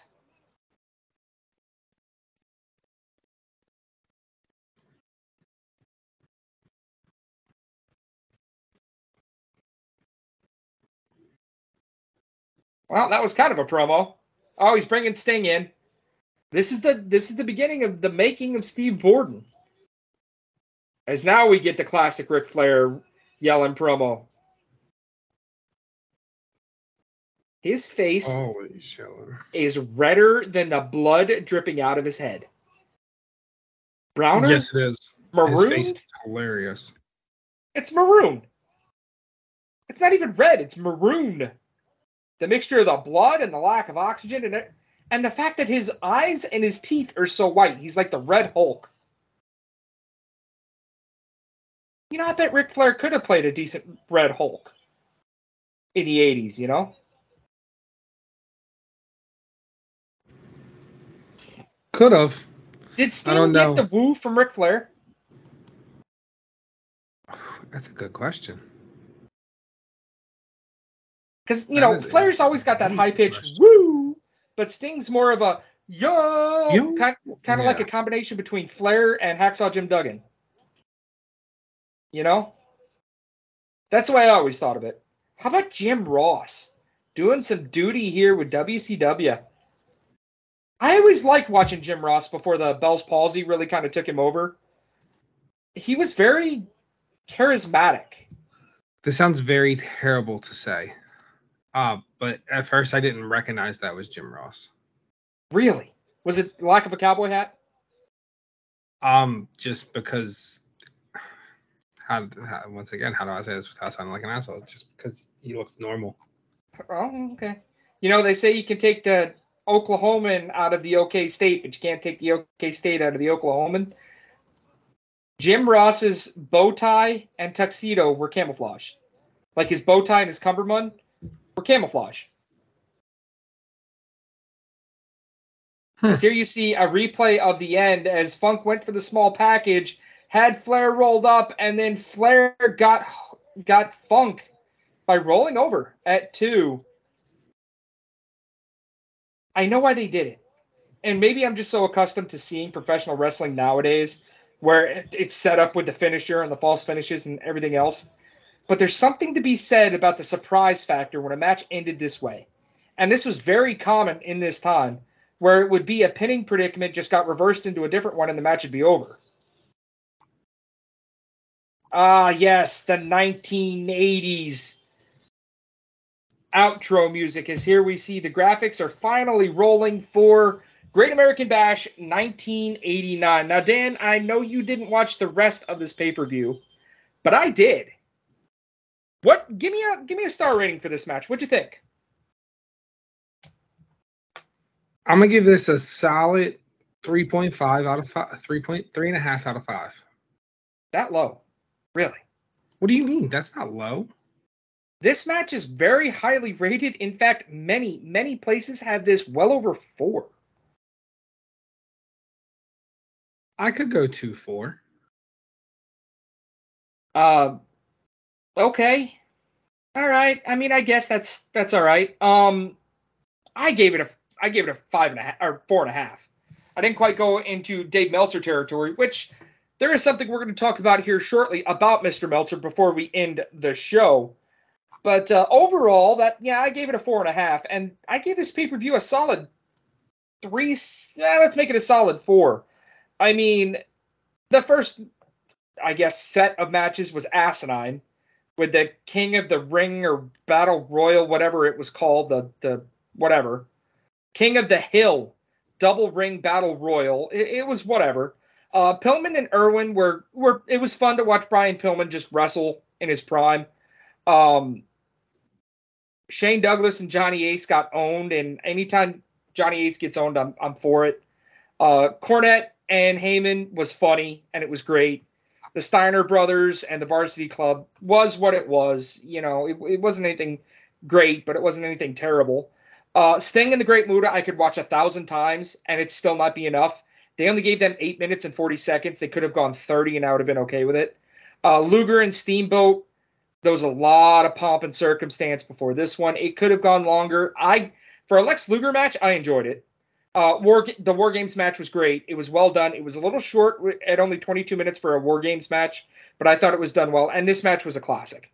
Well, 12.89 13.09
that 13.09 13.21
was 13.21 13.33
kind 13.33 13.51
of 13.51 13.59
a 13.59 13.65
promo. 13.65 14.13
Oh, 14.57 14.75
he's 14.75 14.85
bringing 14.85 15.15
Sting 15.15 15.45
in. 15.45 15.69
This 16.51 16.71
is 16.71 16.81
the 16.81 17.03
this 17.05 17.29
is 17.29 17.35
the 17.35 17.43
beginning 17.43 17.83
of 17.83 18.01
the 18.01 18.09
making 18.09 18.55
of 18.55 18.63
Steve 18.63 18.99
Borden. 18.99 19.43
As 21.05 21.23
now 21.23 21.47
we 21.47 21.59
get 21.59 21.77
the 21.77 21.83
classic 21.83 22.29
Ric 22.29 22.47
Flair 22.47 22.99
yelling 23.39 23.75
promo. 23.75 24.25
His 27.61 27.87
face 27.87 28.29
is 29.53 29.77
redder 29.77 30.45
than 30.47 30.69
the 30.69 30.79
blood 30.79 31.31
dripping 31.45 31.81
out 31.81 31.97
of 31.97 32.05
his 32.05 32.17
head. 32.17 32.45
Browner? 34.15 34.49
Yes, 34.49 34.73
it 34.73 34.83
is. 34.83 35.15
His 35.33 35.65
face 35.65 35.87
is 35.87 35.93
hilarious. 36.23 36.93
It's 37.75 37.91
maroon. 37.91 38.41
It's 39.89 39.99
not 39.99 40.13
even 40.13 40.31
red, 40.31 40.61
it's 40.61 40.77
maroon. 40.77 41.51
The 42.39 42.47
mixture 42.47 42.79
of 42.79 42.85
the 42.85 42.97
blood 42.97 43.41
and 43.41 43.53
the 43.53 43.57
lack 43.57 43.89
of 43.89 43.97
oxygen 43.97 44.45
and 44.45 44.63
and 45.09 45.23
the 45.23 45.31
fact 45.31 45.57
that 45.57 45.67
his 45.67 45.91
eyes 46.03 46.43
and 46.43 46.63
his 46.63 46.79
teeth 46.79 47.13
are 47.17 47.27
so 47.27 47.47
white. 47.47 47.77
He's 47.77 47.95
like 47.95 48.11
the 48.11 48.19
Red 48.19 48.51
Hulk. 48.53 48.89
You 52.09 52.17
know, 52.17 52.25
I 52.25 52.33
bet 52.33 52.53
Ric 52.53 52.73
Flair 52.73 52.93
could 52.93 53.13
have 53.13 53.23
played 53.23 53.45
a 53.45 53.51
decent 53.51 53.99
Red 54.09 54.31
Hulk 54.31 54.73
in 55.95 56.05
the 56.05 56.19
80s, 56.19 56.57
you 56.57 56.67
know? 56.67 56.95
Could 61.93 62.11
have. 62.11 62.35
Did 62.95 63.13
Sting 63.13 63.53
get 63.53 63.67
know. 63.67 63.73
the 63.73 63.89
woo 63.91 64.15
from 64.15 64.37
Ric 64.37 64.53
Flair? 64.53 64.89
That's 67.71 67.87
a 67.87 67.91
good 67.91 68.13
question. 68.13 68.61
Because 71.47 71.69
you 71.69 71.79
know 71.79 72.01
Flair's 72.01 72.39
always 72.39 72.63
got 72.63 72.79
that 72.79 72.91
high 72.91 73.11
pitched 73.11 73.57
woo, 73.57 74.17
but 74.57 74.71
Sting's 74.71 75.09
more 75.09 75.31
of 75.31 75.41
a 75.41 75.61
yo, 75.87 76.71
Yo? 76.71 76.93
kind 76.95 77.15
kind 77.41 77.61
of 77.61 77.65
like 77.65 77.79
a 77.79 77.85
combination 77.85 78.35
between 78.35 78.67
Flair 78.67 79.21
and 79.23 79.39
Hacksaw 79.39 79.71
Jim 79.71 79.87
Duggan. 79.87 80.21
You 82.11 82.23
know, 82.23 82.53
that's 83.89 84.07
the 84.07 84.13
way 84.13 84.25
I 84.25 84.33
always 84.33 84.59
thought 84.59 84.75
of 84.75 84.83
it. 84.83 85.01
How 85.37 85.49
about 85.49 85.71
Jim 85.71 86.03
Ross 86.03 86.71
doing 87.15 87.43
some 87.43 87.69
duty 87.69 88.09
here 88.09 88.35
with 88.35 88.51
WCW? 88.51 89.39
I 90.79 90.97
always 90.97 91.23
liked 91.23 91.49
watching 91.49 91.81
Jim 91.81 92.03
Ross 92.03 92.27
before 92.27 92.57
the 92.57 92.73
Bell's 92.73 93.03
palsy 93.03 93.43
really 93.43 93.67
kind 93.67 93.85
of 93.85 93.91
took 93.91 94.07
him 94.07 94.19
over. 94.19 94.57
He 95.75 95.95
was 95.95 96.13
very 96.13 96.67
charismatic. 97.29 98.13
This 99.03 99.15
sounds 99.15 99.39
very 99.39 99.77
terrible 99.77 100.39
to 100.39 100.53
say. 100.53 100.93
Uh, 101.73 101.97
but 102.19 102.39
at 102.51 102.67
first 102.67 102.93
I 102.93 102.99
didn't 102.99 103.25
recognize 103.25 103.77
that 103.79 103.95
was 103.95 104.09
Jim 104.09 104.33
Ross. 104.33 104.69
Really, 105.51 105.93
was 106.23 106.37
it 106.37 106.61
lack 106.61 106.85
of 106.85 106.93
a 106.93 106.97
cowboy 106.97 107.29
hat? 107.29 107.57
Um, 109.01 109.47
just 109.57 109.93
because 109.93 110.59
how, 112.07 112.27
how 112.47 112.63
once 112.69 112.93
again, 112.93 113.13
how 113.13 113.25
do 113.25 113.31
I 113.31 113.41
say 113.41 113.53
this 113.53 113.69
without 113.69 113.93
sounding 113.93 114.13
like 114.13 114.23
an 114.23 114.29
asshole? 114.29 114.61
Just 114.61 114.95
because 114.95 115.27
he 115.41 115.55
looks 115.55 115.77
normal. 115.79 116.15
Oh, 116.89 117.31
okay. 117.33 117.59
You 118.01 118.09
know, 118.09 118.23
they 118.23 118.33
say 118.33 118.51
you 118.51 118.63
can 118.63 118.77
take 118.77 119.03
the 119.03 119.33
Oklahoman 119.67 120.49
out 120.53 120.73
of 120.73 120.81
the 120.83 120.95
OK 120.95 121.27
State, 121.27 121.63
but 121.63 121.73
you 121.73 121.81
can't 121.81 122.01
take 122.01 122.19
the 122.19 122.31
OK 122.31 122.71
State 122.71 123.01
out 123.01 123.13
of 123.13 123.19
the 123.19 123.27
Oklahoman. 123.27 123.91
Jim 125.39 125.69
Ross's 125.69 126.27
bow 126.27 126.71
tie 126.71 127.27
and 127.37 127.53
tuxedo 127.53 128.11
were 128.13 128.29
camouflage. 128.29 128.91
Like 129.55 129.69
his 129.69 129.81
bow 129.81 130.01
tie 130.01 130.21
and 130.21 130.29
his 130.29 130.39
cummerbund 130.39 130.93
camouflage. 131.67 132.23
As 136.01 136.21
here 136.21 136.31
you 136.31 136.45
see 136.45 136.75
a 136.75 136.87
replay 136.87 137.39
of 137.39 137.59
the 137.59 137.77
end 137.77 138.07
as 138.07 138.33
Funk 138.33 138.65
went 138.65 138.85
for 138.85 138.93
the 138.93 139.01
small 139.01 139.31
package, 139.31 139.99
had 140.29 140.63
Flair 140.63 140.91
rolled 140.91 141.25
up, 141.25 141.53
and 141.59 141.77
then 141.77 141.97
Flair 141.97 142.55
got 142.77 143.05
got 143.65 143.93
Funk 144.07 144.49
by 145.05 145.17
rolling 145.17 145.57
over 145.57 145.93
at 146.05 146.33
two. 146.33 146.85
I 149.55 149.65
know 149.65 149.79
why 149.79 149.93
they 149.93 150.07
did 150.07 150.27
it. 150.27 150.39
And 151.03 151.19
maybe 151.19 151.45
I'm 151.45 151.55
just 151.55 151.71
so 151.71 151.83
accustomed 151.83 152.29
to 152.29 152.39
seeing 152.39 152.71
professional 152.71 153.17
wrestling 153.17 153.55
nowadays 153.55 154.21
where 154.59 155.05
it's 155.11 155.35
set 155.35 155.59
up 155.59 155.75
with 155.75 155.85
the 155.87 155.93
finisher 155.93 156.43
and 156.43 156.51
the 156.51 156.57
false 156.57 156.83
finishes 156.83 157.25
and 157.25 157.39
everything 157.39 157.75
else. 157.75 158.05
But 158.67 158.79
there's 158.79 158.95
something 158.95 159.35
to 159.35 159.41
be 159.41 159.55
said 159.55 159.93
about 159.93 160.17
the 160.17 160.23
surprise 160.23 160.83
factor 160.83 161.21
when 161.21 161.31
a 161.31 161.37
match 161.37 161.65
ended 161.71 161.99
this 161.99 162.21
way. 162.21 162.47
And 162.97 163.11
this 163.11 163.25
was 163.25 163.37
very 163.37 163.75
common 163.75 164.21
in 164.21 164.39
this 164.39 164.59
time 164.59 164.99
where 165.39 165.61
it 165.61 165.69
would 165.69 165.85
be 165.85 166.03
a 166.03 166.09
pinning 166.09 166.45
predicament 166.45 166.93
just 166.95 167.11
got 167.11 167.27
reversed 167.27 167.65
into 167.65 167.85
a 167.85 167.89
different 167.89 168.17
one 168.17 168.29
and 168.29 168.37
the 168.37 168.41
match 168.43 168.63
would 168.63 168.71
be 168.71 168.83
over. 168.83 169.19
Ah, 171.91 172.29
yes, 172.29 172.83
the 172.83 172.97
1980s 172.97 174.75
outro 176.53 177.11
music 177.11 177.49
is 177.49 177.63
here. 177.63 177.83
We 177.83 177.97
see 177.97 178.19
the 178.19 178.29
graphics 178.29 178.81
are 178.81 178.89
finally 178.89 179.49
rolling 179.49 180.01
for 180.01 180.63
Great 180.91 181.13
American 181.13 181.47
Bash 181.47 181.87
1989. 181.97 183.47
Now, 183.47 183.59
Dan, 183.59 183.97
I 184.01 184.19
know 184.19 184.41
you 184.41 184.63
didn't 184.63 184.89
watch 184.89 185.19
the 185.19 185.27
rest 185.27 185.63
of 185.69 185.79
this 185.79 185.93
pay 185.93 186.11
per 186.11 186.25
view, 186.25 186.57
but 187.23 187.33
I 187.33 187.51
did. 187.51 187.87
What? 189.23 189.57
Give 189.57 189.73
me 189.73 189.83
a 189.83 190.03
give 190.03 190.17
me 190.17 190.25
a 190.25 190.29
star 190.29 190.57
rating 190.57 190.79
for 190.79 190.89
this 190.89 191.07
match. 191.07 191.29
What'd 191.29 191.41
you 191.41 191.47
think? 191.47 191.81
I'm 195.05 195.19
gonna 195.19 195.29
give 195.29 195.45
this 195.45 195.69
a 195.69 195.79
solid 195.79 196.59
3.5 197.03 197.87
out 197.87 197.99
of 197.99 198.09
five, 198.09 198.29
3.3 198.29 199.07
and 199.07 199.15
a 199.15 199.19
half 199.19 199.47
out 199.47 199.55
of 199.55 199.63
five. 199.63 199.93
That 200.91 201.13
low, 201.13 201.41
Really. 201.93 202.19
What 202.79 202.89
do 202.89 202.93
you 202.93 203.05
mean? 203.05 203.29
That's 203.29 203.55
not 203.55 203.73
low. 203.73 204.07
This 205.01 205.25
match 205.25 205.53
is 205.53 205.65
very 205.65 206.09
highly 206.09 206.53
rated. 206.53 206.95
In 206.97 207.17
fact, 207.17 207.49
many, 207.49 207.99
many 208.03 208.35
places 208.35 208.79
have 208.81 209.03
this 209.03 209.27
well 209.27 209.51
over 209.51 209.75
four. 209.97 210.27
I 213.57 213.71
could 213.71 213.91
go 213.91 214.05
two 214.05 214.35
four. 214.35 214.79
Uh, 217.15 217.57
okay. 218.57 219.13
All 219.95 220.07
right. 220.07 220.41
I 220.47 220.55
mean, 220.55 220.71
I 220.71 220.81
guess 220.81 221.07
that's 221.07 221.43
that's 221.53 221.73
all 221.73 221.83
right. 221.83 222.15
Um, 222.21 222.77
I 223.55 223.71
gave 223.71 223.95
it 223.95 224.01
a 224.01 224.09
I 224.41 224.49
gave 224.49 224.67
it 224.67 224.71
a 224.71 224.77
five 224.91 225.11
and 225.11 225.19
a 225.19 225.23
half 225.23 225.35
or 225.41 225.61
four 225.67 225.81
and 225.81 225.89
a 225.89 225.93
half. 225.93 226.27
I 226.75 226.81
didn't 226.81 226.97
quite 226.97 227.17
go 227.17 227.39
into 227.39 227.83
Dave 227.83 228.11
Meltzer 228.11 228.39
territory, 228.39 228.93
which 228.93 229.31
there 229.79 229.93
is 229.93 230.03
something 230.03 230.27
we're 230.27 230.43
going 230.43 230.53
to 230.53 230.59
talk 230.59 230.79
about 230.79 231.03
here 231.03 231.19
shortly 231.19 231.63
about 231.65 232.03
Mr. 232.03 232.29
Meltzer 232.29 232.57
before 232.57 232.93
we 232.93 233.09
end 233.13 233.43
the 233.53 233.73
show. 233.73 234.35
But 235.01 235.31
uh, 235.31 235.47
overall, 235.49 236.17
that 236.17 236.37
yeah, 236.39 236.59
I 236.59 236.69
gave 236.69 236.89
it 236.89 236.95
a 236.95 236.99
four 236.99 237.19
and 237.19 237.29
a 237.29 237.33
half, 237.33 237.63
and 237.69 237.91
I 238.07 238.19
gave 238.19 238.35
this 238.35 238.51
pay 238.51 238.67
per 238.67 238.77
view 238.77 238.95
a 238.95 239.01
solid 239.01 239.47
three. 240.41 240.77
Yeah, 241.15 241.37
let's 241.39 241.55
make 241.55 241.69
it 241.69 241.75
a 241.75 241.81
solid 241.81 242.21
four. 242.21 242.65
I 243.19 243.33
mean, 243.33 243.77
the 244.49 244.61
first, 244.61 244.99
I 245.83 245.93
guess, 245.93 246.21
set 246.21 246.59
of 246.59 246.69
matches 246.69 247.11
was 247.11 247.25
asinine 247.33 248.01
with 248.57 248.71
the 248.71 248.91
King 249.05 249.35
of 249.35 249.49
the 249.49 249.59
Ring 249.59 250.05
or 250.05 250.29
Battle 250.45 250.87
Royal, 250.89 251.27
whatever 251.27 251.65
it 251.65 251.77
was 251.77 251.89
called, 251.89 252.29
the 252.29 252.49
the 252.61 252.83
whatever 253.15 253.67
King 254.33 254.57
of 254.57 254.69
the 254.69 254.77
Hill 254.77 255.35
double 255.79 256.11
ring 256.11 256.39
battle 256.39 256.75
royal. 256.75 257.29
It, 257.31 257.47
it 257.47 257.67
was 257.67 257.85
whatever. 257.85 258.35
Uh, 258.73 258.97
Pillman 258.97 259.37
and 259.37 259.49
Irwin 259.53 259.93
were 259.93 260.25
were 260.33 260.63
it 260.67 260.79
was 260.79 260.93
fun 260.93 261.17
to 261.17 261.23
watch 261.23 261.49
Brian 261.49 261.77
Pillman 261.77 262.09
just 262.09 262.27
wrestle 262.31 262.83
in 262.99 263.09
his 263.09 263.21
prime. 263.21 263.65
Um, 264.25 264.83
Shane 266.29 266.61
Douglas 266.61 266.99
and 266.99 267.09
Johnny 267.09 267.45
Ace 267.45 267.65
got 267.65 267.89
owned, 267.93 268.33
and 268.33 268.59
anytime 268.63 269.23
Johnny 269.53 269.87
Ace 269.87 269.97
gets 269.97 270.17
owned, 270.17 270.37
I'm 270.37 270.53
I'm 270.61 270.75
for 270.75 271.05
it. 271.05 271.23
Uh, 271.79 272.09
Cornette 272.21 272.69
and 272.89 273.17
Heyman 273.17 273.73
was 273.73 273.93
funny, 273.93 274.43
and 274.53 274.63
it 274.63 274.69
was 274.69 274.81
great. 274.81 275.25
The 275.77 275.83
Steiner 275.83 276.23
brothers 276.23 276.81
and 276.81 276.99
the 276.99 277.05
Varsity 277.05 277.47
Club 277.47 277.85
was 278.01 278.35
what 278.35 278.55
it 278.55 278.67
was. 278.67 279.21
You 279.23 279.43
know, 279.43 279.67
it, 279.67 279.77
it 279.87 280.01
wasn't 280.01 280.25
anything 280.25 280.57
great, 281.05 281.45
but 281.45 281.55
it 281.55 281.61
wasn't 281.61 281.85
anything 281.85 282.15
terrible. 282.15 282.71
Uh, 283.13 283.39
Sting 283.39 283.73
and 283.73 283.79
the 283.79 283.85
Great 283.85 284.07
Muta, 284.07 284.33
I 284.33 284.41
could 284.41 284.57
watch 284.57 284.79
a 284.79 284.83
thousand 284.83 285.27
times, 285.27 285.77
and 285.85 286.01
it'd 286.01 286.09
still 286.09 286.35
not 286.35 286.55
be 286.55 286.65
enough. 286.65 287.03
They 287.37 287.47
only 287.47 287.61
gave 287.61 287.79
them 287.79 287.95
eight 287.99 288.17
minutes 288.19 288.43
and 288.43 288.55
40 288.55 288.75
seconds. 288.75 289.19
They 289.19 289.27
could 289.27 289.43
have 289.43 289.53
gone 289.53 289.75
30, 289.75 290.17
and 290.17 290.25
I 290.25 290.31
would 290.31 290.39
have 290.39 290.47
been 290.47 290.57
okay 290.57 290.83
with 290.83 290.95
it. 290.95 291.15
Uh, 291.63 291.81
Luger 291.81 292.21
and 292.21 292.33
Steamboat, 292.33 293.05
there 293.61 293.71
was 293.71 293.83
a 293.83 293.87
lot 293.87 294.47
of 294.47 294.55
pomp 294.55 294.81
and 294.81 294.95
circumstance 294.95 295.61
before 295.61 295.93
this 295.93 296.17
one. 296.17 296.37
It 296.37 296.57
could 296.57 296.71
have 296.71 296.81
gone 296.81 297.05
longer. 297.05 297.53
I 297.55 297.91
for 298.27 298.39
a 298.39 298.41
Lex 298.41 298.67
Luger 298.67 298.91
match, 298.91 299.15
I 299.21 299.33
enjoyed 299.33 299.67
it. 299.67 299.85
Uh, 300.37 300.59
War 300.61 300.85
the 300.99 301.13
War 301.13 301.31
Games 301.31 301.55
match 301.55 301.79
was 301.79 301.89
great. 301.89 302.23
It 302.27 302.35
was 302.35 302.47
well 302.47 302.69
done. 302.69 302.93
It 302.93 303.03
was 303.03 303.15
a 303.15 303.19
little 303.19 303.39
short 303.39 303.81
at 304.05 304.19
only 304.19 304.37
22 304.37 304.77
minutes 304.77 304.99
for 304.99 305.15
a 305.15 305.19
War 305.19 305.39
Games 305.39 305.71
match, 305.71 306.05
but 306.37 306.45
I 306.45 306.55
thought 306.55 306.75
it 306.75 306.79
was 306.79 306.93
done 306.93 307.11
well. 307.11 307.29
And 307.29 307.47
this 307.47 307.63
match 307.63 307.85
was 307.85 307.95
a 307.95 307.99
classic. 307.99 308.51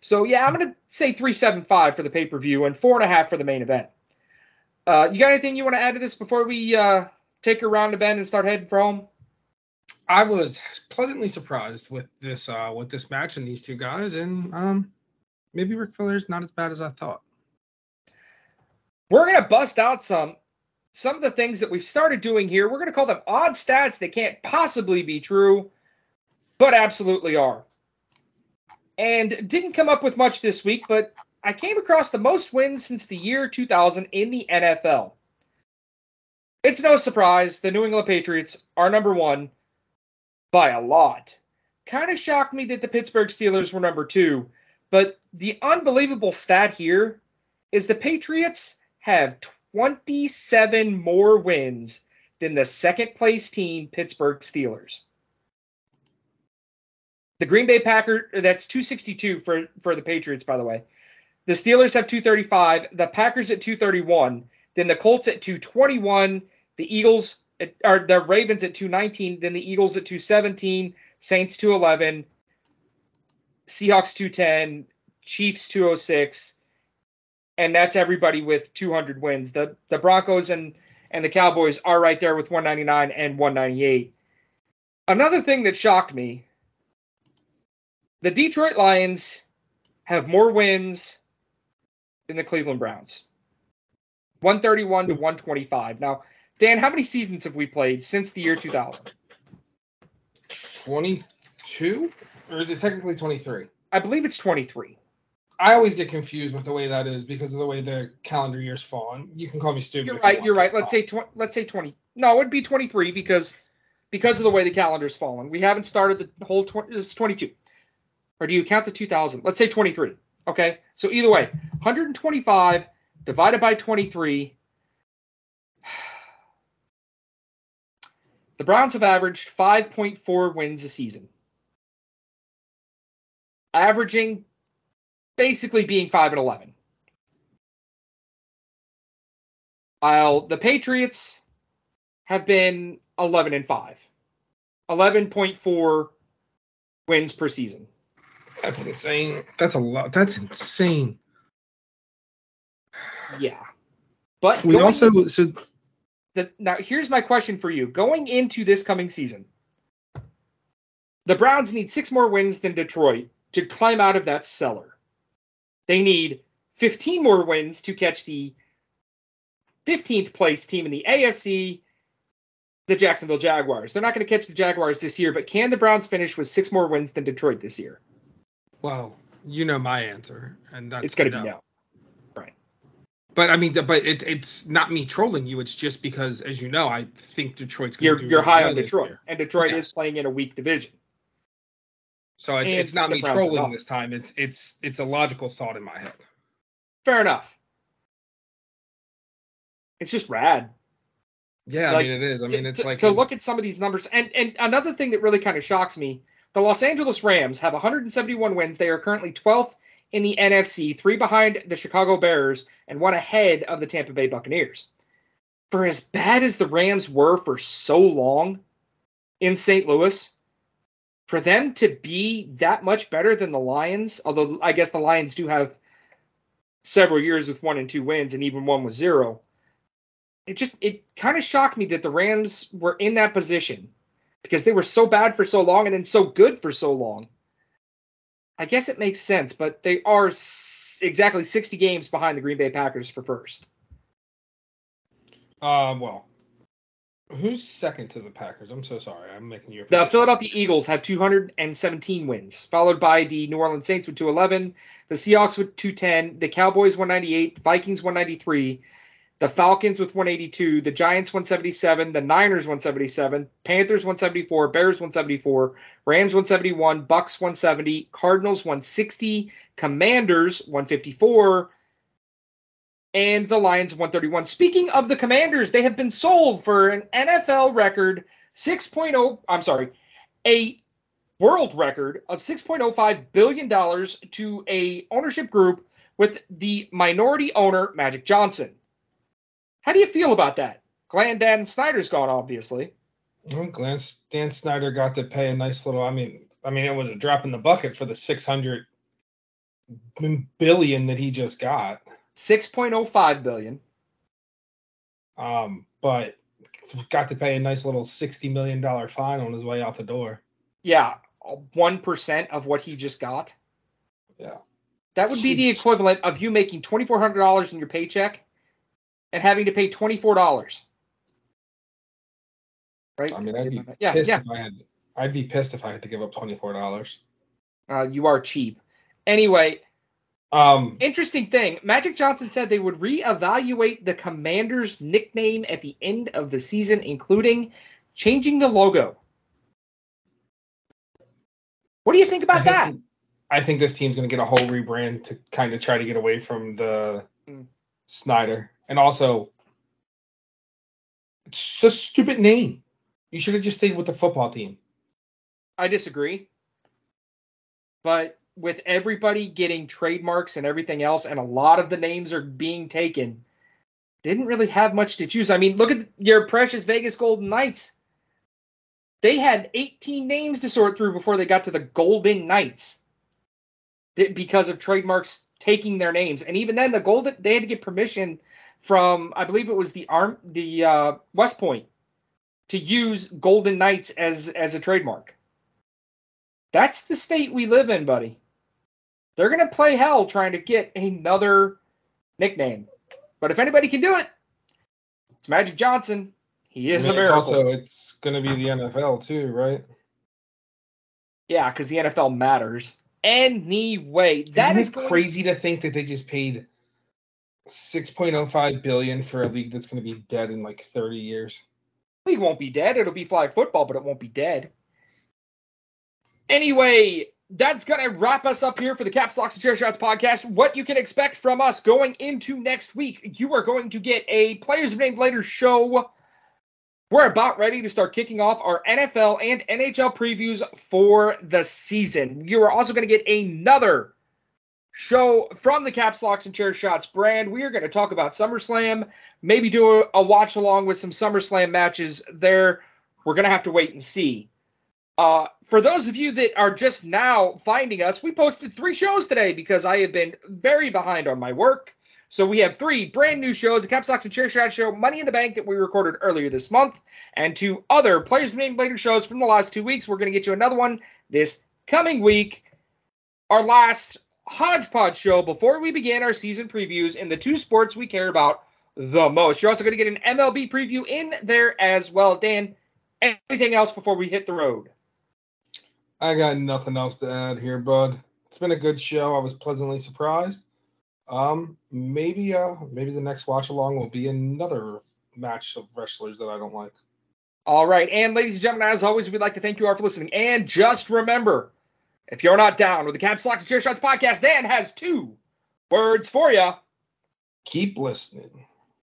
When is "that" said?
21.60-21.70, 23.98-24.12, 42.66-42.82, 85.64-85.76, 106.86-107.06, 164.26-164.44, 205.10-205.20, 222.56-222.82, 231.86-232.02, 233.14-233.34, 290.56-290.82, 301.06-301.18, 315.14-315.30, 342.64-342.86, 404.54-404.76, 405.82-405.94, 446.30-446.56, 455.56-455.66, 486.38-486.48